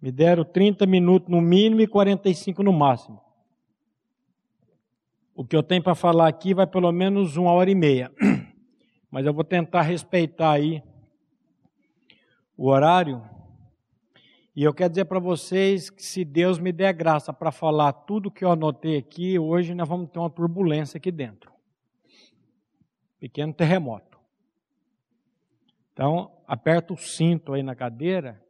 Me 0.00 0.12
deram 0.12 0.44
30 0.44 0.86
minutos 0.86 1.28
no 1.28 1.40
mínimo 1.40 1.80
e 1.80 1.86
45 1.86 2.62
no 2.62 2.72
máximo. 2.72 3.20
O 5.34 5.44
que 5.44 5.56
eu 5.56 5.62
tenho 5.62 5.82
para 5.82 5.94
falar 5.94 6.28
aqui 6.28 6.54
vai 6.54 6.66
pelo 6.66 6.90
menos 6.92 7.36
uma 7.36 7.52
hora 7.52 7.70
e 7.70 7.74
meia. 7.74 8.12
Mas 9.10 9.26
eu 9.26 9.32
vou 9.32 9.44
tentar 9.44 9.82
respeitar 9.82 10.52
aí 10.52 10.82
o 12.56 12.68
horário. 12.68 13.22
E 14.54 14.64
eu 14.64 14.74
quero 14.74 14.90
dizer 14.90 15.04
para 15.04 15.20
vocês 15.20 15.90
que 15.90 16.02
se 16.02 16.24
Deus 16.24 16.58
me 16.58 16.72
der 16.72 16.92
graça 16.92 17.32
para 17.32 17.52
falar 17.52 17.92
tudo 17.92 18.30
que 18.30 18.44
eu 18.44 18.50
anotei 18.50 18.96
aqui, 18.96 19.38
hoje 19.38 19.74
nós 19.74 19.88
vamos 19.88 20.10
ter 20.10 20.18
uma 20.18 20.28
turbulência 20.30 20.98
aqui 20.98 21.12
dentro. 21.12 21.52
Pequeno 23.20 23.52
terremoto. 23.52 24.18
Então, 25.92 26.32
aperta 26.46 26.92
o 26.92 26.96
cinto 26.96 27.52
aí 27.52 27.62
na 27.62 27.74
cadeira, 27.74 28.44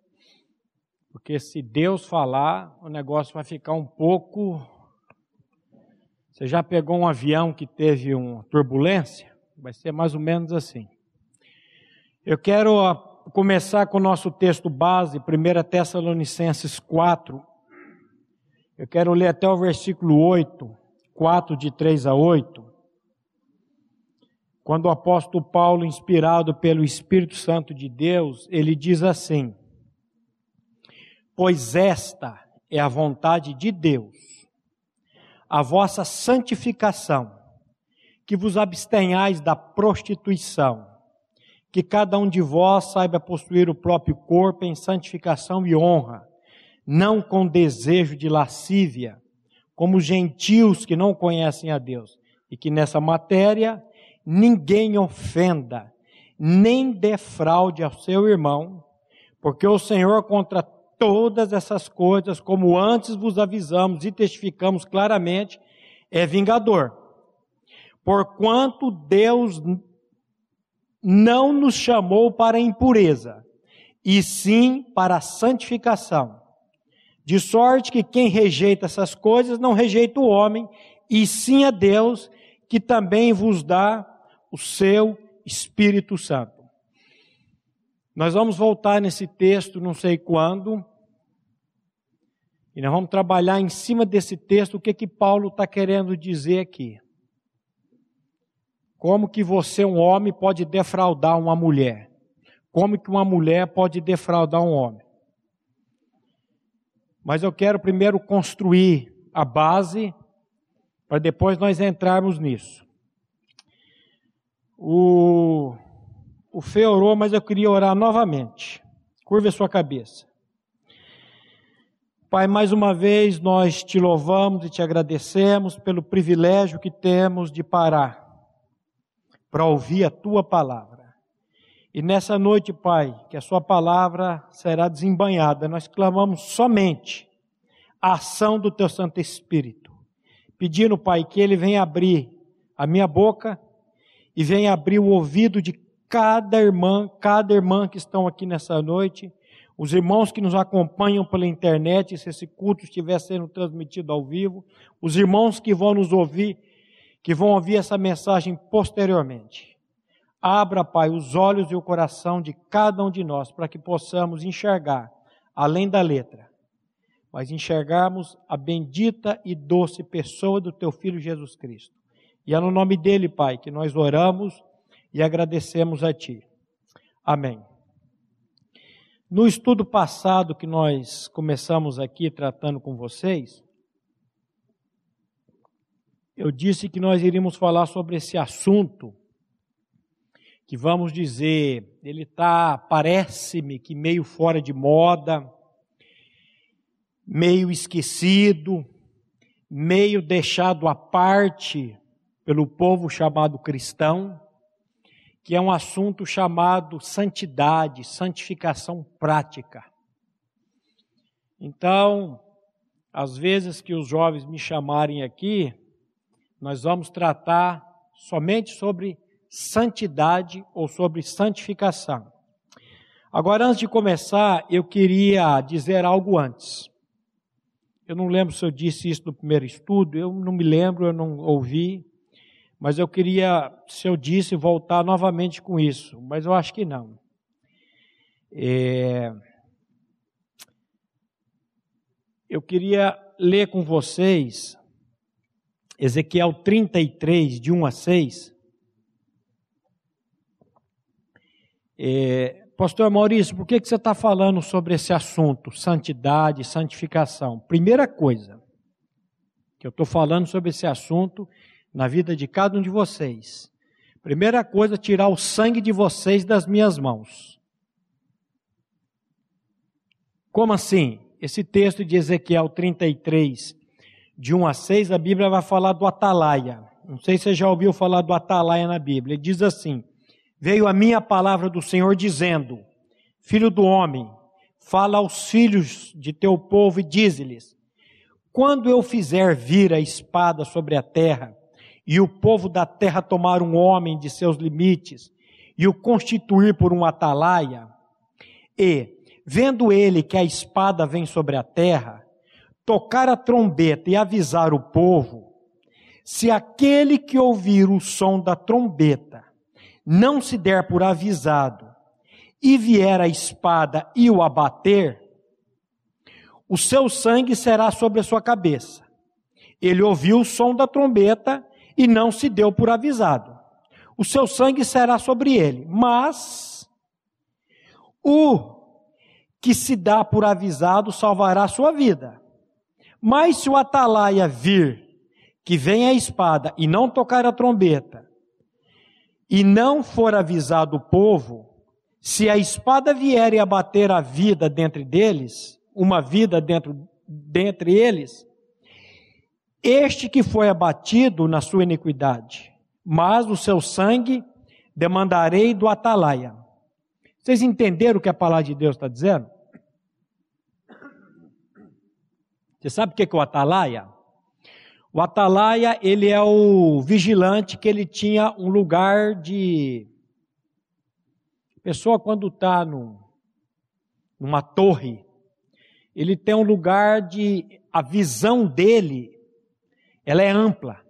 porque 1.10 1.38
se 1.38 1.62
Deus 1.62 2.04
falar, 2.04 2.76
o 2.82 2.88
negócio 2.88 3.34
vai 3.34 3.44
ficar 3.44 3.72
um 3.72 3.84
pouco. 3.84 4.60
Você 6.30 6.46
já 6.46 6.62
pegou 6.62 6.98
um 6.98 7.08
avião 7.08 7.52
que 7.52 7.66
teve 7.66 8.14
uma 8.14 8.44
turbulência? 8.44 9.34
Vai 9.56 9.72
ser 9.72 9.90
mais 9.90 10.14
ou 10.14 10.20
menos 10.20 10.52
assim. 10.52 10.88
Eu 12.24 12.36
quero 12.36 12.94
começar 13.32 13.86
com 13.86 13.96
o 13.96 14.02
nosso 14.02 14.30
texto 14.30 14.68
base, 14.68 15.18
1 15.18 15.22
Tessalonicenses 15.68 16.78
4. 16.78 17.42
Eu 18.76 18.86
quero 18.86 19.12
ler 19.12 19.28
até 19.28 19.48
o 19.48 19.56
versículo 19.56 20.20
8, 20.20 20.70
4 21.14 21.56
de 21.56 21.70
3 21.70 22.06
a 22.06 22.14
8. 22.14 22.64
Quando 24.62 24.84
o 24.84 24.90
apóstolo 24.90 25.42
Paulo, 25.42 25.84
inspirado 25.86 26.54
pelo 26.54 26.84
Espírito 26.84 27.34
Santo 27.34 27.72
de 27.72 27.88
Deus, 27.88 28.46
ele 28.50 28.76
diz 28.76 29.02
assim: 29.02 29.54
Pois 31.38 31.76
esta 31.76 32.36
é 32.68 32.80
a 32.80 32.88
vontade 32.88 33.54
de 33.54 33.70
Deus, 33.70 34.48
a 35.48 35.62
vossa 35.62 36.04
santificação, 36.04 37.30
que 38.26 38.36
vos 38.36 38.56
abstenhais 38.56 39.40
da 39.40 39.54
prostituição 39.54 40.84
que 41.70 41.80
cada 41.80 42.18
um 42.18 42.28
de 42.28 42.40
vós 42.40 42.86
saiba 42.86 43.20
possuir 43.20 43.70
o 43.70 43.74
próprio 43.74 44.16
corpo 44.16 44.64
em 44.64 44.74
santificação 44.74 45.64
e 45.64 45.76
honra, 45.76 46.28
não 46.84 47.22
com 47.22 47.46
desejo 47.46 48.16
de 48.16 48.28
lascívia, 48.28 49.22
como 49.76 50.00
gentios 50.00 50.84
que 50.84 50.96
não 50.96 51.14
conhecem 51.14 51.70
a 51.70 51.78
Deus, 51.78 52.18
e 52.50 52.56
que 52.56 52.68
nessa 52.68 53.00
matéria 53.00 53.80
ninguém 54.26 54.98
ofenda, 54.98 55.94
nem 56.36 56.90
defraude 56.90 57.84
ao 57.84 57.92
seu 57.92 58.28
irmão, 58.28 58.82
porque 59.40 59.68
o 59.68 59.78
Senhor 59.78 60.24
contra 60.24 60.64
todas 60.98 61.52
essas 61.52 61.88
coisas, 61.88 62.40
como 62.40 62.78
antes 62.78 63.14
vos 63.14 63.38
avisamos 63.38 64.04
e 64.04 64.12
testificamos 64.12 64.84
claramente, 64.84 65.60
é 66.10 66.26
vingador. 66.26 66.96
Porquanto 68.04 68.90
Deus 68.90 69.62
não 71.02 71.52
nos 71.52 71.74
chamou 71.74 72.32
para 72.32 72.58
impureza, 72.58 73.44
e 74.04 74.22
sim 74.22 74.82
para 74.94 75.20
santificação. 75.20 76.40
De 77.24 77.38
sorte 77.38 77.92
que 77.92 78.02
quem 78.02 78.28
rejeita 78.28 78.86
essas 78.86 79.14
coisas 79.14 79.58
não 79.58 79.74
rejeita 79.74 80.18
o 80.18 80.26
homem, 80.26 80.68
e 81.10 81.26
sim 81.26 81.64
a 81.64 81.70
Deus, 81.70 82.30
que 82.68 82.80
também 82.80 83.32
vos 83.32 83.62
dá 83.62 84.06
o 84.50 84.58
seu 84.58 85.18
Espírito 85.44 86.16
Santo. 86.16 86.57
Nós 88.18 88.34
vamos 88.34 88.56
voltar 88.56 89.00
nesse 89.00 89.28
texto, 89.28 89.80
não 89.80 89.94
sei 89.94 90.18
quando, 90.18 90.84
e 92.74 92.82
nós 92.82 92.90
vamos 92.90 93.08
trabalhar 93.08 93.60
em 93.60 93.68
cima 93.68 94.04
desse 94.04 94.36
texto 94.36 94.74
o 94.74 94.80
que 94.80 94.92
que 94.92 95.06
Paulo 95.06 95.46
está 95.46 95.68
querendo 95.68 96.16
dizer 96.16 96.58
aqui. 96.58 97.00
Como 98.98 99.28
que 99.28 99.44
você, 99.44 99.84
um 99.84 99.96
homem, 99.96 100.32
pode 100.32 100.64
defraudar 100.64 101.38
uma 101.38 101.54
mulher? 101.54 102.10
Como 102.72 102.98
que 102.98 103.08
uma 103.08 103.24
mulher 103.24 103.68
pode 103.68 104.00
defraudar 104.00 104.62
um 104.62 104.72
homem? 104.72 105.06
Mas 107.22 107.44
eu 107.44 107.52
quero 107.52 107.78
primeiro 107.78 108.18
construir 108.18 109.14
a 109.32 109.44
base 109.44 110.12
para 111.06 111.20
depois 111.20 111.56
nós 111.56 111.78
entrarmos 111.78 112.36
nisso. 112.40 112.84
O, 114.76 115.76
o 116.58 116.60
Fê 116.60 116.84
orou, 116.84 117.14
mas 117.14 117.32
eu 117.32 117.40
queria 117.40 117.70
orar 117.70 117.94
novamente. 117.94 118.82
Curva 119.24 119.48
a 119.48 119.52
sua 119.52 119.68
cabeça. 119.68 120.26
Pai, 122.28 122.48
mais 122.48 122.72
uma 122.72 122.92
vez 122.92 123.38
nós 123.38 123.84
te 123.84 124.00
louvamos 124.00 124.64
e 124.64 124.68
te 124.68 124.82
agradecemos 124.82 125.78
pelo 125.78 126.02
privilégio 126.02 126.80
que 126.80 126.90
temos 126.90 127.52
de 127.52 127.62
parar 127.62 128.28
para 129.48 129.64
ouvir 129.66 130.02
a 130.02 130.10
tua 130.10 130.42
palavra. 130.42 131.14
E 131.94 132.02
nessa 132.02 132.36
noite, 132.36 132.72
Pai, 132.72 133.14
que 133.30 133.36
a 133.36 133.40
sua 133.40 133.60
palavra 133.60 134.42
será 134.50 134.88
desembanhada, 134.88 135.68
nós 135.68 135.86
clamamos 135.86 136.40
somente 136.40 137.28
a 138.02 138.14
ação 138.14 138.58
do 138.58 138.68
teu 138.68 138.88
Santo 138.88 139.20
Espírito, 139.20 139.92
pedindo, 140.58 140.98
Pai, 140.98 141.22
que 141.22 141.40
ele 141.40 141.56
venha 141.56 141.82
abrir 141.82 142.28
a 142.76 142.84
minha 142.84 143.06
boca 143.06 143.56
e 144.34 144.42
venha 144.42 144.72
abrir 144.72 144.98
o 144.98 145.06
ouvido 145.06 145.62
de 145.62 145.86
cada 146.08 146.60
irmã, 146.60 147.10
cada 147.20 147.54
irmã 147.54 147.86
que 147.86 147.98
estão 147.98 148.26
aqui 148.26 148.46
nessa 148.46 148.80
noite, 148.80 149.32
os 149.76 149.92
irmãos 149.92 150.32
que 150.32 150.40
nos 150.40 150.54
acompanham 150.54 151.24
pela 151.24 151.46
internet, 151.46 152.16
se 152.18 152.28
esse 152.28 152.46
culto 152.46 152.84
estiver 152.84 153.18
sendo 153.18 153.46
transmitido 153.46 154.12
ao 154.12 154.24
vivo, 154.24 154.64
os 155.00 155.16
irmãos 155.16 155.60
que 155.60 155.74
vão 155.74 155.94
nos 155.94 156.12
ouvir 156.12 156.58
que 157.22 157.34
vão 157.34 157.48
ouvir 157.50 157.76
essa 157.76 157.98
mensagem 157.98 158.56
posteriormente. 158.70 159.76
Abra, 160.40 160.84
Pai, 160.84 161.10
os 161.10 161.34
olhos 161.34 161.70
e 161.70 161.76
o 161.76 161.82
coração 161.82 162.40
de 162.40 162.54
cada 162.70 163.04
um 163.04 163.10
de 163.10 163.24
nós 163.24 163.50
para 163.50 163.68
que 163.68 163.78
possamos 163.78 164.44
enxergar, 164.44 165.12
além 165.54 165.88
da 165.88 166.00
letra, 166.00 166.48
mas 167.32 167.50
enxergarmos 167.50 168.38
a 168.48 168.56
bendita 168.56 169.40
e 169.44 169.54
doce 169.54 170.02
pessoa 170.02 170.60
do 170.60 170.72
Teu 170.72 170.92
Filho 170.92 171.20
Jesus 171.20 171.56
Cristo. 171.56 171.94
E 172.46 172.54
é 172.54 172.60
no 172.60 172.70
nome 172.70 172.96
dele, 172.96 173.28
Pai, 173.28 173.58
que 173.58 173.70
nós 173.70 173.94
oramos 173.94 174.62
e 175.18 175.22
agradecemos 175.22 176.04
a 176.04 176.14
Ti. 176.14 176.44
Amém. 177.24 177.60
No 179.28 179.48
estudo 179.48 179.84
passado 179.84 180.54
que 180.54 180.64
nós 180.64 181.26
começamos 181.26 181.98
aqui 181.98 182.30
tratando 182.30 182.78
com 182.78 182.96
vocês, 182.96 183.64
eu 186.36 186.52
disse 186.52 186.88
que 186.88 187.00
nós 187.00 187.20
iríamos 187.20 187.56
falar 187.56 187.86
sobre 187.86 188.14
esse 188.14 188.38
assunto, 188.38 189.12
que 190.68 190.76
vamos 190.76 191.12
dizer, 191.12 191.98
ele 192.04 192.22
está, 192.22 192.78
parece-me 192.78 193.80
que 193.80 193.96
meio 193.96 194.22
fora 194.22 194.62
de 194.62 194.72
moda, 194.72 195.52
meio 197.26 197.72
esquecido, 197.72 198.86
meio 199.68 200.22
deixado 200.22 200.86
à 200.86 200.94
parte 200.94 201.98
pelo 202.44 202.68
povo 202.68 203.10
chamado 203.10 203.58
cristão, 203.58 204.40
que 205.48 205.56
é 205.56 205.60
um 205.62 205.70
assunto 205.70 206.26
chamado 206.26 207.00
santidade, 207.00 208.04
santificação 208.04 209.02
prática. 209.18 209.82
Então, 211.58 212.38
às 213.10 213.38
vezes 213.38 213.80
que 213.80 213.94
os 213.94 214.06
jovens 214.06 214.44
me 214.44 214.58
chamarem 214.58 215.22
aqui, 215.22 215.72
nós 216.60 216.82
vamos 216.82 217.08
tratar 217.08 217.82
somente 218.12 218.72
sobre 218.74 219.16
santidade 219.48 220.62
ou 220.74 220.86
sobre 220.86 221.22
santificação. 221.22 222.30
Agora, 223.32 223.68
antes 223.68 223.78
de 223.78 223.88
começar, 223.88 224.66
eu 224.68 224.84
queria 224.84 225.62
dizer 225.62 226.04
algo 226.04 226.36
antes. 226.36 226.90
Eu 228.06 228.14
não 228.14 228.28
lembro 228.28 228.52
se 228.52 228.66
eu 228.66 228.70
disse 228.70 229.08
isso 229.08 229.22
no 229.24 229.32
primeiro 229.32 229.64
estudo, 229.64 230.18
eu 230.18 230.30
não 230.30 230.52
me 230.52 230.62
lembro, 230.62 231.06
eu 231.06 231.12
não 231.14 231.38
ouvi, 231.38 232.04
mas 232.78 232.98
eu 232.98 233.08
queria, 233.08 233.72
se 233.88 234.06
eu 234.06 234.16
disse, 234.16 234.54
voltar 234.54 235.04
novamente 235.04 235.60
com 235.60 235.80
isso, 235.80 236.20
mas 236.20 236.46
eu 236.46 236.54
acho 236.54 236.72
que 236.72 236.84
não. 236.84 237.18
É... 238.52 239.34
Eu 242.48 242.62
queria 242.62 243.18
ler 243.38 243.68
com 243.68 243.82
vocês 243.82 244.78
Ezequiel 245.98 246.54
33, 246.54 247.60
de 247.60 247.72
1 247.72 247.84
a 247.84 247.90
6. 247.90 248.54
É, 251.98 252.68
Pastor 252.76 253.10
Maurício, 253.10 253.56
por 253.56 253.66
que, 253.66 253.80
que 253.80 253.88
você 253.88 253.96
está 253.96 254.14
falando 254.14 254.62
sobre 254.62 254.94
esse 254.94 255.12
assunto, 255.12 255.72
santidade, 255.72 256.62
santificação? 256.62 257.58
Primeira 257.58 258.06
coisa, 258.06 258.62
que 259.76 259.86
eu 259.86 259.90
estou 259.90 260.06
falando 260.06 260.46
sobre 260.46 260.70
esse 260.70 260.86
assunto 260.86 261.48
na 261.92 262.08
vida 262.08 262.34
de 262.34 262.46
cada 262.46 262.78
um 262.78 262.82
de 262.82 262.90
vocês. 262.90 263.70
Primeira 264.22 264.62
coisa, 264.64 264.96
tirar 264.96 265.28
o 265.28 265.36
sangue 265.36 265.80
de 265.80 265.92
vocês 265.92 266.44
das 266.44 266.66
minhas 266.66 266.98
mãos. 266.98 267.58
Como 270.50 270.72
assim? 270.72 271.20
esse 271.40 271.62
texto 271.62 272.04
de 272.04 272.16
Ezequiel 272.16 272.68
33, 272.68 273.76
de 274.36 274.54
1 274.54 274.66
a 274.66 274.74
6, 274.74 275.12
a 275.12 275.18
Bíblia 275.18 275.48
vai 275.48 275.62
falar 275.62 275.92
do 275.92 276.06
atalaia. 276.06 276.82
Não 277.08 277.18
sei 277.18 277.38
se 277.38 277.44
você 277.44 277.54
já 277.54 277.68
ouviu 277.68 277.92
falar 277.92 278.22
do 278.22 278.32
atalaia 278.32 278.86
na 278.86 278.98
Bíblia. 278.98 279.34
Ele 279.34 279.42
diz 279.42 279.62
assim: 279.62 280.04
Veio 280.60 280.86
a 280.86 280.92
minha 280.92 281.20
palavra 281.20 281.70
do 281.70 281.80
Senhor 281.80 282.14
dizendo: 282.14 282.80
Filho 283.40 283.70
do 283.70 283.82
homem, 283.82 284.28
fala 284.78 285.18
aos 285.18 285.48
filhos 285.48 286.12
de 286.14 286.32
teu 286.32 286.58
povo 286.58 287.00
e 287.00 287.04
diz-lhes: 287.04 287.76
Quando 288.52 288.90
eu 288.90 289.02
fizer 289.02 289.54
vir 289.54 289.92
a 289.92 290.00
espada 290.00 290.64
sobre 290.64 290.96
a 290.96 291.02
terra, 291.02 291.56
e 292.08 292.18
o 292.18 292.26
povo 292.26 292.70
da 292.70 292.86
terra 292.86 293.20
tomar 293.20 293.60
um 293.60 293.76
homem 293.76 294.18
de 294.18 294.30
seus 294.30 294.56
limites, 294.56 295.30
e 295.76 295.86
o 295.86 295.92
constituir 295.92 296.72
por 296.72 296.90
um 296.90 297.04
atalaia, 297.04 297.86
e, 298.78 299.14
vendo 299.44 299.92
ele 299.92 300.22
que 300.22 300.38
a 300.38 300.42
espada 300.42 301.04
vem 301.04 301.26
sobre 301.26 301.54
a 301.54 301.62
terra, 301.62 302.26
tocar 302.86 303.28
a 303.28 303.36
trombeta 303.36 304.08
e 304.08 304.16
avisar 304.16 304.72
o 304.72 304.80
povo, 304.80 305.52
se 306.24 306.50
aquele 306.50 307.18
que 307.18 307.38
ouvir 307.38 307.90
o 307.90 308.00
som 308.00 308.40
da 308.40 308.56
trombeta 308.56 309.44
não 310.04 310.40
se 310.40 310.56
der 310.56 310.88
por 310.88 311.02
avisado 311.02 311.86
e 312.62 312.78
vier 312.78 313.20
a 313.20 313.28
espada 313.28 314.10
e 314.16 314.30
o 314.30 314.42
abater, 314.42 315.20
o 316.66 316.78
seu 316.78 317.10
sangue 317.10 317.54
será 317.54 317.90
sobre 317.90 318.20
a 318.20 318.22
sua 318.22 318.40
cabeça. 318.40 319.02
Ele 319.80 320.02
ouviu 320.02 320.40
o 320.40 320.44
som 320.44 320.74
da 320.74 320.86
trombeta 320.86 321.67
e 321.98 322.06
não 322.06 322.30
se 322.30 322.48
deu 322.48 322.70
por 322.70 322.88
avisado. 322.88 323.58
O 324.16 324.24
seu 324.24 324.46
sangue 324.46 324.84
será 324.84 325.18
sobre 325.18 325.56
ele, 325.56 325.84
mas 325.90 326.88
o 328.22 328.76
que 329.60 329.74
se 329.74 329.96
dá 329.96 330.24
por 330.24 330.44
avisado 330.44 331.10
salvará 331.10 331.64
a 331.64 331.68
sua 331.68 331.90
vida. 331.90 332.40
Mas 333.20 333.56
se 333.56 333.68
o 333.68 333.76
atalaia 333.76 334.46
vir, 334.46 335.06
que 335.64 335.76
vem 335.76 336.06
a 336.06 336.12
espada, 336.12 336.72
e 336.78 336.86
não 336.86 337.10
tocar 337.10 337.44
a 337.44 337.52
trombeta, 337.52 338.28
e 339.50 339.64
não 339.64 340.02
for 340.02 340.34
avisado 340.34 340.96
o 340.96 341.00
povo, 341.00 341.68
se 342.20 342.48
a 342.48 342.56
espada 342.56 343.12
vier 343.12 343.54
e 343.54 343.58
abater 343.58 344.10
a 344.12 344.20
vida 344.20 344.68
dentre 344.68 345.04
deles, 345.04 345.80
uma 345.94 346.20
vida 346.20 346.60
dentro 346.60 347.08
dentre 347.26 347.92
eles, 347.94 348.47
este 349.82 350.28
que 350.28 350.42
foi 350.42 350.68
abatido 350.68 351.46
na 351.46 351.60
sua 351.60 351.82
iniquidade, 351.82 352.72
mas 353.04 353.46
o 353.46 353.56
seu 353.56 353.80
sangue 353.80 354.44
demandarei 354.94 355.72
do 355.72 355.88
atalaia. 355.88 356.54
Vocês 357.38 357.62
entenderam 357.62 358.18
o 358.18 358.20
que 358.20 358.28
a 358.28 358.34
palavra 358.34 358.64
de 358.64 358.74
Deus 358.74 358.96
está 358.96 359.08
dizendo? 359.08 359.48
Você 362.80 362.90
sabe 362.90 363.12
o 363.12 363.16
que 363.16 363.22
é 363.22 363.36
o 363.36 363.40
atalaia? 363.40 364.06
O 365.12 365.20
atalaia, 365.20 365.98
ele 366.02 366.28
é 366.28 366.40
o 366.40 367.00
vigilante 367.00 367.78
que 367.78 367.88
ele 367.88 368.04
tinha 368.04 368.54
um 368.58 368.68
lugar 368.68 369.34
de. 369.34 370.06
Pessoa, 371.82 372.20
quando 372.20 372.48
está 372.48 372.84
numa 372.84 374.60
torre, 374.60 375.24
ele 376.14 376.36
tem 376.36 376.54
um 376.54 376.62
lugar 376.62 377.22
de. 377.22 377.80
A 377.90 378.02
visão 378.02 378.66
dele, 378.66 379.37
ela 380.28 380.42
é 380.42 380.50
ampla. 380.50 381.00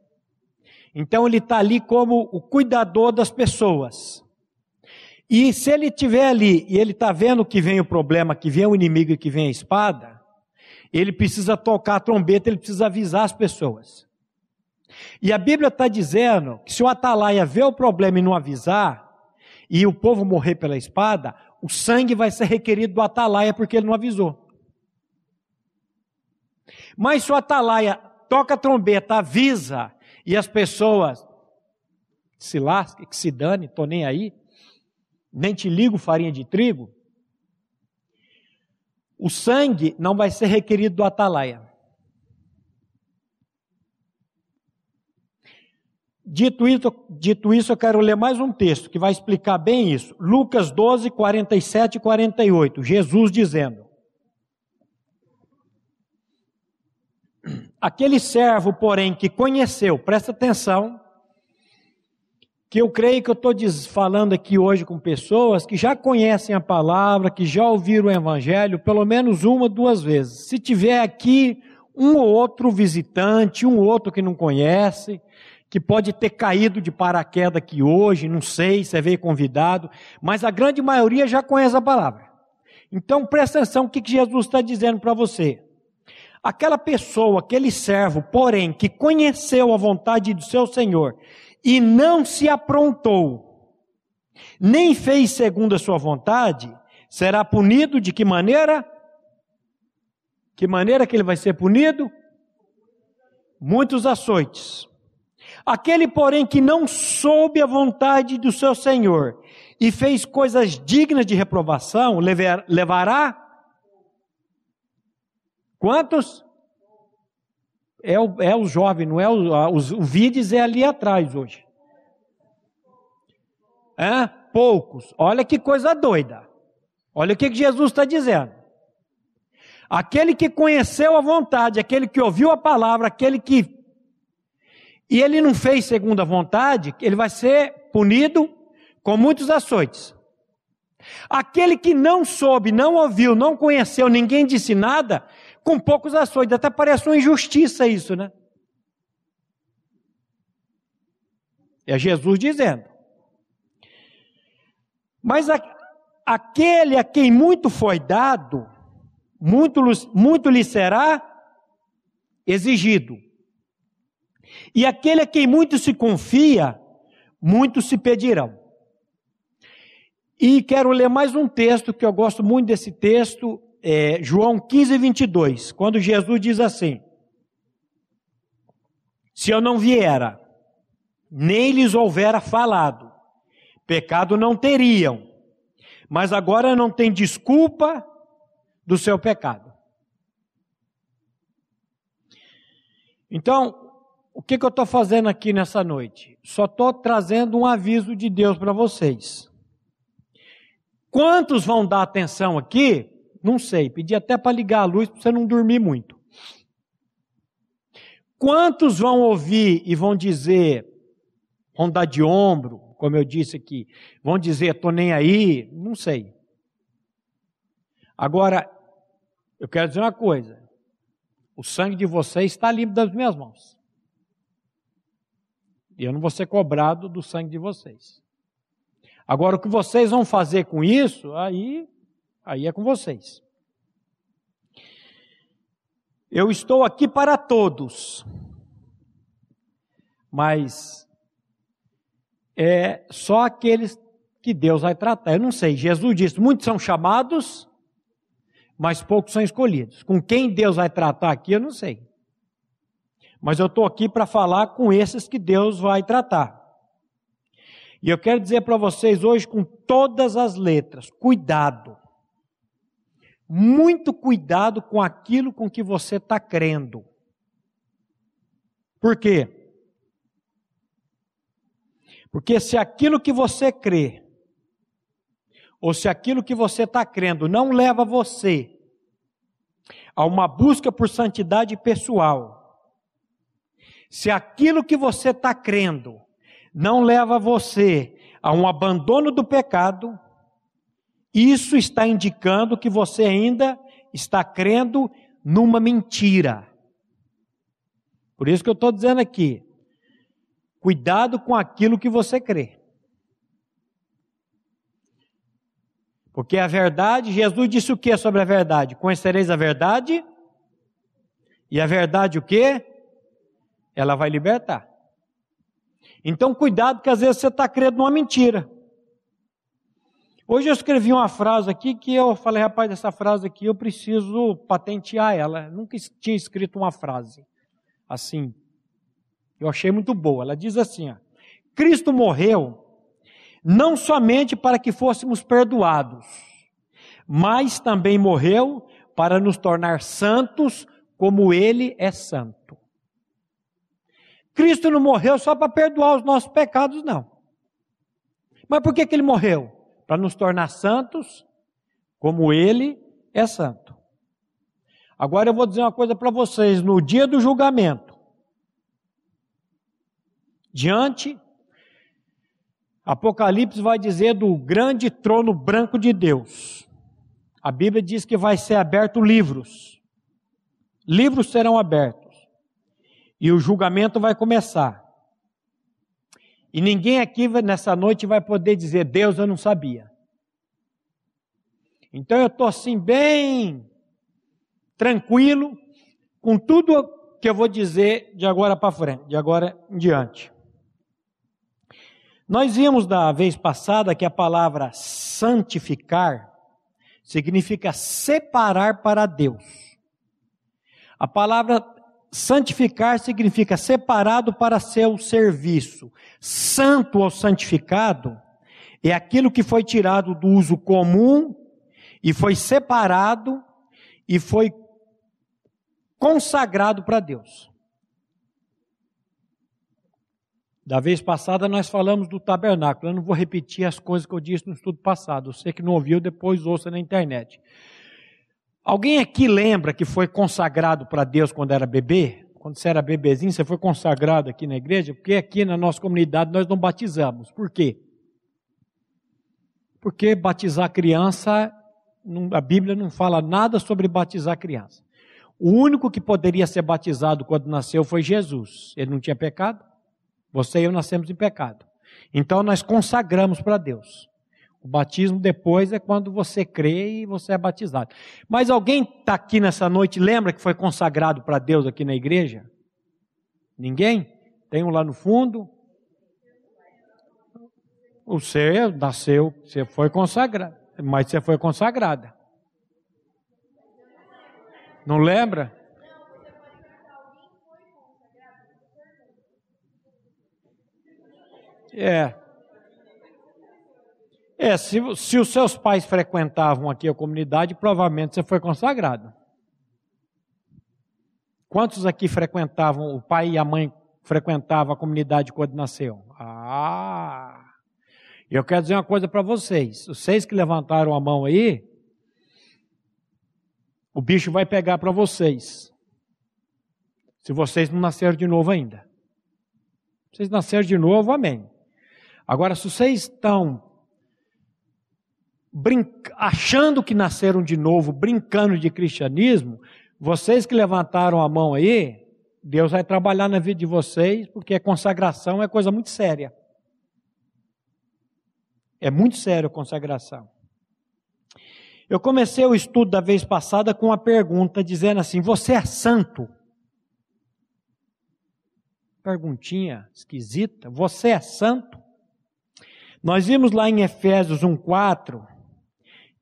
Então 0.94 1.26
ele 1.26 1.38
está 1.38 1.58
ali 1.58 1.80
como 1.80 2.28
o 2.32 2.40
cuidador 2.40 3.10
das 3.10 3.32
pessoas. 3.32 4.24
E 5.28 5.52
se 5.52 5.72
ele 5.72 5.86
estiver 5.86 6.28
ali 6.28 6.64
e 6.68 6.78
ele 6.78 6.92
está 6.92 7.10
vendo 7.10 7.44
que 7.44 7.60
vem 7.60 7.80
o 7.80 7.84
problema, 7.84 8.36
que 8.36 8.48
vem 8.48 8.64
o 8.64 8.76
inimigo 8.76 9.10
e 9.10 9.16
que 9.16 9.28
vem 9.28 9.48
a 9.48 9.50
espada, 9.50 10.20
ele 10.92 11.10
precisa 11.10 11.56
tocar 11.56 11.96
a 11.96 12.00
trombeta, 12.00 12.48
ele 12.48 12.58
precisa 12.58 12.86
avisar 12.86 13.24
as 13.24 13.32
pessoas. 13.32 14.06
E 15.20 15.32
a 15.32 15.36
Bíblia 15.36 15.66
está 15.66 15.88
dizendo 15.88 16.60
que 16.64 16.72
se 16.72 16.80
o 16.80 16.86
atalaia 16.86 17.44
vê 17.44 17.64
o 17.64 17.72
problema 17.72 18.20
e 18.20 18.22
não 18.22 18.34
avisar, 18.34 19.04
e 19.68 19.84
o 19.84 19.92
povo 19.92 20.24
morrer 20.24 20.54
pela 20.54 20.76
espada, 20.76 21.34
o 21.60 21.68
sangue 21.68 22.14
vai 22.14 22.30
ser 22.30 22.44
requerido 22.44 22.94
do 22.94 23.02
atalaia 23.02 23.52
porque 23.52 23.76
ele 23.76 23.86
não 23.86 23.94
avisou. 23.94 24.46
Mas 26.96 27.24
se 27.24 27.32
o 27.32 27.34
atalaia 27.34 28.07
toca 28.28 28.54
a 28.54 28.56
trombeta, 28.56 29.16
avisa, 29.16 29.92
e 30.24 30.36
as 30.36 30.46
pessoas 30.46 31.26
se 32.38 32.58
lasquem, 32.58 33.06
que 33.06 33.16
se 33.16 33.30
dane, 33.30 33.66
estou 33.66 33.86
nem 33.86 34.04
aí, 34.04 34.32
nem 35.32 35.54
te 35.54 35.68
ligo 35.68 35.98
farinha 35.98 36.30
de 36.30 36.44
trigo, 36.44 36.90
o 39.18 39.28
sangue 39.28 39.96
não 39.98 40.16
vai 40.16 40.30
ser 40.30 40.46
requerido 40.46 40.96
do 40.96 41.04
atalaia. 41.04 41.66
Dito 46.24 46.68
isso, 46.68 46.94
dito 47.08 47.54
isso, 47.54 47.72
eu 47.72 47.76
quero 47.76 48.00
ler 48.00 48.14
mais 48.14 48.38
um 48.38 48.52
texto 48.52 48.90
que 48.90 48.98
vai 48.98 49.10
explicar 49.10 49.56
bem 49.56 49.90
isso. 49.90 50.14
Lucas 50.20 50.70
12, 50.70 51.10
47 51.10 51.96
e 51.96 52.00
48. 52.00 52.82
Jesus 52.82 53.32
dizendo: 53.32 53.87
Aquele 57.80 58.18
servo, 58.18 58.72
porém, 58.72 59.14
que 59.14 59.28
conheceu, 59.28 59.98
presta 59.98 60.32
atenção, 60.32 61.00
que 62.68 62.80
eu 62.82 62.90
creio 62.90 63.22
que 63.22 63.30
eu 63.30 63.34
estou 63.34 63.54
falando 63.88 64.32
aqui 64.32 64.58
hoje 64.58 64.84
com 64.84 64.98
pessoas 64.98 65.64
que 65.64 65.76
já 65.76 65.96
conhecem 65.96 66.54
a 66.54 66.60
palavra, 66.60 67.30
que 67.30 67.46
já 67.46 67.64
ouviram 67.64 68.08
o 68.08 68.10
evangelho 68.10 68.78
pelo 68.78 69.04
menos 69.04 69.44
uma, 69.44 69.68
duas 69.68 70.02
vezes. 70.02 70.48
Se 70.48 70.58
tiver 70.58 71.00
aqui 71.00 71.62
um 71.96 72.16
ou 72.16 72.26
outro 72.26 72.70
visitante, 72.70 73.64
um 73.64 73.78
ou 73.78 73.84
outro 73.84 74.12
que 74.12 74.20
não 74.20 74.34
conhece, 74.34 75.20
que 75.70 75.80
pode 75.80 76.12
ter 76.12 76.30
caído 76.30 76.80
de 76.80 76.90
paraquedas 76.90 77.56
aqui 77.56 77.82
hoje, 77.82 78.28
não 78.28 78.42
sei, 78.42 78.84
você 78.84 79.00
veio 79.00 79.18
convidado, 79.18 79.88
mas 80.20 80.44
a 80.44 80.50
grande 80.50 80.82
maioria 80.82 81.26
já 81.26 81.42
conhece 81.42 81.76
a 81.76 81.80
palavra. 81.80 82.28
Então 82.90 83.24
presta 83.24 83.60
atenção 83.60 83.84
o 83.84 83.88
que 83.88 84.02
Jesus 84.04 84.46
está 84.46 84.60
dizendo 84.60 84.98
para 84.98 85.14
você. 85.14 85.62
Aquela 86.42 86.78
pessoa, 86.78 87.40
aquele 87.40 87.70
servo, 87.70 88.22
porém, 88.22 88.72
que 88.72 88.88
conheceu 88.88 89.72
a 89.72 89.76
vontade 89.76 90.32
do 90.32 90.42
seu 90.42 90.66
Senhor 90.66 91.16
e 91.64 91.80
não 91.80 92.24
se 92.24 92.48
aprontou, 92.48 93.74
nem 94.60 94.94
fez 94.94 95.32
segundo 95.32 95.74
a 95.74 95.78
sua 95.78 95.98
vontade, 95.98 96.72
será 97.10 97.44
punido 97.44 98.00
de 98.00 98.12
que 98.12 98.24
maneira? 98.24 98.84
Que 100.54 100.66
maneira 100.66 101.06
que 101.06 101.16
ele 101.16 101.22
vai 101.22 101.36
ser 101.36 101.54
punido? 101.54 102.10
Muitos 103.60 104.06
açoites. 104.06 104.88
Aquele, 105.64 106.06
porém, 106.06 106.46
que 106.46 106.60
não 106.60 106.86
soube 106.86 107.60
a 107.60 107.66
vontade 107.66 108.38
do 108.38 108.52
seu 108.52 108.74
Senhor 108.74 109.40
e 109.80 109.90
fez 109.90 110.24
coisas 110.24 110.78
dignas 110.84 111.26
de 111.26 111.34
reprovação, 111.34 112.18
levará 112.18 113.47
quantos? 115.78 116.44
É 118.02 118.18
o, 118.18 118.40
é 118.40 118.54
o 118.54 118.64
jovem, 118.64 119.06
não 119.06 119.20
é 119.20 119.28
o, 119.28 119.74
o 119.74 120.02
Vides 120.02 120.52
é 120.52 120.60
ali 120.60 120.84
atrás 120.84 121.34
hoje. 121.34 121.66
É? 123.96 124.28
Poucos. 124.52 125.12
Olha 125.18 125.44
que 125.44 125.58
coisa 125.58 125.94
doida. 125.94 126.48
Olha 127.14 127.34
o 127.34 127.36
que 127.36 127.52
Jesus 127.52 127.90
está 127.90 128.04
dizendo. 128.04 128.52
Aquele 129.90 130.34
que 130.34 130.48
conheceu 130.48 131.16
a 131.16 131.20
vontade, 131.20 131.80
aquele 131.80 132.06
que 132.06 132.20
ouviu 132.20 132.50
a 132.50 132.56
palavra, 132.56 133.08
aquele 133.08 133.40
que. 133.40 133.76
E 135.10 135.20
ele 135.20 135.40
não 135.40 135.54
fez 135.54 135.86
segundo 135.86 136.20
a 136.20 136.24
vontade, 136.24 136.94
ele 137.00 137.16
vai 137.16 137.30
ser 137.30 137.72
punido 137.92 138.48
com 139.02 139.16
muitos 139.16 139.48
açoites. 139.48 140.14
Aquele 141.30 141.76
que 141.76 141.94
não 141.94 142.24
soube, 142.24 142.70
não 142.70 142.94
ouviu, 142.94 143.34
não 143.34 143.56
conheceu, 143.56 144.08
ninguém 144.08 144.44
disse 144.44 144.74
nada, 144.74 145.24
com 145.68 145.78
poucos 145.78 146.14
açoites. 146.14 146.54
Até 146.54 146.70
parece 146.70 147.06
uma 147.06 147.16
injustiça 147.18 147.86
isso, 147.86 148.16
né? 148.16 148.32
É 151.86 151.98
Jesus 151.98 152.38
dizendo. 152.38 152.84
Mas 155.22 155.50
a, 155.50 155.60
aquele 156.24 156.96
a 156.96 157.04
quem 157.04 157.30
muito 157.30 157.68
foi 157.68 158.00
dado, 158.00 158.66
muito, 159.38 159.82
muito 160.14 160.48
lhe 160.48 160.64
será 160.64 161.22
exigido. 162.46 163.18
E 164.74 164.86
aquele 164.86 165.20
a 165.20 165.26
quem 165.26 165.46
muito 165.46 165.76
se 165.76 165.92
confia, 165.92 166.80
muito 167.38 167.82
se 167.82 167.98
pedirão. 167.98 168.58
E 170.40 170.62
quero 170.62 170.90
ler 170.92 171.10
mais 171.10 171.34
um 171.34 171.46
texto 171.46 171.92
que 171.92 172.06
eu 172.06 172.12
gosto 172.12 172.42
muito 172.42 172.68
desse 172.68 172.90
texto, 172.90 173.62
é, 173.82 174.22
João 174.22 174.58
15, 174.58 174.98
22, 174.98 175.72
quando 175.72 176.00
Jesus 176.00 176.40
diz 176.40 176.60
assim: 176.60 177.00
Se 179.34 179.50
eu 179.50 179.60
não 179.60 179.78
viera, 179.78 180.40
nem 181.30 181.72
lhes 181.72 181.94
houvera 181.94 182.40
falado, 182.40 183.12
pecado 183.86 184.36
não 184.36 184.56
teriam, 184.56 185.30
mas 186.08 186.32
agora 186.32 186.74
não 186.74 186.90
tem 186.90 187.12
desculpa 187.12 188.06
do 188.86 188.96
seu 188.98 189.18
pecado. 189.18 189.72
Então, 193.30 193.92
o 194.32 194.42
que, 194.42 194.56
que 194.56 194.64
eu 194.64 194.70
estou 194.70 194.86
fazendo 194.86 195.28
aqui 195.28 195.52
nessa 195.52 195.84
noite? 195.84 196.38
Só 196.42 196.64
estou 196.64 196.92
trazendo 196.92 197.58
um 197.58 197.66
aviso 197.66 198.16
de 198.16 198.30
Deus 198.30 198.56
para 198.56 198.72
vocês. 198.72 199.50
Quantos 201.10 201.64
vão 201.64 201.86
dar 201.86 202.02
atenção 202.02 202.56
aqui 202.56 203.17
não 203.42 203.58
sei, 203.58 203.88
pedi 203.88 204.14
até 204.14 204.36
para 204.36 204.52
ligar 204.52 204.80
a 204.80 204.84
luz 204.84 205.08
para 205.08 205.20
você 205.20 205.32
não 205.32 205.46
dormir 205.46 205.78
muito. 205.78 206.18
Quantos 208.38 208.98
vão 208.98 209.20
ouvir 209.20 209.82
e 209.84 209.94
vão 209.94 210.14
dizer, 210.14 210.86
vão 211.76 211.90
dar 211.90 212.04
de 212.04 212.22
ombro, 212.22 212.78
como 212.96 213.16
eu 213.16 213.24
disse 213.24 213.56
aqui, 213.56 213.88
vão 214.22 214.38
dizer, 214.38 214.74
estou 214.74 214.92
nem 214.92 215.12
aí? 215.12 215.68
Não 215.72 215.94
sei. 215.94 216.34
Agora, 218.16 218.70
eu 219.58 219.68
quero 219.68 219.88
dizer 219.88 220.00
uma 220.00 220.12
coisa: 220.12 220.60
o 221.56 221.62
sangue 221.62 221.96
de 221.96 222.06
vocês 222.06 222.52
está 222.52 222.70
limpo 222.70 222.94
das 222.94 223.12
minhas 223.12 223.34
mãos. 223.34 223.78
E 225.96 226.04
eu 226.04 226.12
não 226.12 226.20
vou 226.20 226.30
ser 226.30 226.46
cobrado 226.46 227.08
do 227.08 227.22
sangue 227.22 227.50
de 227.50 227.58
vocês. 227.58 228.22
Agora, 229.26 229.56
o 229.56 229.58
que 229.58 229.68
vocês 229.68 230.10
vão 230.10 230.24
fazer 230.24 230.64
com 230.66 230.82
isso, 230.82 231.34
aí, 231.34 231.88
aí 232.48 232.66
é 232.66 232.72
com 232.72 232.82
vocês. 232.82 233.42
Eu 236.30 236.50
estou 236.50 236.82
aqui 236.82 237.06
para 237.06 237.36
todos, 237.36 238.24
mas 240.30 241.06
é 242.56 243.04
só 243.10 243.42
aqueles 243.42 244.00
que 244.40 244.54
Deus 244.54 244.80
vai 244.82 244.94
tratar. 244.94 245.34
Eu 245.34 245.40
não 245.40 245.52
sei, 245.52 245.76
Jesus 245.76 246.16
disse: 246.16 246.40
muitos 246.40 246.64
são 246.64 246.78
chamados, 246.78 247.68
mas 248.76 249.02
poucos 249.02 249.32
são 249.32 249.42
escolhidos. 249.42 250.02
Com 250.02 250.20
quem 250.20 250.50
Deus 250.50 250.76
vai 250.76 250.88
tratar 250.88 251.30
aqui, 251.30 251.52
eu 251.52 251.60
não 251.60 251.70
sei. 251.70 252.06
Mas 253.40 253.58
eu 253.58 253.66
estou 253.66 253.84
aqui 253.84 254.08
para 254.08 254.26
falar 254.26 254.68
com 254.68 254.92
esses 254.92 255.28
que 255.28 255.38
Deus 255.38 255.78
vai 255.78 256.02
tratar. 256.02 256.58
E 258.02 258.10
eu 258.10 258.18
quero 258.18 258.40
dizer 258.40 258.62
para 258.62 258.76
vocês 258.76 259.22
hoje, 259.22 259.46
com 259.46 259.62
todas 259.64 260.36
as 260.36 260.54
letras, 260.54 261.10
cuidado. 261.10 261.96
Muito 263.48 264.12
cuidado 264.12 264.82
com 264.82 265.00
aquilo 265.00 265.52
com 265.52 265.70
que 265.70 265.82
você 265.82 266.16
está 266.16 266.38
crendo. 266.38 267.04
Por 269.00 269.16
quê? 269.16 269.48
Porque 272.30 272.60
se 272.60 272.76
aquilo 272.76 273.18
que 273.18 273.32
você 273.32 273.72
crê, 273.72 274.22
ou 275.80 275.94
se 275.94 276.08
aquilo 276.08 276.42
que 276.42 276.54
você 276.54 276.82
está 276.82 277.06
crendo 277.06 277.48
não 277.48 277.70
leva 277.70 278.04
você 278.04 278.76
a 280.14 280.24
uma 280.26 280.46
busca 280.46 280.90
por 280.90 281.08
santidade 281.08 281.76
pessoal, 281.76 282.58
se 284.10 284.30
aquilo 284.30 284.84
que 284.84 284.96
você 284.96 285.30
está 285.30 285.54
crendo 285.54 286.20
não 286.74 287.02
leva 287.02 287.38
você 287.38 288.16
a 288.42 288.52
um 288.52 288.66
abandono 288.66 289.30
do 289.30 289.44
pecado, 289.44 290.18
isso 291.32 291.76
está 291.76 292.06
indicando 292.06 292.76
que 292.76 292.88
você 292.88 293.24
ainda 293.24 293.78
está 294.12 294.42
crendo 294.42 295.10
numa 295.44 295.78
mentira. 295.78 296.66
Por 298.36 298.48
isso 298.48 298.62
que 298.62 298.70
eu 298.70 298.74
estou 298.74 298.92
dizendo 298.92 299.20
aqui: 299.20 299.62
cuidado 300.80 301.38
com 301.38 301.54
aquilo 301.54 301.98
que 301.98 302.08
você 302.08 302.40
crê. 302.40 302.78
Porque 306.32 306.56
a 306.56 306.68
verdade, 306.68 307.32
Jesus 307.32 307.68
disse 307.68 307.92
o 307.92 307.96
que 307.96 308.16
sobre 308.16 308.40
a 308.40 308.44
verdade? 308.44 308.94
Conhecereis 308.94 309.50
a 309.50 309.56
verdade? 309.56 310.24
E 311.70 311.80
a 311.80 311.86
verdade 311.86 312.38
o 312.38 312.42
que? 312.42 312.84
ela 313.98 314.14
vai 314.14 314.30
libertar. 314.30 314.88
Então, 316.24 316.54
cuidado, 316.54 317.02
que 317.02 317.10
às 317.10 317.20
vezes 317.20 317.38
você 317.38 317.48
está 317.48 317.68
crendo 317.68 317.98
numa 317.98 318.12
mentira. 318.12 318.70
Hoje 320.50 320.66
eu 320.66 320.72
escrevi 320.72 321.12
uma 321.12 321.28
frase 321.28 321.68
aqui 321.68 321.94
que 321.94 322.14
eu 322.14 322.34
falei, 322.34 322.62
rapaz, 322.62 322.90
essa 322.90 323.12
frase 323.12 323.46
aqui 323.46 323.66
eu 323.66 323.74
preciso 323.74 324.56
patentear 324.66 325.34
ela. 325.36 325.64
Eu 325.64 325.72
nunca 325.72 325.94
tinha 326.18 326.34
escrito 326.34 326.78
uma 326.78 326.90
frase 326.90 327.46
assim. 328.08 328.54
Eu 329.60 329.68
achei 329.68 329.90
muito 329.90 330.14
boa. 330.14 330.42
Ela 330.42 330.56
diz 330.56 330.78
assim: 330.78 331.10
ó, 331.10 331.16
Cristo 331.74 332.14
morreu 332.14 332.82
não 333.62 333.94
somente 333.94 334.56
para 334.56 334.78
que 334.78 334.90
fôssemos 334.90 335.42
perdoados, 335.42 336.26
mas 337.26 337.78
também 337.78 338.16
morreu 338.16 338.86
para 339.14 339.38
nos 339.38 339.58
tornar 339.58 340.00
santos 340.00 340.86
como 341.18 341.52
Ele 341.52 341.94
é 341.98 342.10
santo. 342.10 342.74
Cristo 344.54 344.90
não 344.90 344.98
morreu 344.98 345.38
só 345.38 345.54
para 345.54 345.68
perdoar 345.68 346.16
os 346.16 346.24
nossos 346.24 346.48
pecados, 346.48 347.02
não. 347.02 347.30
Mas 348.66 348.80
por 348.80 348.94
que, 348.94 349.06
que 349.06 349.14
ele 349.14 349.22
morreu? 349.22 349.77
Para 350.08 350.16
nos 350.16 350.34
tornar 350.34 350.68
santos, 350.68 351.46
como 352.18 352.52
ele 352.52 352.98
é 353.32 353.46
santo. 353.46 353.94
Agora 355.16 355.50
eu 355.50 355.54
vou 355.54 355.66
dizer 355.66 355.82
uma 355.82 355.92
coisa 355.92 356.16
para 356.16 356.30
vocês: 356.30 356.82
no 356.82 357.00
dia 357.00 357.26
do 357.26 357.40
julgamento, 357.40 358.16
diante, 360.72 361.38
Apocalipse 363.04 363.80
vai 363.80 363.98
dizer 363.98 364.34
do 364.34 364.56
grande 364.56 365.10
trono 365.10 365.52
branco 365.52 365.98
de 365.98 366.12
Deus. 366.12 366.88
A 367.62 367.70
Bíblia 367.70 368.02
diz 368.02 368.24
que 368.24 368.36
vai 368.36 368.56
ser 368.56 368.76
aberto 368.76 369.20
livros. 369.20 370.00
Livros 371.06 371.50
serão 371.50 371.78
abertos 371.78 372.48
e 373.40 373.52
o 373.52 373.58
julgamento 373.58 374.18
vai 374.18 374.34
começar. 374.34 375.07
E 376.72 376.80
ninguém 376.80 377.20
aqui 377.20 377.48
nessa 377.62 377.96
noite 377.96 378.26
vai 378.26 378.40
poder 378.40 378.76
dizer, 378.76 379.04
Deus, 379.04 379.38
eu 379.38 379.46
não 379.46 379.56
sabia. 379.56 380.10
Então 382.12 382.38
eu 382.38 382.46
estou 382.46 382.66
assim, 382.66 382.98
bem 382.98 383.88
tranquilo, 384.96 385.78
com 386.40 386.58
tudo 386.58 387.08
que 387.40 387.48
eu 387.48 387.54
vou 387.54 387.68
dizer 387.68 388.32
de 388.34 388.46
agora 388.46 388.76
para 388.76 388.92
frente, 388.92 389.24
de 389.26 389.36
agora 389.36 389.78
em 389.90 389.98
diante. 389.98 390.52
Nós 392.48 392.76
vimos 392.76 393.06
da 393.06 393.30
vez 393.30 393.56
passada 393.56 394.14
que 394.14 394.24
a 394.24 394.30
palavra 394.30 394.90
santificar 394.92 396.52
significa 397.22 397.92
separar 397.92 399.02
para 399.02 399.26
Deus. 399.26 399.98
A 401.18 401.28
palavra 401.28 401.84
santificar 402.30 403.18
significa 403.18 403.76
separado 403.76 404.52
para 404.52 404.80
seu 404.80 405.16
serviço. 405.18 406.12
Santo 406.40 407.18
ou 407.20 407.30
santificado 407.30 408.40
é 409.02 409.12
aquilo 409.12 409.50
que 409.50 409.62
foi 409.62 409.82
tirado 409.82 410.34
do 410.34 410.48
uso 410.48 410.76
comum 410.76 411.54
e 412.22 412.32
foi 412.32 412.54
separado 412.54 413.62
e 414.28 414.38
foi 414.38 414.72
consagrado 416.18 417.02
para 417.02 417.20
Deus. 417.20 417.70
Da 420.84 421.00
vez 421.00 421.20
passada 421.20 421.68
nós 421.68 421.88
falamos 421.88 422.28
do 422.28 422.40
tabernáculo. 422.40 423.10
Eu 423.10 423.16
não 423.16 423.22
vou 423.22 423.34
repetir 423.34 423.84
as 423.84 423.98
coisas 423.98 424.24
que 424.24 424.34
eu 424.34 424.40
disse 424.40 424.66
no 424.66 424.72
estudo 424.72 424.98
passado. 424.98 425.52
Você 425.52 425.70
que 425.70 425.82
não 425.82 425.92
ouviu, 425.92 426.18
depois 426.18 426.64
ouça 426.64 426.90
na 426.90 426.98
internet. 426.98 427.60
Alguém 428.88 429.18
aqui 429.18 429.46
lembra 429.46 429.92
que 429.92 430.06
foi 430.06 430.26
consagrado 430.26 431.04
para 431.04 431.22
Deus 431.22 431.52
quando 431.52 431.72
era 431.72 431.84
bebê? 431.84 432.46
Quando 432.54 432.78
você 432.78 432.88
era 432.88 433.02
bebezinho, 433.02 433.52
você 433.52 433.62
foi 433.62 433.76
consagrado 433.76 434.48
aqui 434.48 434.66
na 434.66 434.76
igreja? 434.76 435.12
Porque 435.12 435.34
aqui 435.34 435.62
na 435.62 435.76
nossa 435.76 436.00
comunidade 436.00 436.50
nós 436.50 436.66
não 436.66 436.74
batizamos. 436.74 437.50
Por 437.50 437.68
quê? 437.68 438.00
Porque 440.00 440.34
batizar 440.34 440.90
criança, 440.90 441.70
a 442.50 442.60
Bíblia 442.62 442.96
não 442.96 443.10
fala 443.10 443.42
nada 443.42 443.78
sobre 443.78 444.08
batizar 444.08 444.58
criança. 444.58 445.02
O 445.58 445.70
único 445.70 446.10
que 446.10 446.18
poderia 446.18 446.66
ser 446.66 446.80
batizado 446.80 447.44
quando 447.44 447.66
nasceu 447.66 448.02
foi 448.04 448.22
Jesus. 448.22 448.94
Ele 448.96 449.10
não 449.10 449.20
tinha 449.20 449.36
pecado. 449.36 449.84
Você 450.50 450.80
e 450.80 450.84
eu 450.84 450.92
nascemos 450.92 451.28
em 451.28 451.34
pecado. 451.34 451.84
Então 452.32 452.62
nós 452.62 452.80
consagramos 452.80 453.60
para 453.60 453.76
Deus. 453.76 454.30
O 454.88 454.90
batismo 454.90 455.38
depois 455.38 455.92
é 455.92 455.98
quando 455.98 456.32
você 456.32 456.64
crê 456.64 457.20
e 457.20 457.26
você 457.26 457.52
é 457.52 457.58
batizado. 457.58 458.14
Mas 458.48 458.70
alguém 458.70 459.02
está 459.02 459.34
aqui 459.34 459.60
nessa 459.60 459.86
noite, 459.86 460.18
lembra 460.18 460.50
que 460.50 460.62
foi 460.62 460.72
consagrado 460.72 461.42
para 461.42 461.58
Deus 461.58 461.86
aqui 461.86 462.06
na 462.06 462.14
igreja? 462.14 462.64
Ninguém? 463.76 464.32
Tem 464.70 464.82
um 464.82 464.88
lá 464.88 465.04
no 465.04 465.12
fundo? 465.12 465.68
Você 468.24 468.90
nasceu, 468.92 469.52
você 469.62 469.84
foi 469.84 470.08
consagrado, 470.08 470.74
mas 471.02 471.26
você 471.26 471.38
foi 471.38 471.58
consagrada. 471.58 472.34
Não 475.04 475.18
lembra? 475.18 475.70
É. 481.92 482.47
É, 484.58 484.76
se, 484.76 485.00
se 485.14 485.38
os 485.38 485.48
seus 485.50 485.76
pais 485.76 486.04
frequentavam 486.04 486.90
aqui 486.90 487.08
a 487.08 487.14
comunidade, 487.14 487.76
provavelmente 487.76 488.34
você 488.34 488.42
foi 488.42 488.58
consagrado. 488.58 489.32
Quantos 491.68 492.04
aqui 492.04 492.26
frequentavam, 492.26 493.14
o 493.14 493.22
pai 493.22 493.50
e 493.50 493.58
a 493.58 493.64
mãe 493.64 493.92
frequentavam 494.22 494.92
a 494.92 494.96
comunidade 494.96 495.52
quando 495.52 495.74
nasceu? 495.74 496.24
Ah! 496.30 497.66
Eu 498.50 498.64
quero 498.64 498.82
dizer 498.82 498.94
uma 498.94 499.04
coisa 499.04 499.28
para 499.28 499.42
vocês. 499.42 500.06
Vocês 500.06 500.44
que 500.44 500.54
levantaram 500.54 501.14
a 501.14 501.20
mão 501.20 501.44
aí, 501.44 501.88
o 504.12 504.20
bicho 504.20 504.50
vai 504.50 504.66
pegar 504.66 504.98
para 504.98 505.12
vocês. 505.12 505.92
Se 507.42 507.52
vocês 507.52 507.90
não 507.90 508.00
nasceram 508.00 508.36
de 508.36 508.46
novo 508.46 508.72
ainda. 508.72 509.08
Vocês 510.32 510.48
nasceram 510.48 510.84
de 510.84 510.98
novo, 510.98 511.30
amém. 511.30 511.70
Agora, 512.46 512.74
se 512.74 512.90
vocês 512.90 513.22
estão 513.22 513.87
achando 516.36 517.02
que 517.02 517.14
nasceram 517.14 517.62
de 517.62 517.76
novo, 517.76 518.12
brincando 518.12 518.78
de 518.78 518.90
cristianismo, 518.90 519.80
vocês 520.18 520.66
que 520.66 520.74
levantaram 520.74 521.40
a 521.40 521.48
mão 521.48 521.74
aí, 521.74 522.26
Deus 522.62 522.92
vai 522.92 523.04
trabalhar 523.04 523.48
na 523.48 523.58
vida 523.58 523.78
de 523.78 523.86
vocês, 523.86 524.46
porque 524.48 524.74
a 524.74 524.80
consagração 524.80 525.62
é 525.62 525.68
coisa 525.68 525.90
muito 525.90 526.10
séria. 526.10 526.52
É 529.00 529.10
muito 529.10 529.36
sério 529.36 529.68
a 529.68 529.70
consagração. 529.70 530.48
Eu 532.10 532.18
comecei 532.18 532.64
o 532.64 532.74
estudo 532.74 533.10
da 533.10 533.20
vez 533.20 533.44
passada 533.44 533.94
com 533.94 534.06
uma 534.06 534.18
pergunta 534.18 534.82
dizendo 534.82 535.20
assim: 535.20 535.40
Você 535.40 535.74
é 535.74 535.84
santo? 535.84 536.48
Perguntinha 539.22 540.08
esquisita. 540.12 540.88
Você 540.90 541.28
é 541.28 541.40
santo? 541.40 541.98
Nós 543.22 543.46
vimos 543.46 543.72
lá 543.72 543.90
em 543.90 544.00
Efésios 544.00 544.62
1,4 544.62 545.57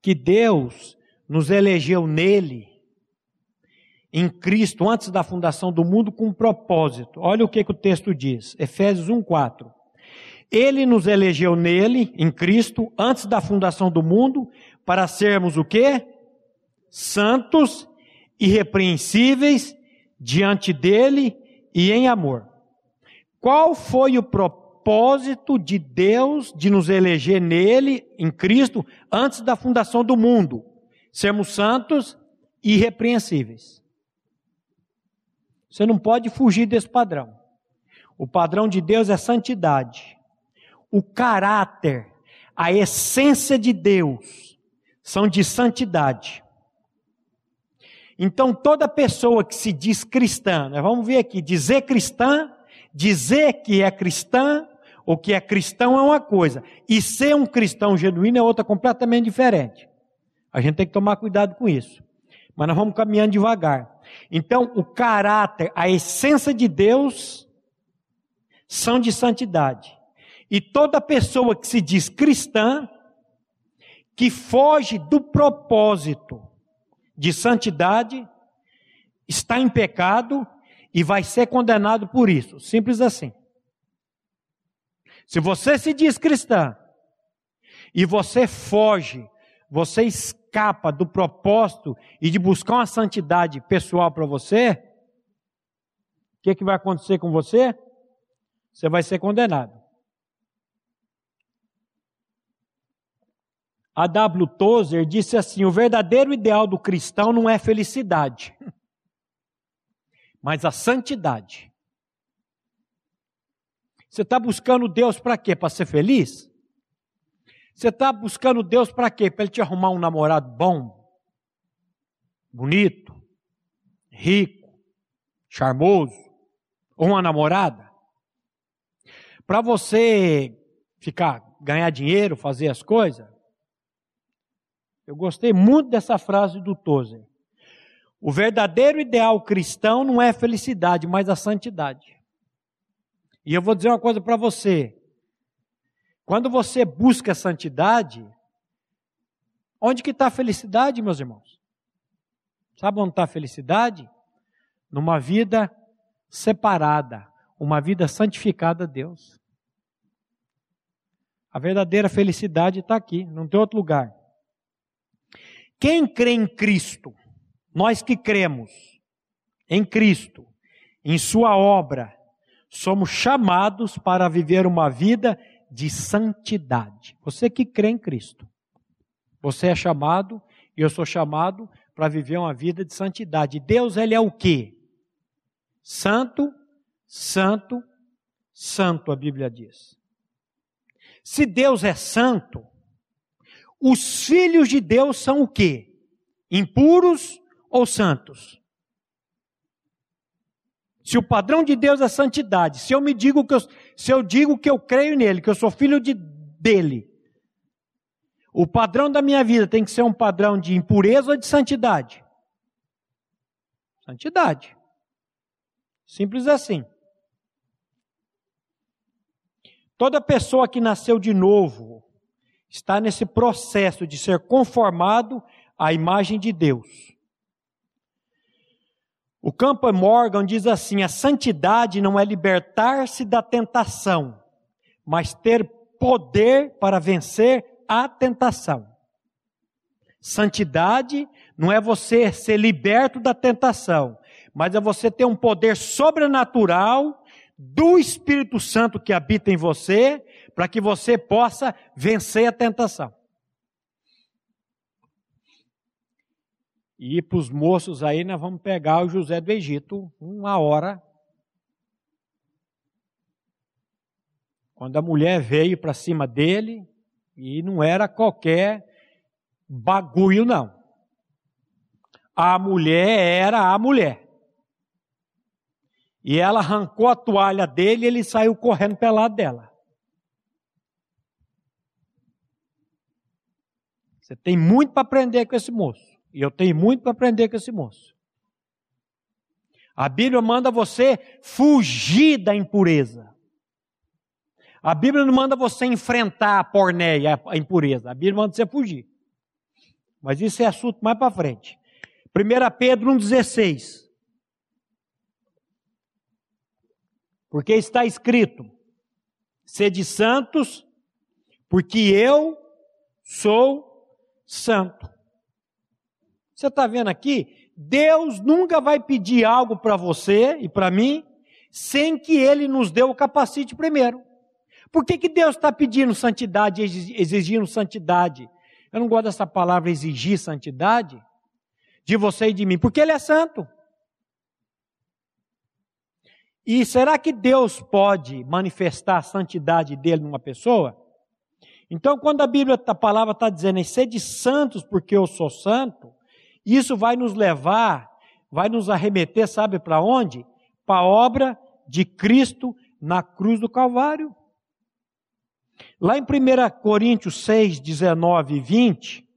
que 0.06 0.14
Deus 0.14 0.96
nos 1.28 1.50
elegeu 1.50 2.06
nele, 2.06 2.68
em 4.12 4.28
Cristo, 4.28 4.88
antes 4.88 5.10
da 5.10 5.24
fundação 5.24 5.72
do 5.72 5.84
mundo, 5.84 6.12
com 6.12 6.26
um 6.26 6.32
propósito. 6.32 7.18
Olha 7.20 7.44
o 7.44 7.48
que, 7.48 7.64
que 7.64 7.72
o 7.72 7.74
texto 7.74 8.14
diz, 8.14 8.54
Efésios 8.56 9.08
1,4. 9.08 9.68
Ele 10.48 10.86
nos 10.86 11.08
elegeu 11.08 11.56
nele, 11.56 12.14
em 12.16 12.30
Cristo, 12.30 12.92
antes 12.96 13.26
da 13.26 13.40
fundação 13.40 13.90
do 13.90 14.00
mundo, 14.00 14.48
para 14.84 15.08
sermos 15.08 15.56
o 15.56 15.64
quê? 15.64 16.06
Santos, 16.88 17.88
irrepreensíveis 18.38 19.76
diante 20.20 20.72
dele 20.72 21.36
e 21.74 21.90
em 21.90 22.06
amor. 22.06 22.46
Qual 23.40 23.74
foi 23.74 24.16
o 24.16 24.22
propósito 24.22 24.65
de 25.58 25.78
Deus 25.78 26.52
de 26.54 26.70
nos 26.70 26.88
eleger 26.88 27.40
nele, 27.40 28.06
em 28.18 28.30
Cristo, 28.30 28.84
antes 29.10 29.40
da 29.40 29.56
fundação 29.56 30.04
do 30.04 30.16
mundo? 30.16 30.64
Sermos 31.12 31.48
santos 31.48 32.16
e 32.62 32.74
irrepreensíveis. 32.74 33.82
Você 35.70 35.84
não 35.86 35.98
pode 35.98 36.30
fugir 36.30 36.66
desse 36.66 36.88
padrão. 36.88 37.34
O 38.16 38.26
padrão 38.26 38.68
de 38.68 38.80
Deus 38.80 39.10
é 39.10 39.16
santidade 39.16 40.16
o 40.90 41.02
caráter, 41.02 42.06
a 42.54 42.72
essência 42.72 43.58
de 43.58 43.72
Deus 43.72 44.58
são 45.02 45.28
de 45.28 45.44
santidade. 45.44 46.42
Então, 48.18 48.54
toda 48.54 48.88
pessoa 48.88 49.44
que 49.44 49.54
se 49.54 49.72
diz 49.72 50.02
cristã, 50.02 50.70
nós 50.70 50.82
vamos 50.82 51.06
ver 51.06 51.18
aqui, 51.18 51.42
dizer 51.42 51.82
cristã, 51.82 52.50
dizer 52.94 53.62
que 53.62 53.82
é 53.82 53.90
cristã 53.90 54.66
ou 55.06 55.16
que 55.16 55.32
é 55.32 55.40
cristão 55.40 55.96
é 55.96 56.02
uma 56.02 56.20
coisa, 56.20 56.64
e 56.88 57.00
ser 57.00 57.34
um 57.36 57.46
cristão 57.46 57.96
genuíno 57.96 58.38
é 58.38 58.42
outra 58.42 58.64
completamente 58.64 59.24
diferente. 59.24 59.88
A 60.52 60.60
gente 60.60 60.74
tem 60.74 60.86
que 60.86 60.92
tomar 60.92 61.16
cuidado 61.16 61.54
com 61.54 61.68
isso. 61.68 62.02
Mas 62.56 62.66
nós 62.66 62.76
vamos 62.76 62.94
caminhando 62.94 63.30
devagar. 63.30 64.00
Então, 64.30 64.72
o 64.74 64.82
caráter, 64.82 65.70
a 65.76 65.88
essência 65.88 66.52
de 66.52 66.66
Deus 66.66 67.46
são 68.66 68.98
de 68.98 69.12
santidade. 69.12 69.96
E 70.50 70.60
toda 70.60 71.00
pessoa 71.00 71.54
que 71.54 71.66
se 71.66 71.80
diz 71.80 72.08
cristã, 72.08 72.88
que 74.16 74.30
foge 74.30 74.98
do 74.98 75.20
propósito 75.20 76.42
de 77.16 77.32
santidade, 77.32 78.26
está 79.28 79.60
em 79.60 79.68
pecado 79.68 80.46
e 80.92 81.02
vai 81.02 81.22
ser 81.22 81.46
condenado 81.46 82.08
por 82.08 82.28
isso. 82.28 82.58
Simples 82.58 83.00
assim. 83.00 83.32
Se 85.26 85.40
você 85.40 85.76
se 85.76 85.92
diz 85.92 86.16
cristã 86.16 86.76
e 87.92 88.06
você 88.06 88.46
foge, 88.46 89.28
você 89.68 90.04
escapa 90.04 90.92
do 90.92 91.04
propósito 91.04 91.96
e 92.20 92.30
de 92.30 92.38
buscar 92.38 92.74
uma 92.74 92.86
santidade 92.86 93.60
pessoal 93.62 94.10
para 94.10 94.24
você, 94.24 94.82
o 96.38 96.42
que, 96.42 96.54
que 96.54 96.64
vai 96.64 96.76
acontecer 96.76 97.18
com 97.18 97.32
você? 97.32 97.76
Você 98.72 98.88
vai 98.88 99.02
ser 99.02 99.18
condenado. 99.18 99.76
A 103.96 104.06
W. 104.06 104.46
Tozer 104.46 105.06
disse 105.06 105.36
assim: 105.36 105.64
o 105.64 105.70
verdadeiro 105.70 106.32
ideal 106.32 106.66
do 106.66 106.78
cristão 106.78 107.32
não 107.32 107.48
é 107.48 107.58
felicidade, 107.58 108.54
mas 110.40 110.64
a 110.64 110.70
santidade. 110.70 111.72
Você 114.08 114.22
está 114.22 114.38
buscando 114.38 114.88
Deus 114.88 115.18
para 115.18 115.36
quê? 115.36 115.54
Para 115.54 115.68
ser 115.68 115.86
feliz? 115.86 116.50
Você 117.74 117.88
está 117.88 118.12
buscando 118.12 118.62
Deus 118.62 118.90
para 118.90 119.10
quê? 119.10 119.30
Para 119.30 119.44
Ele 119.44 119.52
te 119.52 119.60
arrumar 119.60 119.90
um 119.90 119.98
namorado 119.98 120.50
bom, 120.50 121.06
bonito, 122.50 123.14
rico, 124.10 124.80
charmoso, 125.48 126.14
ou 126.96 127.08
uma 127.08 127.20
namorada? 127.20 127.90
Para 129.46 129.60
você 129.60 130.58
ficar, 130.98 131.42
ganhar 131.60 131.90
dinheiro, 131.90 132.34
fazer 132.34 132.68
as 132.68 132.82
coisas? 132.82 133.28
Eu 135.06 135.14
gostei 135.14 135.52
muito 135.52 135.90
dessa 135.90 136.18
frase 136.18 136.60
do 136.60 136.74
Tozer. 136.74 137.24
O 138.20 138.32
verdadeiro 138.32 138.98
ideal 138.98 139.40
cristão 139.42 140.02
não 140.02 140.20
é 140.20 140.30
a 140.30 140.34
felicidade, 140.34 141.06
mas 141.06 141.28
a 141.28 141.36
santidade. 141.36 142.15
E 143.46 143.54
eu 143.54 143.62
vou 143.62 143.76
dizer 143.76 143.88
uma 143.88 143.98
coisa 143.98 144.20
para 144.20 144.36
você. 144.36 145.00
Quando 146.24 146.50
você 146.50 146.84
busca 146.84 147.30
a 147.30 147.34
santidade, 147.34 148.26
onde 149.80 150.02
que 150.02 150.10
está 150.10 150.26
a 150.26 150.30
felicidade, 150.30 151.00
meus 151.00 151.20
irmãos? 151.20 151.60
Sabe 152.76 152.98
onde 152.98 153.10
está 153.10 153.22
a 153.22 153.28
felicidade? 153.28 154.10
Numa 154.90 155.20
vida 155.20 155.70
separada, 156.28 157.28
uma 157.56 157.80
vida 157.80 158.08
santificada 158.08 158.82
a 158.82 158.86
Deus. 158.88 159.40
A 161.52 161.60
verdadeira 161.60 162.08
felicidade 162.08 162.80
está 162.80 162.96
aqui, 162.96 163.24
não 163.24 163.46
tem 163.46 163.60
outro 163.60 163.78
lugar. 163.78 164.12
Quem 165.78 166.04
crê 166.04 166.32
em 166.32 166.48
Cristo, 166.48 167.14
nós 167.72 168.02
que 168.02 168.16
cremos 168.16 169.00
em 169.68 169.84
Cristo, 169.84 170.44
em 171.04 171.16
Sua 171.16 171.56
obra, 171.56 172.16
somos 172.68 173.10
chamados 173.10 173.96
para 173.98 174.28
viver 174.28 174.66
uma 174.66 174.88
vida 174.88 175.38
de 175.70 175.88
santidade. 175.90 177.16
Você 177.22 177.48
que 177.48 177.64
crê 177.64 177.88
em 177.88 177.98
Cristo, 177.98 178.48
você 179.40 179.68
é 179.68 179.74
chamado 179.74 180.40
e 180.76 180.80
eu 180.80 180.90
sou 180.90 181.06
chamado 181.06 181.68
para 181.94 182.08
viver 182.08 182.38
uma 182.38 182.52
vida 182.52 182.84
de 182.84 182.92
santidade. 182.92 183.60
Deus, 183.60 183.96
Ele 183.96 184.14
é 184.14 184.20
o 184.20 184.30
que? 184.30 184.76
Santo, 185.82 186.52
santo, 187.06 187.82
santo, 188.52 189.10
a 189.10 189.16
Bíblia 189.16 189.48
diz. 189.48 189.96
Se 191.22 191.46
Deus 191.46 191.84
é 191.84 191.94
santo, 191.94 192.66
os 193.80 194.26
filhos 194.26 194.68
de 194.68 194.80
Deus 194.80 195.16
são 195.16 195.42
o 195.42 195.48
quê? 195.48 195.94
Impuros 196.50 197.40
ou 197.70 197.86
santos? 197.86 198.60
Se 201.06 201.16
o 201.16 201.22
padrão 201.22 201.62
de 201.62 201.76
Deus 201.76 202.00
é 202.00 202.08
santidade, 202.08 202.80
se 202.80 202.92
eu 202.92 203.00
me 203.00 203.14
digo 203.14 203.46
que 203.46 203.54
eu, 203.54 203.60
se 203.96 204.10
eu 204.10 204.24
digo 204.24 204.58
que 204.58 204.68
eu 204.68 204.76
creio 204.76 205.16
nele, 205.16 205.40
que 205.40 205.48
eu 205.48 205.54
sou 205.54 205.70
filho 205.70 206.00
de, 206.00 206.14
dele, 206.14 207.08
o 208.52 208.66
padrão 208.66 209.08
da 209.08 209.22
minha 209.22 209.44
vida 209.44 209.68
tem 209.68 209.84
que 209.84 209.90
ser 209.92 210.02
um 210.02 210.12
padrão 210.12 210.58
de 210.58 210.74
impureza 210.74 211.30
ou 211.30 211.36
de 211.36 211.46
santidade? 211.46 212.24
Santidade. 214.04 214.76
Simples 216.04 216.48
assim. 216.48 216.84
Toda 219.96 220.20
pessoa 220.20 220.66
que 220.66 220.80
nasceu 220.80 221.20
de 221.20 221.32
novo, 221.32 222.02
está 222.68 223.00
nesse 223.00 223.24
processo 223.24 224.08
de 224.08 224.18
ser 224.18 224.40
conformado 224.40 225.40
à 225.78 225.92
imagem 225.92 226.40
de 226.40 226.52
Deus. 226.52 227.15
O 229.46 229.52
Campbell 229.52 229.92
Morgan 229.92 230.44
diz 230.44 230.66
assim: 230.66 231.04
a 231.04 231.08
santidade 231.08 232.00
não 232.00 232.18
é 232.18 232.24
libertar-se 232.24 233.24
da 233.24 233.40
tentação, 233.40 234.40
mas 235.04 235.34
ter 235.34 235.64
poder 236.00 236.70
para 236.80 236.98
vencer 236.98 237.64
a 237.86 238.08
tentação. 238.08 238.88
Santidade 240.20 241.28
não 241.56 241.70
é 241.70 241.80
você 241.80 242.32
ser 242.32 242.56
liberto 242.56 243.20
da 243.20 243.32
tentação, 243.32 244.18
mas 244.52 244.74
é 244.74 244.80
você 244.80 245.12
ter 245.12 245.24
um 245.24 245.36
poder 245.36 245.76
sobrenatural 245.76 247.24
do 247.56 247.96
Espírito 247.98 248.58
Santo 248.58 248.98
que 248.98 249.12
habita 249.12 249.52
em 249.52 249.56
você, 249.56 250.24
para 250.56 250.66
que 250.66 250.80
você 250.80 251.16
possa 251.16 251.72
vencer 251.94 252.48
a 252.48 252.52
tentação. 252.52 253.14
E 256.98 257.20
para 257.20 257.38
os 257.38 257.50
moços 257.50 258.02
aí, 258.02 258.24
nós 258.24 258.40
vamos 258.40 258.60
pegar 258.60 259.04
o 259.04 259.08
José 259.08 259.40
do 259.40 259.50
Egito, 259.50 260.10
uma 260.20 260.58
hora. 260.58 261.02
Quando 264.74 264.96
a 264.96 265.02
mulher 265.02 265.40
veio 265.40 265.76
para 265.76 265.92
cima 265.92 266.26
dele, 266.26 266.88
e 267.36 267.62
não 267.62 267.82
era 267.82 268.08
qualquer 268.08 268.86
bagulho, 269.68 270.44
não. 270.44 270.74
A 272.34 272.58
mulher 272.58 273.18
era 273.18 273.72
a 273.72 273.78
mulher. 273.78 274.26
E 276.24 276.38
ela 276.38 276.60
arrancou 276.60 277.08
a 277.08 277.14
toalha 277.16 277.66
dele 277.66 278.04
e 278.04 278.08
ele 278.08 278.24
saiu 278.24 278.56
correndo 278.56 278.96
pelado 278.96 279.36
dela. 279.36 279.72
Você 284.20 284.34
tem 284.34 284.56
muito 284.56 284.92
para 284.92 285.02
aprender 285.02 285.46
com 285.46 285.54
esse 285.54 285.70
moço. 285.70 286.15
E 286.36 286.42
eu 286.42 286.50
tenho 286.50 286.76
muito 286.76 287.02
para 287.02 287.12
aprender 287.12 287.48
com 287.48 287.56
esse 287.56 287.72
moço. 287.72 288.14
A 289.96 290.06
Bíblia 290.06 290.42
manda 290.42 290.70
você 290.70 291.18
fugir 291.40 292.36
da 292.36 292.54
impureza. 292.54 293.34
A 294.82 294.94
Bíblia 294.94 295.24
não 295.24 295.32
manda 295.32 295.56
você 295.56 295.86
enfrentar 295.86 296.58
a 296.58 296.64
pornéia, 296.64 297.40
a 297.46 297.56
impureza. 297.56 298.10
A 298.10 298.14
Bíblia 298.14 298.34
manda 298.34 298.54
você 298.54 298.66
fugir. 298.66 299.08
Mas 300.20 300.42
isso 300.42 300.62
é 300.62 300.66
assunto 300.66 300.98
mais 301.00 301.18
para 301.18 301.30
frente. 301.30 301.78
1 302.36 302.76
Pedro 302.78 303.12
1,16. 303.12 304.06
Porque 307.48 307.72
está 307.72 308.04
escrito: 308.04 308.70
sede 309.64 310.04
santos, 310.04 310.86
porque 311.66 311.98
eu 311.98 312.58
sou 313.22 314.06
santo. 314.44 315.15
Você 316.56 316.68
está 316.68 316.86
vendo 316.86 317.08
aqui? 317.08 317.70
Deus 317.76 318.40
nunca 318.40 318.80
vai 318.80 318.98
pedir 318.98 319.44
algo 319.44 319.76
para 319.76 319.94
você 319.94 320.56
e 320.56 320.70
para 320.70 320.90
mim 320.90 321.22
sem 321.70 322.18
que 322.18 322.38
Ele 322.38 322.66
nos 322.66 322.90
dê 322.90 323.02
o 323.02 323.14
capacite 323.14 323.76
primeiro. 323.76 324.22
Por 324.90 325.04
que, 325.04 325.18
que 325.18 325.28
Deus 325.28 325.54
está 325.54 325.70
pedindo 325.70 326.14
santidade, 326.14 326.82
exigindo 326.82 327.66
santidade? 327.66 328.48
Eu 328.90 329.00
não 329.00 329.08
gosto 329.08 329.24
dessa 329.24 329.46
palavra 329.46 329.90
exigir 329.90 330.38
santidade 330.38 331.22
de 332.02 332.16
você 332.16 332.48
e 332.48 332.54
de 332.54 332.64
mim, 332.64 332.78
porque 332.78 333.02
Ele 333.02 333.12
é 333.12 333.18
santo. 333.18 333.68
E 336.64 336.86
será 336.86 337.18
que 337.18 337.32
Deus 337.32 337.82
pode 337.82 338.42
manifestar 338.44 339.18
a 339.18 339.22
santidade 339.22 339.94
dele 339.94 340.22
numa 340.22 340.38
pessoa? 340.38 340.96
Então, 341.90 342.18
quando 342.18 342.40
a 342.40 342.46
Bíblia, 342.46 342.80
a 342.86 342.94
palavra 342.94 343.32
está 343.32 343.50
dizendo, 343.50 343.84
sede 343.84 344.18
santos 344.18 344.82
porque 344.82 345.14
eu 345.14 345.26
sou 345.26 345.50
santo, 345.50 346.15
isso 346.74 346.96
vai 346.96 347.14
nos 347.14 347.34
levar, 347.34 348.10
vai 348.50 348.68
nos 348.68 348.90
arremeter, 348.90 349.46
sabe 349.46 349.78
para 349.78 350.00
onde? 350.00 350.44
Para 350.84 351.00
a 351.00 351.04
obra 351.04 351.58
de 351.86 352.04
Cristo 352.04 352.74
na 353.00 353.22
cruz 353.22 353.60
do 353.60 353.68
Calvário. 353.68 354.34
Lá 356.00 356.18
em 356.18 356.22
1 356.22 356.26
Coríntios 356.82 357.44
6, 357.44 357.78
19 357.78 358.56
e 358.56 358.60
20, 358.60 359.28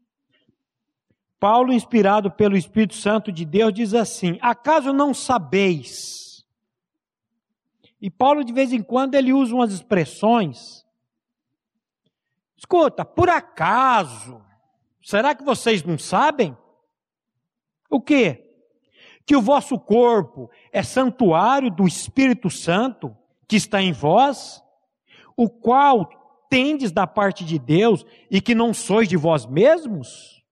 Paulo, 1.40 1.72
inspirado 1.72 2.32
pelo 2.32 2.58
Espírito 2.58 2.96
Santo 2.96 3.32
de 3.32 3.46
Deus, 3.46 3.74
diz 3.74 3.94
assim: 3.94 4.38
Acaso 4.42 4.92
não 4.92 5.14
sabeis? 5.14 6.44
E 8.02 8.10
Paulo, 8.10 8.44
de 8.44 8.52
vez 8.52 8.74
em 8.74 8.82
quando, 8.82 9.16
ele 9.16 9.34
usa 9.34 9.54
umas 9.54 9.74
expressões. 9.74 10.86
Escuta, 12.58 13.06
por 13.06 13.30
acaso, 13.30 14.42
será 15.02 15.34
que 15.36 15.44
vocês 15.44 15.84
não 15.84 15.98
sabem? 15.98 16.58
O 17.90 18.00
que? 18.00 18.46
Que 19.26 19.36
o 19.36 19.42
vosso 19.42 19.80
corpo 19.80 20.50
é 20.72 20.84
santuário 20.84 21.72
do 21.72 21.88
Espírito 21.88 22.50
Santo 22.50 23.16
que 23.48 23.56
está 23.56 23.82
em 23.82 23.92
vós, 23.92 24.64
o 25.36 25.50
qual 25.50 26.08
tendes 26.50 26.92
da 26.92 27.08
parte 27.08 27.44
de 27.44 27.58
Deus 27.58 28.06
e 28.30 28.40
que 28.40 28.54
não 28.54 28.74
sois 28.74 29.08
de 29.08 29.18
vós 29.18 29.46
mesmos? 29.46 30.44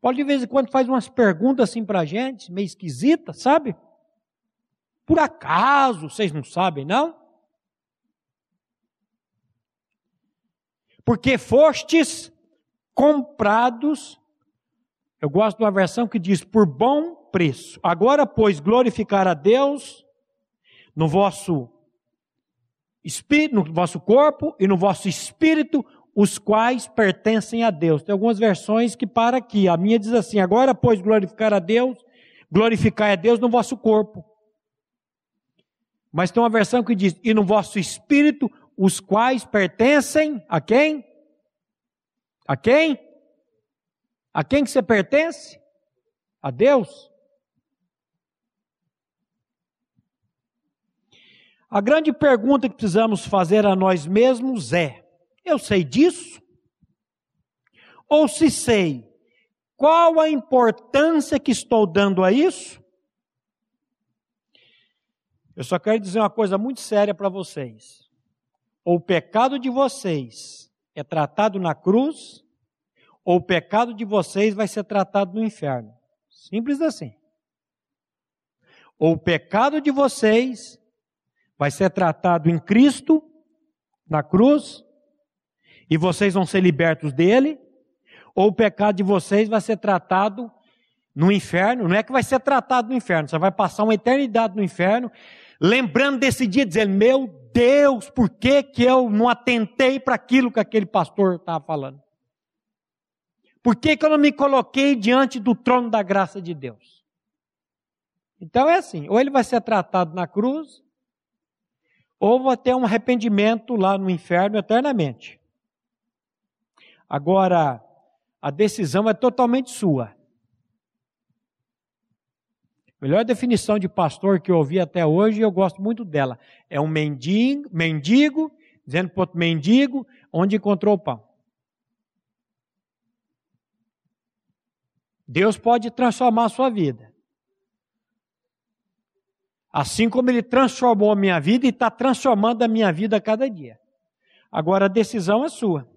Paulo 0.00 0.16
de 0.16 0.24
vez 0.24 0.42
em 0.42 0.46
quando 0.46 0.70
faz 0.70 0.88
umas 0.88 1.08
perguntas 1.08 1.68
assim 1.68 1.84
para 1.84 2.00
a 2.00 2.04
gente, 2.04 2.50
meio 2.50 2.64
esquisita, 2.64 3.32
sabe? 3.32 3.76
Por 5.04 5.18
acaso, 5.18 6.08
vocês 6.08 6.32
não 6.32 6.44
sabem, 6.44 6.84
não? 6.84 7.16
Porque 11.04 11.36
fostes 11.36 12.32
comprados 12.94 14.19
eu 15.20 15.28
gosto 15.28 15.58
de 15.58 15.64
uma 15.64 15.70
versão 15.70 16.08
que 16.08 16.18
diz 16.18 16.42
por 16.42 16.64
bom 16.64 17.14
preço. 17.30 17.78
Agora, 17.82 18.26
pois, 18.26 18.58
glorificar 18.58 19.28
a 19.28 19.34
Deus 19.34 20.04
no 20.96 21.06
vosso 21.06 21.68
espírito, 23.04 23.54
no 23.54 23.72
vosso 23.72 24.00
corpo 24.00 24.54
e 24.58 24.66
no 24.66 24.76
vosso 24.76 25.08
espírito, 25.08 25.84
os 26.14 26.38
quais 26.38 26.88
pertencem 26.88 27.62
a 27.64 27.70
Deus. 27.70 28.02
Tem 28.02 28.12
algumas 28.12 28.38
versões 28.38 28.96
que 28.96 29.06
para 29.06 29.36
aqui. 29.36 29.68
A 29.68 29.76
minha 29.76 29.98
diz 29.98 30.12
assim: 30.12 30.40
agora, 30.40 30.74
pois, 30.74 31.00
glorificar 31.00 31.52
a 31.52 31.58
Deus, 31.58 31.98
glorificar 32.50 33.10
a 33.10 33.16
Deus 33.16 33.38
no 33.38 33.48
vosso 33.48 33.76
corpo. 33.76 34.24
Mas 36.10 36.30
tem 36.30 36.42
uma 36.42 36.48
versão 36.48 36.82
que 36.82 36.94
diz: 36.94 37.14
e 37.22 37.34
no 37.34 37.44
vosso 37.44 37.78
espírito, 37.78 38.50
os 38.76 39.00
quais 39.00 39.44
pertencem 39.44 40.42
a 40.48 40.60
quem? 40.60 41.04
A 42.46 42.56
quem? 42.56 42.98
A 44.32 44.44
quem 44.44 44.64
que 44.64 44.70
você 44.70 44.82
pertence? 44.82 45.60
A 46.40 46.50
Deus? 46.50 47.10
A 51.68 51.80
grande 51.80 52.12
pergunta 52.12 52.68
que 52.68 52.74
precisamos 52.74 53.24
fazer 53.24 53.66
a 53.66 53.76
nós 53.76 54.06
mesmos 54.06 54.72
é: 54.72 55.06
eu 55.44 55.58
sei 55.58 55.84
disso? 55.84 56.40
Ou 58.08 58.26
se 58.26 58.50
sei, 58.50 59.08
qual 59.76 60.18
a 60.18 60.28
importância 60.28 61.38
que 61.38 61.52
estou 61.52 61.86
dando 61.86 62.24
a 62.24 62.32
isso? 62.32 62.82
Eu 65.54 65.62
só 65.62 65.78
quero 65.78 66.00
dizer 66.00 66.18
uma 66.18 66.30
coisa 66.30 66.56
muito 66.58 66.80
séria 66.80 67.14
para 67.14 67.28
vocês. 67.28 68.08
O 68.84 68.98
pecado 68.98 69.58
de 69.58 69.70
vocês 69.70 70.72
é 70.94 71.04
tratado 71.04 71.60
na 71.60 71.74
cruz 71.74 72.44
ou 73.24 73.36
o 73.36 73.42
pecado 73.42 73.94
de 73.94 74.04
vocês 74.04 74.54
vai 74.54 74.66
ser 74.66 74.84
tratado 74.84 75.34
no 75.34 75.44
inferno. 75.44 75.94
Simples 76.28 76.80
assim. 76.80 77.14
Ou 78.98 79.12
o 79.12 79.18
pecado 79.18 79.80
de 79.80 79.90
vocês 79.90 80.78
vai 81.58 81.70
ser 81.70 81.90
tratado 81.90 82.50
em 82.50 82.58
Cristo, 82.58 83.22
na 84.08 84.22
cruz, 84.22 84.84
e 85.88 85.96
vocês 85.96 86.34
vão 86.34 86.46
ser 86.46 86.60
libertos 86.60 87.12
dele, 87.12 87.58
ou 88.34 88.48
o 88.48 88.52
pecado 88.52 88.96
de 88.96 89.02
vocês 89.02 89.48
vai 89.48 89.60
ser 89.60 89.76
tratado 89.76 90.50
no 91.14 91.32
inferno, 91.32 91.88
não 91.88 91.96
é 91.96 92.02
que 92.02 92.12
vai 92.12 92.22
ser 92.22 92.40
tratado 92.40 92.88
no 92.88 92.94
inferno, 92.94 93.28
você 93.28 93.38
vai 93.38 93.50
passar 93.50 93.84
uma 93.84 93.94
eternidade 93.94 94.56
no 94.56 94.62
inferno, 94.62 95.10
lembrando 95.60 96.18
desse 96.18 96.46
dia, 96.46 96.64
dizendo: 96.64 96.94
Meu 96.94 97.26
Deus, 97.52 98.08
por 98.08 98.30
que, 98.30 98.62
que 98.62 98.84
eu 98.84 99.10
não 99.10 99.28
atentei 99.28 99.98
para 99.98 100.14
aquilo 100.14 100.52
que 100.52 100.60
aquele 100.60 100.86
pastor 100.86 101.36
estava 101.36 101.62
falando? 101.64 102.00
Por 103.62 103.76
que, 103.76 103.96
que 103.96 104.04
eu 104.04 104.10
não 104.10 104.18
me 104.18 104.32
coloquei 104.32 104.96
diante 104.96 105.38
do 105.38 105.54
trono 105.54 105.90
da 105.90 106.02
graça 106.02 106.40
de 106.40 106.54
Deus? 106.54 107.04
Então 108.40 108.68
é 108.68 108.78
assim: 108.78 109.08
ou 109.08 109.20
ele 109.20 109.30
vai 109.30 109.44
ser 109.44 109.60
tratado 109.60 110.14
na 110.14 110.26
cruz, 110.26 110.82
ou 112.18 112.42
vai 112.42 112.56
ter 112.56 112.74
um 112.74 112.84
arrependimento 112.84 113.76
lá 113.76 113.98
no 113.98 114.08
inferno 114.08 114.58
eternamente. 114.58 115.38
Agora, 117.08 117.84
a 118.40 118.50
decisão 118.50 119.08
é 119.08 119.14
totalmente 119.14 119.70
sua. 119.70 120.14
Melhor 123.00 123.24
definição 123.24 123.78
de 123.78 123.88
pastor 123.88 124.40
que 124.40 124.50
eu 124.50 124.58
ouvi 124.58 124.78
até 124.78 125.04
hoje, 125.04 125.40
e 125.40 125.42
eu 125.42 125.50
gosto 125.50 125.80
muito 125.80 126.04
dela, 126.04 126.38
é 126.68 126.80
um 126.80 126.86
mendigo, 126.86 127.68
mendigo 127.72 128.52
dizendo 128.86 129.10
para 129.10 129.22
outro 129.22 129.38
mendigo 129.38 130.06
onde 130.32 130.56
encontrou 130.56 130.94
o 130.94 130.98
pão. 130.98 131.29
Deus 135.32 135.56
pode 135.56 135.92
transformar 135.92 136.46
a 136.46 136.48
sua 136.48 136.68
vida. 136.68 137.14
Assim 139.72 140.10
como 140.10 140.28
Ele 140.28 140.42
transformou 140.42 141.12
a 141.12 141.14
minha 141.14 141.38
vida 141.38 141.66
e 141.66 141.68
está 141.68 141.88
transformando 141.88 142.64
a 142.64 142.68
minha 142.68 142.92
vida 142.92 143.16
a 143.16 143.20
cada 143.20 143.48
dia. 143.48 143.78
Agora 144.50 144.86
a 144.86 144.88
decisão 144.88 145.44
é 145.44 145.48
sua. 145.48 145.88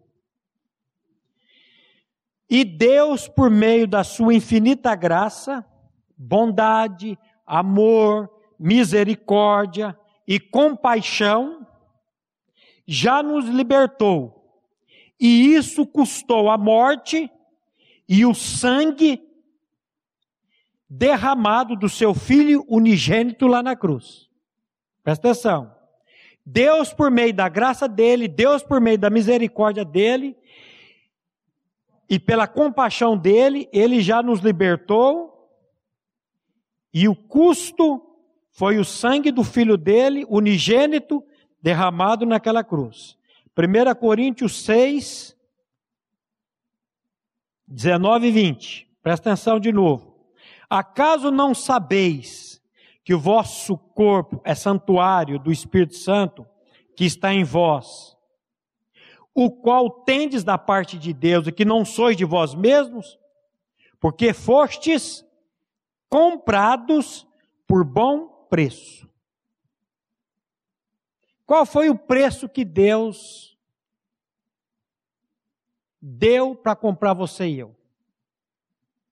E 2.48 2.64
Deus, 2.64 3.28
por 3.28 3.50
meio 3.50 3.88
da 3.88 4.04
sua 4.04 4.36
infinita 4.36 4.94
graça, 4.94 5.66
bondade, 6.16 7.18
amor, 7.44 8.30
misericórdia 8.60 9.98
e 10.28 10.40
compaixão, 10.40 11.66
já 12.86 13.24
nos 13.24 13.46
libertou. 13.46 14.62
E 15.20 15.56
isso 15.56 15.88
custou 15.88 16.52
a 16.52 16.58
morte 16.58 17.33
e 18.14 18.28
o 18.28 18.36
sangue 18.36 19.28
derramado 20.88 21.76
do 21.76 21.90
seu 21.90 22.14
filho 22.14 22.64
unigênito 22.68 23.48
lá 23.48 23.64
na 23.64 23.76
cruz. 23.76 24.30
Presta 25.04 25.32
atenção. 25.32 25.74
Deus, 26.46 26.94
por 26.94 27.10
meio 27.10 27.34
da 27.34 27.50
graça 27.50 27.88
dele, 27.88 28.28
Deus, 28.28 28.62
por 28.62 28.80
meio 28.80 29.00
da 29.00 29.10
misericórdia 29.10 29.84
dele, 29.84 30.38
e 32.08 32.20
pela 32.20 32.46
compaixão 32.46 33.18
dele, 33.18 33.68
ele 33.74 34.00
já 34.00 34.22
nos 34.22 34.42
libertou, 34.42 35.50
e 36.94 37.08
o 37.08 37.16
custo 37.16 38.00
foi 38.52 38.78
o 38.78 38.86
sangue 38.86 39.32
do 39.32 39.44
filho 39.44 39.76
dele, 39.76 40.24
unigênito, 40.30 41.24
derramado 41.60 42.28
naquela 42.28 42.64
cruz. 42.64 43.18
1 43.58 43.96
Coríntios 43.96 44.64
6, 44.64 45.33
19 47.68 48.28
e 48.28 48.32
20. 48.32 48.90
Presta 49.02 49.30
atenção 49.32 49.60
de 49.60 49.72
novo. 49.72 50.14
Acaso 50.70 51.30
não 51.30 51.54
sabeis 51.54 52.62
que 53.04 53.14
o 53.14 53.20
vosso 53.20 53.78
corpo 53.78 54.42
é 54.44 54.56
santuário 54.56 55.38
do 55.38 55.52
Espírito 55.52 55.96
Santo 55.96 56.46
que 56.96 57.06
está 57.06 57.34
em 57.34 57.44
vós, 57.44 58.16
o 59.34 59.50
qual 59.52 59.90
tendes 59.90 60.44
da 60.44 60.58
parte 60.58 60.98
de 60.98 61.12
Deus 61.12 61.48
e 61.48 61.52
que 61.52 61.66
não 61.66 61.84
sois 61.84 62.16
de 62.16 62.24
vós 62.24 62.54
mesmos, 62.54 63.20
porque 64.00 64.32
fostes 64.32 65.26
comprados 66.08 67.28
por 67.68 67.84
bom 67.84 68.28
preço. 68.50 69.10
Qual 71.46 71.66
foi 71.66 71.90
o 71.90 71.98
preço 71.98 72.48
que 72.48 72.64
Deus 72.64 73.53
deu 76.06 76.54
para 76.54 76.76
comprar 76.76 77.14
você 77.14 77.48
e 77.48 77.60
eu? 77.60 77.74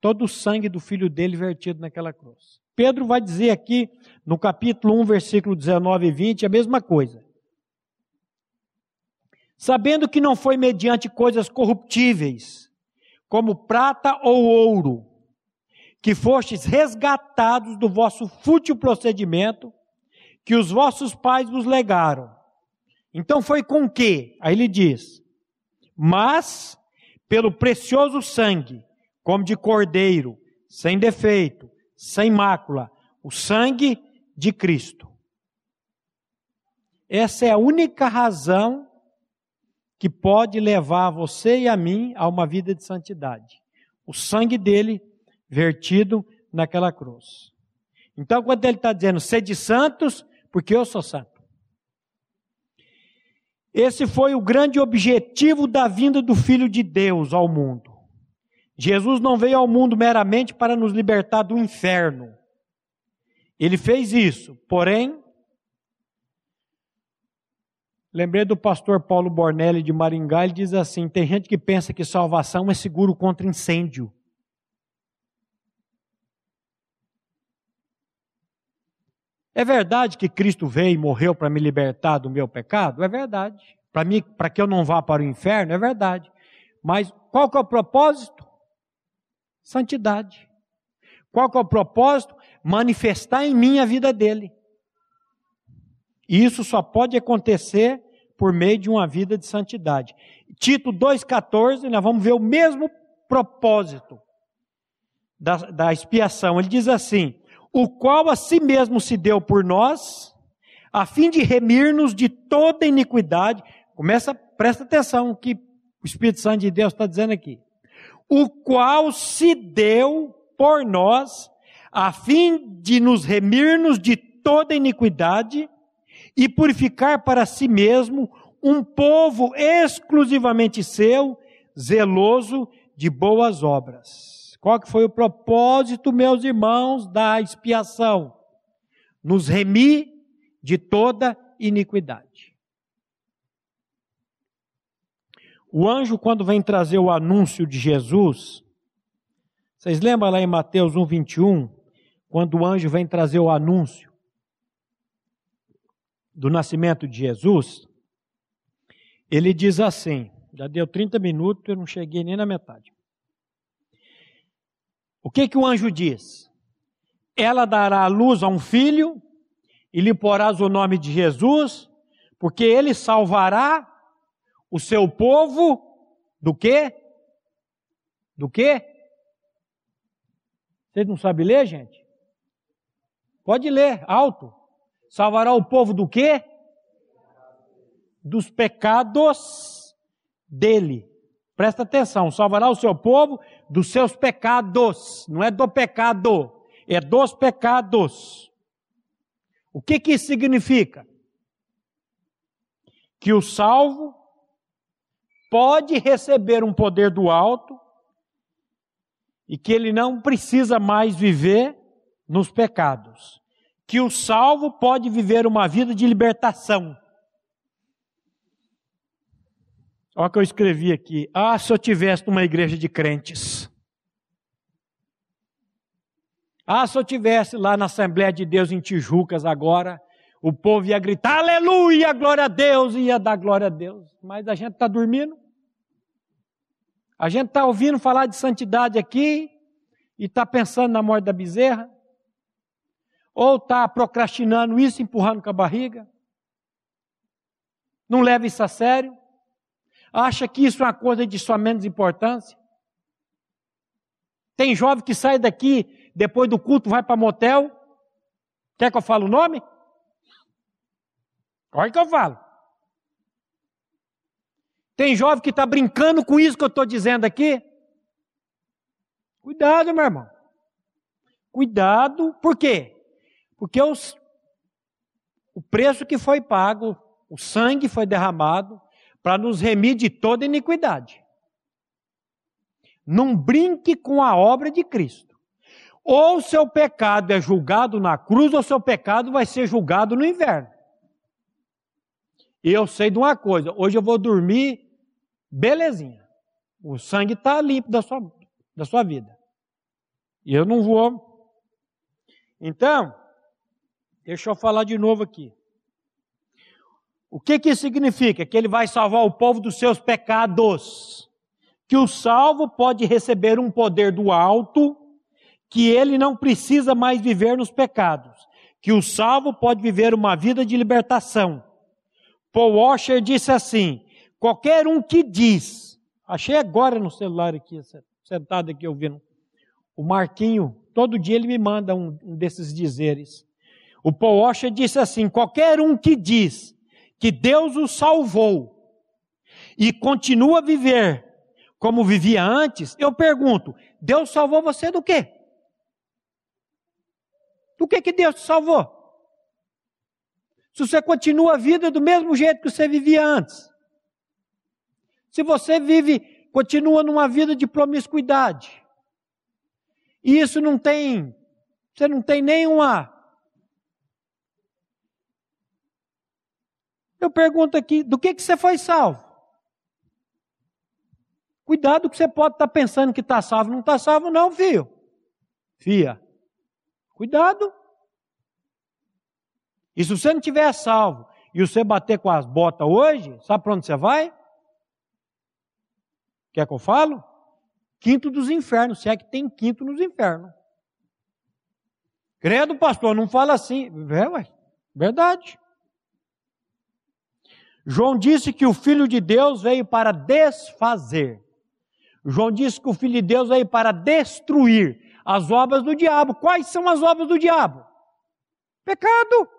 Todo 0.01 0.25
o 0.25 0.27
sangue 0.27 0.67
do 0.67 0.79
filho 0.79 1.09
dele 1.09 1.37
vertido 1.37 1.79
naquela 1.79 2.11
cruz. 2.11 2.59
Pedro 2.75 3.05
vai 3.05 3.21
dizer 3.21 3.49
aqui 3.49 3.89
no 4.25 4.37
capítulo 4.37 4.99
1, 4.99 5.05
versículo 5.05 5.55
19 5.55 6.07
e 6.07 6.11
20 6.11 6.45
a 6.45 6.49
mesma 6.49 6.81
coisa. 6.81 7.23
Sabendo 9.55 10.09
que 10.09 10.19
não 10.19 10.35
foi 10.35 10.57
mediante 10.57 11.07
coisas 11.07 11.47
corruptíveis, 11.47 12.69
como 13.29 13.55
prata 13.55 14.19
ou 14.21 14.43
ouro, 14.43 15.05
que 16.01 16.13
fostes 16.13 16.65
resgatados 16.65 17.77
do 17.77 17.87
vosso 17.87 18.27
fútil 18.27 18.75
procedimento, 18.75 19.71
que 20.43 20.55
os 20.55 20.71
vossos 20.71 21.15
pais 21.15 21.49
vos 21.49 21.65
legaram. 21.65 22.35
Então 23.13 23.41
foi 23.41 23.63
com 23.63 23.87
que? 23.89 24.35
Aí 24.41 24.55
ele 24.55 24.67
diz: 24.67 25.23
Mas 25.95 26.77
pelo 27.31 27.49
precioso 27.49 28.21
sangue, 28.21 28.83
como 29.23 29.41
de 29.41 29.55
cordeiro, 29.55 30.37
sem 30.67 30.99
defeito, 30.99 31.71
sem 31.95 32.29
mácula, 32.29 32.91
o 33.23 33.31
sangue 33.31 33.97
de 34.35 34.51
Cristo. 34.51 35.09
Essa 37.07 37.45
é 37.45 37.51
a 37.51 37.57
única 37.57 38.09
razão 38.09 38.85
que 39.97 40.09
pode 40.09 40.59
levar 40.59 41.09
você 41.09 41.59
e 41.59 41.67
a 41.69 41.77
mim 41.77 42.13
a 42.17 42.27
uma 42.27 42.45
vida 42.45 42.75
de 42.75 42.83
santidade. 42.83 43.61
O 44.05 44.13
sangue 44.13 44.57
dele 44.57 45.01
vertido 45.47 46.27
naquela 46.51 46.91
cruz. 46.91 47.53
Então, 48.17 48.43
quando 48.43 48.65
ele 48.65 48.75
está 48.75 48.91
dizendo, 48.91 49.21
sede 49.21 49.55
santos, 49.55 50.25
porque 50.51 50.75
eu 50.75 50.83
sou 50.83 51.01
santo. 51.01 51.30
Esse 53.73 54.05
foi 54.05 54.35
o 54.35 54.41
grande 54.41 54.79
objetivo 54.79 55.65
da 55.65 55.87
vinda 55.87 56.21
do 56.21 56.35
Filho 56.35 56.67
de 56.67 56.83
Deus 56.83 57.33
ao 57.33 57.47
mundo. 57.47 57.91
Jesus 58.77 59.19
não 59.19 59.37
veio 59.37 59.57
ao 59.57 59.67
mundo 59.67 59.95
meramente 59.95 60.53
para 60.53 60.75
nos 60.75 60.91
libertar 60.91 61.43
do 61.43 61.57
inferno. 61.57 62.33
Ele 63.59 63.77
fez 63.77 64.11
isso, 64.11 64.55
porém, 64.67 65.23
lembrei 68.11 68.43
do 68.43 68.57
pastor 68.57 68.99
Paulo 68.99 69.29
Bornelli 69.29 69.83
de 69.83 69.93
Maringá, 69.93 70.43
ele 70.43 70.53
diz 70.53 70.73
assim: 70.73 71.07
tem 71.07 71.27
gente 71.27 71.47
que 71.47 71.57
pensa 71.57 71.93
que 71.93 72.03
salvação 72.03 72.71
é 72.71 72.73
seguro 72.73 73.15
contra 73.15 73.47
incêndio. 73.47 74.11
É 79.53 79.65
verdade 79.65 80.17
que 80.17 80.29
Cristo 80.29 80.67
veio 80.67 80.93
e 80.93 80.97
morreu 80.97 81.35
para 81.35 81.49
me 81.49 81.59
libertar 81.59 82.17
do 82.17 82.29
meu 82.29 82.47
pecado? 82.47 83.03
É 83.03 83.07
verdade. 83.07 83.77
Para 83.91 84.05
mim, 84.05 84.21
para 84.21 84.49
que 84.49 84.61
eu 84.61 84.67
não 84.67 84.85
vá 84.85 85.01
para 85.01 85.21
o 85.21 85.25
inferno? 85.25 85.73
É 85.73 85.77
verdade. 85.77 86.31
Mas 86.81 87.13
qual 87.31 87.49
que 87.49 87.57
é 87.57 87.59
o 87.59 87.65
propósito? 87.65 88.47
Santidade. 89.61 90.49
Qual 91.31 91.49
que 91.49 91.57
é 91.57 91.61
o 91.61 91.65
propósito? 91.65 92.35
Manifestar 92.63 93.45
em 93.45 93.53
mim 93.53 93.79
a 93.79 93.85
vida 93.85 94.13
dele. 94.13 94.51
E 96.27 96.43
isso 96.43 96.63
só 96.63 96.81
pode 96.81 97.17
acontecer 97.17 98.01
por 98.37 98.53
meio 98.53 98.77
de 98.77 98.89
uma 98.89 99.05
vida 99.05 99.37
de 99.37 99.45
santidade. 99.45 100.15
Tito 100.59 100.91
2,14, 100.91 101.89
nós 101.89 102.03
vamos 102.03 102.23
ver 102.23 102.31
o 102.31 102.39
mesmo 102.39 102.89
propósito 103.27 104.19
da, 105.39 105.57
da 105.57 105.93
expiação. 105.93 106.59
Ele 106.59 106.69
diz 106.69 106.87
assim: 106.87 107.35
o 107.71 107.87
qual 107.87 108.29
a 108.29 108.35
si 108.35 108.59
mesmo 108.59 108.99
se 108.99 109.15
deu 109.15 109.39
por 109.39 109.63
nós, 109.63 110.35
a 110.91 111.05
fim 111.05 111.29
de 111.29 111.41
remir-nos 111.41 112.13
de 112.13 112.27
toda 112.27 112.85
iniquidade. 112.85 113.63
Começa, 113.95 114.33
presta 114.33 114.83
atenção 114.83 115.33
que 115.33 115.53
o 116.03 116.05
Espírito 116.05 116.39
Santo 116.39 116.61
de 116.61 116.71
Deus 116.71 116.93
está 116.93 117.05
dizendo 117.05 117.33
aqui 117.33 117.59
o 118.31 118.47
qual 118.47 119.11
se 119.11 119.53
deu 119.53 120.33
por 120.57 120.85
nós, 120.85 121.51
a 121.91 122.13
fim 122.13 122.79
de 122.81 122.97
nos 123.01 123.25
remir-nos 123.25 123.99
de 123.99 124.15
toda 124.15 124.73
iniquidade 124.73 125.69
e 126.37 126.47
purificar 126.47 127.25
para 127.25 127.45
si 127.45 127.67
mesmo 127.67 128.31
um 128.63 128.81
povo 128.81 129.53
exclusivamente 129.53 130.81
seu, 130.81 131.37
zeloso 131.77 132.69
de 132.95 133.09
boas 133.09 133.63
obras. 133.63 134.30
Qual 134.61 134.79
que 134.79 134.87
foi 134.87 135.03
o 135.03 135.09
propósito, 135.09 136.13
meus 136.13 136.43
irmãos, 136.43 137.07
da 137.07 137.41
expiação? 137.41 138.37
Nos 139.23 139.47
remir 139.47 140.07
de 140.61 140.77
toda 140.77 141.35
iniquidade. 141.59 142.55
O 145.71 145.89
anjo, 145.89 146.17
quando 146.19 146.45
vem 146.45 146.61
trazer 146.61 146.99
o 146.99 147.09
anúncio 147.09 147.65
de 147.65 147.79
Jesus, 147.79 148.63
vocês 149.79 149.99
lembram 149.99 150.29
lá 150.29 150.39
em 150.39 150.45
Mateus 150.45 150.95
1, 150.95 151.05
21, 151.05 151.67
quando 152.29 152.59
o 152.59 152.65
anjo 152.65 152.87
vem 152.87 153.07
trazer 153.07 153.39
o 153.39 153.49
anúncio 153.49 154.11
do 156.35 156.51
nascimento 156.51 157.07
de 157.07 157.17
Jesus? 157.17 157.87
Ele 159.29 159.55
diz 159.55 159.79
assim: 159.79 160.29
já 160.53 160.67
deu 160.67 160.85
30 160.85 161.17
minutos, 161.17 161.63
eu 161.67 161.75
não 161.75 161.87
cheguei 161.87 162.23
nem 162.23 162.37
na 162.37 162.45
metade. 162.45 162.93
O 165.23 165.29
que 165.29 165.47
que 165.47 165.57
o 165.57 165.65
anjo 165.65 165.91
diz? 165.91 166.49
Ela 167.35 167.65
dará 167.65 168.03
a 168.03 168.07
luz 168.07 168.43
a 168.43 168.47
um 168.47 168.59
filho 168.59 169.21
e 169.93 170.01
lhe 170.01 170.13
porás 170.13 170.59
o 170.61 170.69
nome 170.69 170.97
de 170.97 171.11
Jesus, 171.11 171.89
porque 172.39 172.63
ele 172.63 172.93
salvará 172.93 173.87
o 174.69 174.79
seu 174.79 175.07
povo 175.07 175.81
do 176.41 176.55
quê? 176.55 176.95
Do 178.37 178.49
quê? 178.49 178.85
Vocês 180.91 181.07
não 181.07 181.17
sabem 181.17 181.45
ler, 181.45 181.65
gente? 181.65 182.03
Pode 183.43 183.69
ler, 183.69 184.03
alto. 184.07 184.53
Salvará 185.09 185.53
o 185.53 185.63
povo 185.63 185.93
do 185.93 186.07
quê? 186.07 186.43
Dos 188.23 188.49
pecados 188.49 189.95
dele. 190.47 191.09
Presta 191.55 191.83
atenção, 191.83 192.31
salvará 192.31 192.69
o 192.69 192.75
seu 192.75 192.95
povo 192.95 193.39
dos 193.71 193.89
seus 193.89 194.13
pecados. 194.13 195.25
Não 195.29 195.41
é 195.41 195.49
do 195.49 195.65
pecado, 195.65 196.51
é 196.85 196.99
dos 196.99 197.33
pecados. 197.33 198.51
O 199.71 199.81
que 199.81 199.97
que 199.97 200.11
isso 200.11 200.25
significa? 200.25 201.07
Que 203.17 203.31
o 203.31 203.41
salvo 203.41 204.13
pode 205.49 205.97
receber 205.99 206.65
um 206.65 206.73
poder 206.73 207.09
do 207.09 207.29
alto 207.29 207.79
e 209.47 209.57
que 209.57 209.71
ele 209.71 209.93
não 209.93 210.19
precisa 210.19 210.77
mais 210.77 211.15
viver 211.15 211.77
nos 212.27 212.51
pecados. 212.51 213.41
Que 213.87 214.01
o 214.01 214.09
salvo 214.09 214.71
pode 214.71 215.09
viver 215.09 215.47
uma 215.47 215.67
vida 215.67 215.95
de 215.95 216.05
libertação. 216.05 216.97
Olha 220.15 220.27
o 220.27 220.29
que 220.29 220.39
eu 220.39 220.43
escrevi 220.43 220.91
aqui. 220.91 221.29
Ah, 221.33 221.57
se 221.57 221.71
eu 221.71 221.77
tivesse 221.77 222.23
uma 222.27 222.43
igreja 222.43 222.77
de 222.77 222.89
crentes. 222.89 223.69
Ah, 226.67 226.85
se 226.85 226.97
eu 226.97 227.03
tivesse 227.03 227.57
lá 227.57 227.75
na 227.75 227.85
Assembleia 227.85 228.31
de 228.31 228.45
Deus 228.45 228.71
em 228.71 228.79
Tijucas 228.79 229.45
agora, 229.45 230.01
o 230.41 230.51
povo 230.51 230.87
ia 230.87 230.99
gritar 230.99 231.39
aleluia, 231.39 232.13
glória 232.13 232.45
a 232.45 232.47
Deus, 232.47 232.95
ia 232.95 233.19
dar 233.19 233.35
glória 233.35 233.67
a 233.67 233.69
Deus. 233.69 234.09
Mas 234.21 234.47
a 234.47 234.55
gente 234.55 234.73
está 234.73 234.87
dormindo. 234.87 235.37
A 237.17 237.29
gente 237.29 237.47
está 237.47 237.65
ouvindo 237.65 237.99
falar 237.99 238.25
de 238.25 238.35
santidade 238.35 238.97
aqui 238.97 239.49
e 240.17 240.25
está 240.25 240.45
pensando 240.45 240.91
na 240.91 241.01
morte 241.01 241.25
da 241.25 241.33
bezerra. 241.33 241.89
Ou 243.33 243.55
está 243.55 243.87
procrastinando 243.87 244.79
isso, 244.79 245.01
empurrando 245.01 245.41
com 245.41 245.49
a 245.49 245.53
barriga. 245.53 246.07
Não 248.09 248.21
leva 248.21 248.45
isso 248.45 248.61
a 248.61 248.67
sério. 248.67 249.15
Acha 250.11 250.47
que 250.47 250.65
isso 250.65 250.83
é 250.83 250.85
uma 250.85 250.93
coisa 250.93 251.25
de 251.25 251.39
sua 251.39 251.57
menos 251.57 251.85
importância. 251.85 252.57
Tem 254.57 254.75
jovem 254.75 255.03
que 255.03 255.15
sai 255.15 255.39
daqui, 255.39 256.11
depois 256.13 256.49
do 256.49 256.59
culto, 256.59 256.89
vai 256.89 257.01
para 257.01 257.15
motel. 257.15 257.71
Quer 258.77 258.91
que 258.91 258.97
eu 258.97 259.01
fale 259.01 259.25
o 259.25 259.29
nome? 259.29 259.61
Olha 261.71 261.91
que 261.91 261.97
eu 261.97 262.05
falo. 262.07 262.37
Tem 264.95 265.15
jovem 265.15 265.41
que 265.41 265.49
está 265.49 265.65
brincando 265.65 266.25
com 266.25 266.39
isso 266.39 266.57
que 266.57 266.63
eu 266.63 266.67
estou 266.67 266.85
dizendo 266.85 267.25
aqui. 267.25 267.61
Cuidado, 269.41 269.93
meu 269.93 270.03
irmão. 270.03 270.29
Cuidado, 271.51 272.33
por 272.41 272.55
quê? 272.57 272.95
Porque 273.57 273.81
os, 273.81 274.17
o 275.53 275.61
preço 275.61 276.05
que 276.05 276.17
foi 276.17 276.41
pago, 276.41 276.97
o 277.29 277.37
sangue 277.37 277.87
foi 277.87 278.05
derramado 278.05 278.81
para 279.21 279.37
nos 279.37 279.61
remir 279.61 279.95
de 279.95 280.09
toda 280.09 280.45
iniquidade. 280.45 281.23
Não 283.05 283.35
brinque 283.35 283.95
com 283.95 284.21
a 284.21 284.35
obra 284.35 284.71
de 284.71 284.83
Cristo. 284.83 285.39
Ou 286.03 286.41
seu 286.41 286.67
pecado 286.67 287.31
é 287.31 287.39
julgado 287.39 287.99
na 287.99 288.17
cruz, 288.17 288.53
ou 288.53 288.63
seu 288.63 288.79
pecado 288.79 289.31
vai 289.31 289.45
ser 289.45 289.67
julgado 289.67 290.15
no 290.15 290.25
inverno. 290.25 290.69
E 292.63 292.71
eu 292.71 292.87
sei 292.87 293.09
de 293.09 293.17
uma 293.17 293.35
coisa: 293.35 293.73
hoje 293.75 293.97
eu 293.97 294.01
vou 294.01 294.17
dormir 294.17 294.89
belezinha. 295.49 296.21
O 296.83 296.97
sangue 296.97 297.33
está 297.33 297.61
limpo 297.61 297.91
da 297.91 298.01
sua, 298.01 298.31
da 298.75 298.85
sua 298.85 299.03
vida. 299.03 299.37
E 300.43 300.55
eu 300.55 300.65
não 300.65 300.81
vou. 300.81 301.53
Então, 302.59 303.13
deixa 304.23 304.49
eu 304.49 304.55
falar 304.55 304.83
de 304.83 304.97
novo 304.97 305.23
aqui. 305.23 305.53
O 307.31 307.39
que 307.39 307.57
que 307.57 307.69
isso 307.69 307.81
significa? 307.81 308.45
Que 308.45 308.57
ele 308.57 308.67
vai 308.67 308.85
salvar 308.85 309.23
o 309.23 309.31
povo 309.31 309.61
dos 309.61 309.79
seus 309.79 309.97
pecados. 309.97 311.29
Que 311.87 311.95
o 311.95 312.05
salvo 312.05 312.67
pode 312.67 313.05
receber 313.05 313.57
um 313.57 313.71
poder 313.71 314.11
do 314.11 314.33
alto, 314.33 314.97
que 315.69 315.89
ele 315.89 316.17
não 316.17 316.35
precisa 316.35 316.93
mais 316.93 317.21
viver 317.21 317.57
nos 317.57 317.71
pecados. 317.71 318.45
Que 318.81 318.91
o 318.91 319.01
salvo 319.01 319.53
pode 319.53 319.81
viver 319.81 320.13
uma 320.13 320.35
vida 320.35 320.65
de 320.65 320.75
libertação. 320.75 321.63
Paul 322.51 322.73
Washer 322.75 323.21
disse 323.21 323.49
assim: 323.49 324.01
qualquer 324.37 324.85
um 324.85 325.01
que 325.01 325.23
diz, 325.23 325.97
achei 326.27 326.57
agora 326.57 326.99
no 326.99 327.09
celular 327.09 327.55
aqui, 327.55 327.79
sentado 328.25 328.71
aqui 328.71 328.85
ouvindo, 328.85 329.21
o 329.95 330.03
Marquinho, 330.03 330.75
todo 330.93 331.17
dia 331.17 331.35
ele 331.35 331.47
me 331.47 331.57
manda 331.57 331.95
um, 331.95 332.17
um 332.25 332.35
desses 332.35 332.73
dizeres. 332.73 333.45
O 334.03 334.11
Paul 334.11 334.41
Washer 334.41 334.69
disse 334.69 334.99
assim: 334.99 335.29
qualquer 335.29 335.79
um 335.79 335.95
que 335.95 336.13
diz 336.13 336.75
que 337.21 337.31
Deus 337.31 337.75
o 337.75 337.87
salvou 337.87 338.75
e 339.77 339.93
continua 339.93 340.57
a 340.57 340.61
viver 340.61 341.23
como 341.77 342.03
vivia 342.03 342.43
antes, 342.43 342.95
eu 342.97 343.13
pergunto: 343.13 343.75
Deus 344.01 344.31
salvou 344.31 344.63
você 344.63 344.89
do 344.89 345.03
quê? 345.03 345.31
Do 347.77 347.87
que 347.87 348.01
que 348.01 348.11
Deus 348.11 348.35
te 348.35 348.41
salvou? 348.41 348.97
Se 350.73 350.87
você 350.87 350.99
continua 350.99 351.53
a 351.53 351.57
vida 351.57 351.91
do 351.91 352.01
mesmo 352.01 352.35
jeito 352.35 352.59
que 352.59 352.71
você 352.71 352.87
vivia 352.87 353.23
antes. 353.23 353.69
Se 355.29 355.43
você 355.43 355.79
vive, 355.79 356.19
continua 356.51 357.03
numa 357.03 357.27
vida 357.27 357.55
de 357.55 357.67
promiscuidade. 357.67 358.83
E 360.23 360.39
isso 360.39 360.59
não 360.59 360.75
tem, 360.75 361.35
você 361.93 362.07
não 362.07 362.21
tem 362.21 362.41
nenhuma. 362.41 363.13
Eu 367.21 367.29
pergunto 367.29 367.77
aqui, 367.77 368.01
do 368.01 368.17
que, 368.17 368.33
que 368.33 368.41
você 368.41 368.57
foi 368.57 368.79
salvo? 368.79 369.23
Cuidado 371.63 372.09
que 372.09 372.17
você 372.17 372.27
pode 372.27 372.55
estar 372.55 372.67
pensando 372.67 373.13
que 373.13 373.21
está 373.21 373.41
salvo, 373.41 373.71
não 373.71 373.79
está 373.79 373.99
salvo 373.99 374.31
não, 374.31 374.51
filho. 374.51 374.91
Fia. 375.77 376.19
Cuidado. 377.13 377.71
E 379.95 380.03
se 380.03 380.09
você 380.09 380.33
não 380.33 380.41
tiver 380.41 380.73
salvo 380.73 381.27
e 381.53 381.61
você 381.61 381.83
bater 381.83 382.17
com 382.17 382.29
as 382.29 382.45
botas 382.45 382.87
hoje, 382.87 383.37
sabe 383.43 383.63
para 383.63 383.73
onde 383.73 383.85
você 383.85 383.95
vai? 383.95 384.33
Quer 386.51 386.65
que 386.65 386.73
eu 386.73 386.79
falo? 386.79 387.23
Quinto 387.99 388.31
dos 388.31 388.49
infernos, 388.49 388.99
se 388.99 389.09
é 389.09 389.15
que 389.15 389.25
tem 389.25 389.47
quinto 389.47 389.85
nos 389.85 390.01
infernos. 390.01 390.51
Credo, 392.39 392.75
pastor, 392.75 393.15
não 393.15 393.29
fala 393.29 393.53
assim. 393.53 393.91
É, 394.09 394.27
ué, 394.27 394.47
verdade. 394.95 395.59
João 397.85 398.17
disse 398.17 398.53
que 398.53 398.65
o 398.65 398.73
Filho 398.73 399.07
de 399.07 399.19
Deus 399.19 399.61
veio 399.61 399.83
para 399.83 400.11
desfazer. 400.11 401.43
João 402.23 402.51
disse 402.51 402.79
que 402.79 402.89
o 402.89 402.93
Filho 402.93 403.13
de 403.13 403.21
Deus 403.21 403.49
veio 403.49 403.65
para 403.65 403.91
destruir 403.91 405.01
as 405.25 405.49
obras 405.49 405.83
do 405.83 405.95
diabo. 405.95 406.35
Quais 406.35 406.67
são 406.67 406.87
as 406.87 407.01
obras 407.01 407.27
do 407.27 407.39
diabo? 407.39 407.85
Pecado. 408.85 409.49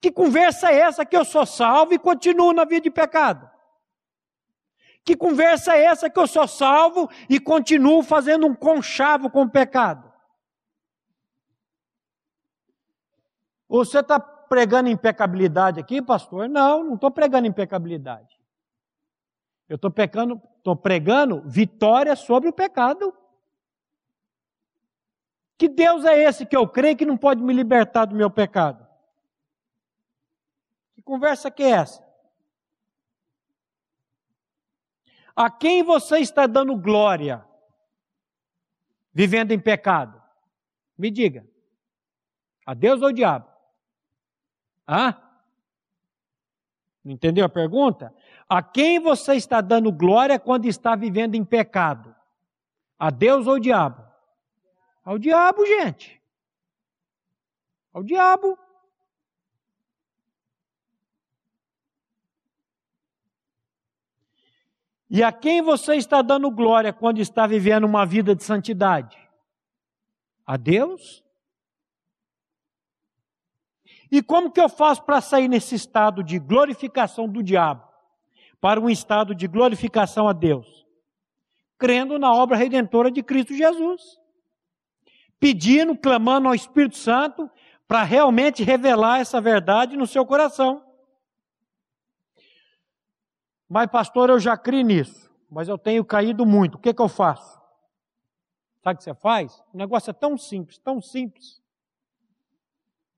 Que 0.00 0.12
conversa 0.12 0.70
é 0.70 0.78
essa 0.78 1.04
que 1.04 1.16
eu 1.16 1.24
sou 1.24 1.44
salvo 1.44 1.94
e 1.94 1.98
continuo 1.98 2.52
na 2.52 2.64
vida 2.64 2.82
de 2.82 2.90
pecado? 2.90 3.50
Que 5.04 5.16
conversa 5.16 5.76
é 5.76 5.84
essa 5.84 6.10
que 6.10 6.18
eu 6.18 6.26
sou 6.26 6.46
salvo 6.46 7.08
e 7.28 7.40
continuo 7.40 8.02
fazendo 8.02 8.46
um 8.46 8.54
conchavo 8.54 9.30
com 9.30 9.42
o 9.42 9.50
pecado? 9.50 10.12
Você 13.68 13.98
está 13.98 14.35
pregando 14.48 14.88
impecabilidade 14.88 15.80
aqui, 15.80 16.00
pastor? 16.00 16.48
Não, 16.48 16.82
não 16.84 16.94
estou 16.94 17.10
pregando 17.10 17.46
impecabilidade. 17.46 18.40
Eu 19.68 19.76
estou 19.76 19.90
pregando, 19.90 20.40
pregando 20.82 21.42
vitória 21.46 22.14
sobre 22.14 22.48
o 22.48 22.52
pecado. 22.52 23.14
Que 25.58 25.68
Deus 25.68 26.04
é 26.04 26.18
esse 26.18 26.46
que 26.46 26.56
eu 26.56 26.68
creio 26.68 26.96
que 26.96 27.06
não 27.06 27.16
pode 27.16 27.42
me 27.42 27.52
libertar 27.52 28.04
do 28.04 28.14
meu 28.14 28.30
pecado? 28.30 28.86
conversa 31.06 31.50
que 31.52 31.62
é 31.62 31.70
essa? 31.70 32.04
A 35.34 35.48
quem 35.48 35.82
você 35.82 36.18
está 36.18 36.46
dando 36.46 36.76
glória 36.76 37.46
vivendo 39.12 39.52
em 39.52 39.60
pecado? 39.60 40.20
Me 40.98 41.10
diga. 41.10 41.46
A 42.66 42.74
Deus 42.74 43.00
ou 43.00 43.06
ao 43.06 43.12
diabo? 43.12 43.48
Ah? 44.86 45.20
Não 47.04 47.12
entendeu 47.12 47.44
a 47.44 47.48
pergunta? 47.48 48.14
A 48.48 48.62
quem 48.62 49.00
você 49.00 49.34
está 49.34 49.60
dando 49.60 49.90
glória 49.92 50.38
quando 50.38 50.66
está 50.66 50.94
vivendo 50.94 51.34
em 51.34 51.44
pecado? 51.44 52.14
A 52.98 53.10
Deus 53.10 53.46
ou 53.46 53.54
ao 53.54 53.58
diabo? 53.58 54.04
Ao 55.04 55.18
diabo, 55.18 55.64
gente. 55.66 56.20
Ao 57.92 58.02
diabo. 58.02 58.58
E 65.08 65.22
a 65.22 65.30
quem 65.30 65.62
você 65.62 65.94
está 65.94 66.20
dando 66.22 66.50
glória 66.50 66.92
quando 66.92 67.20
está 67.20 67.46
vivendo 67.46 67.84
uma 67.84 68.04
vida 68.04 68.34
de 68.34 68.42
santidade? 68.42 69.16
A 70.44 70.56
Deus? 70.56 71.25
E 74.10 74.22
como 74.22 74.50
que 74.50 74.60
eu 74.60 74.68
faço 74.68 75.02
para 75.02 75.20
sair 75.20 75.48
nesse 75.48 75.74
estado 75.74 76.22
de 76.22 76.38
glorificação 76.38 77.28
do 77.28 77.42
diabo 77.42 77.86
para 78.60 78.80
um 78.80 78.88
estado 78.88 79.34
de 79.34 79.46
glorificação 79.46 80.28
a 80.28 80.32
Deus? 80.32 80.86
Crendo 81.78 82.18
na 82.18 82.32
obra 82.32 82.56
redentora 82.56 83.10
de 83.10 83.22
Cristo 83.22 83.54
Jesus. 83.54 84.18
Pedindo, 85.38 85.96
clamando 85.96 86.48
ao 86.48 86.54
Espírito 86.54 86.96
Santo 86.96 87.50
para 87.86 88.02
realmente 88.02 88.62
revelar 88.62 89.20
essa 89.20 89.40
verdade 89.40 89.96
no 89.96 90.06
seu 90.06 90.24
coração. 90.24 90.82
Mas, 93.68 93.90
pastor, 93.90 94.30
eu 94.30 94.38
já 94.38 94.56
criei 94.56 94.84
nisso, 94.84 95.30
mas 95.50 95.68
eu 95.68 95.76
tenho 95.76 96.04
caído 96.04 96.46
muito. 96.46 96.76
O 96.76 96.78
que, 96.78 96.94
que 96.94 97.02
eu 97.02 97.08
faço? 97.08 97.60
Sabe 98.82 98.94
o 98.94 98.98
que 98.98 99.04
você 99.04 99.14
faz? 99.14 99.60
O 99.72 99.76
negócio 99.76 100.10
é 100.10 100.12
tão 100.12 100.38
simples, 100.38 100.78
tão 100.78 101.00
simples, 101.00 101.60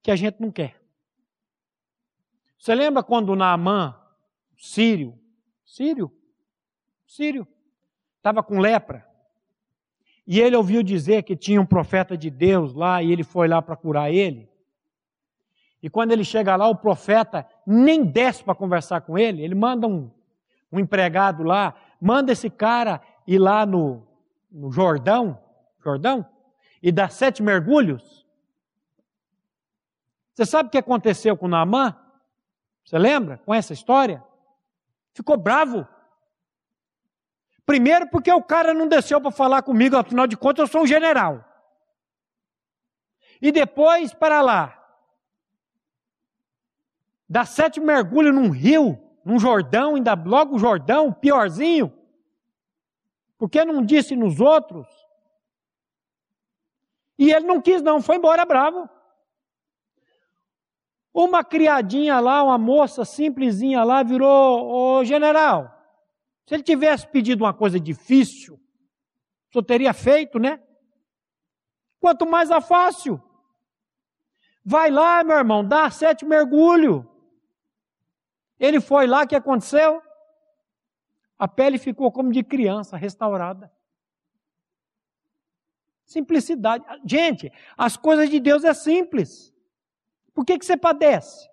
que 0.03 0.11
a 0.11 0.17
gente 0.17 0.41
não 0.41 0.51
quer. 0.51 0.78
Você 2.59 2.75
lembra 2.75 3.03
quando 3.03 3.37
Naamã, 3.37 3.97
sírio, 4.57 5.17
sírio, 5.65 6.13
sírio, 7.07 7.47
estava 8.17 8.43
com 8.43 8.59
lepra, 8.59 9.07
e 10.27 10.41
ele 10.41 10.57
ouviu 10.57 10.83
dizer 10.83 11.23
que 11.23 11.35
tinha 11.35 11.59
um 11.59 11.65
profeta 11.65 12.15
de 12.15 12.29
Deus 12.29 12.75
lá 12.75 13.03
e 13.03 13.11
ele 13.11 13.25
foi 13.25 13.49
lá 13.49 13.63
para 13.63 13.75
curar 13.75 14.13
ele. 14.13 14.47
E 15.83 15.89
quando 15.89 16.13
ele 16.13 16.23
chega 16.23 16.55
lá, 16.55 16.69
o 16.69 16.77
profeta 16.77 17.49
nem 17.67 18.05
desce 18.05 18.45
para 18.45 18.55
conversar 18.55 19.01
com 19.01 19.17
ele, 19.17 19.43
ele 19.43 19.55
manda 19.55 19.87
um, 19.87 20.11
um 20.71 20.79
empregado 20.79 21.43
lá, 21.43 21.75
manda 21.99 22.33
esse 22.33 22.51
cara 22.51 23.01
ir 23.27 23.39
lá 23.39 23.65
no, 23.65 24.07
no 24.51 24.71
Jordão, 24.71 25.39
Jordão, 25.83 26.27
e 26.83 26.93
dar 26.93 27.11
sete 27.11 27.43
mergulhos. 27.43 28.27
Você 30.35 30.45
sabe 30.45 30.69
o 30.69 30.71
que 30.71 30.79
aconteceu 30.79 31.39
com 31.39 31.49
Naamã? 31.49 31.97
Você 32.89 32.97
lembra 32.97 33.37
com 33.45 33.53
essa 33.53 33.75
história? 33.75 34.25
Ficou 35.13 35.37
bravo. 35.37 35.87
Primeiro, 37.67 38.09
porque 38.09 38.33
o 38.33 38.43
cara 38.43 38.73
não 38.73 38.89
desceu 38.89 39.21
para 39.21 39.31
falar 39.31 39.61
comigo, 39.61 39.95
afinal 39.95 40.27
de 40.27 40.39
contas, 40.39 40.61
eu 40.63 40.73
sou 40.73 40.83
um 40.85 40.87
general. 40.87 41.45
E 43.43 43.53
depois, 43.53 44.15
para 44.15 44.41
lá, 44.41 44.83
dá 47.29 47.45
sete 47.45 47.79
mergulhos 47.79 48.35
num 48.35 48.49
rio, 48.49 48.99
num 49.23 49.39
Jordão, 49.39 49.97
ainda 49.97 50.15
logo 50.15 50.57
o 50.57 50.59
Jordão, 50.59 51.13
piorzinho. 51.13 51.93
Porque 53.37 53.67
não 53.67 53.85
disse 53.85 54.17
nos 54.17 54.41
outros? 54.41 54.89
E 57.19 57.31
ele 57.31 57.47
não 57.47 57.61
quis, 57.61 57.83
não, 57.83 58.01
foi 58.01 58.17
embora 58.17 58.47
bravo. 58.47 58.89
Uma 61.21 61.43
criadinha 61.43 62.21
lá, 62.21 62.45
uma 62.45 62.57
moça 62.57 63.05
simplesinha 63.05 63.83
lá, 63.83 64.05
virou, 64.05 64.71
ô 64.71 65.05
general, 65.05 65.69
se 66.47 66.55
ele 66.55 66.63
tivesse 66.63 67.09
pedido 67.09 67.43
uma 67.43 67.53
coisa 67.53 67.81
difícil, 67.81 68.57
só 69.53 69.61
teria 69.61 69.93
feito, 69.93 70.39
né? 70.39 70.63
Quanto 71.99 72.25
mais 72.25 72.53
a 72.53 72.61
fácil. 72.61 73.21
Vai 74.65 74.93
lá, 74.93 75.25
meu 75.25 75.37
irmão, 75.37 75.67
dá 75.67 75.91
sete 75.91 76.25
mergulho. 76.25 77.05
Ele 78.57 78.81
foi 78.81 79.09
lá, 79.09 79.25
o 79.25 79.27
que 79.27 79.35
aconteceu? 79.35 80.01
A 81.37 81.49
pele 81.49 81.79
ficou 81.79 82.13
como 82.13 82.31
de 82.31 82.45
criança, 82.45 82.97
restaurada. 82.97 83.73
Simplicidade. 86.05 86.85
Gente, 87.05 87.53
as 87.77 87.97
coisas 87.97 88.31
de 88.31 88.39
Deus 88.39 88.63
é 88.63 88.73
simples. 88.73 89.53
Por 90.39 90.45
que, 90.45 90.57
que 90.57 90.65
você 90.65 90.77
padece? 90.77 91.51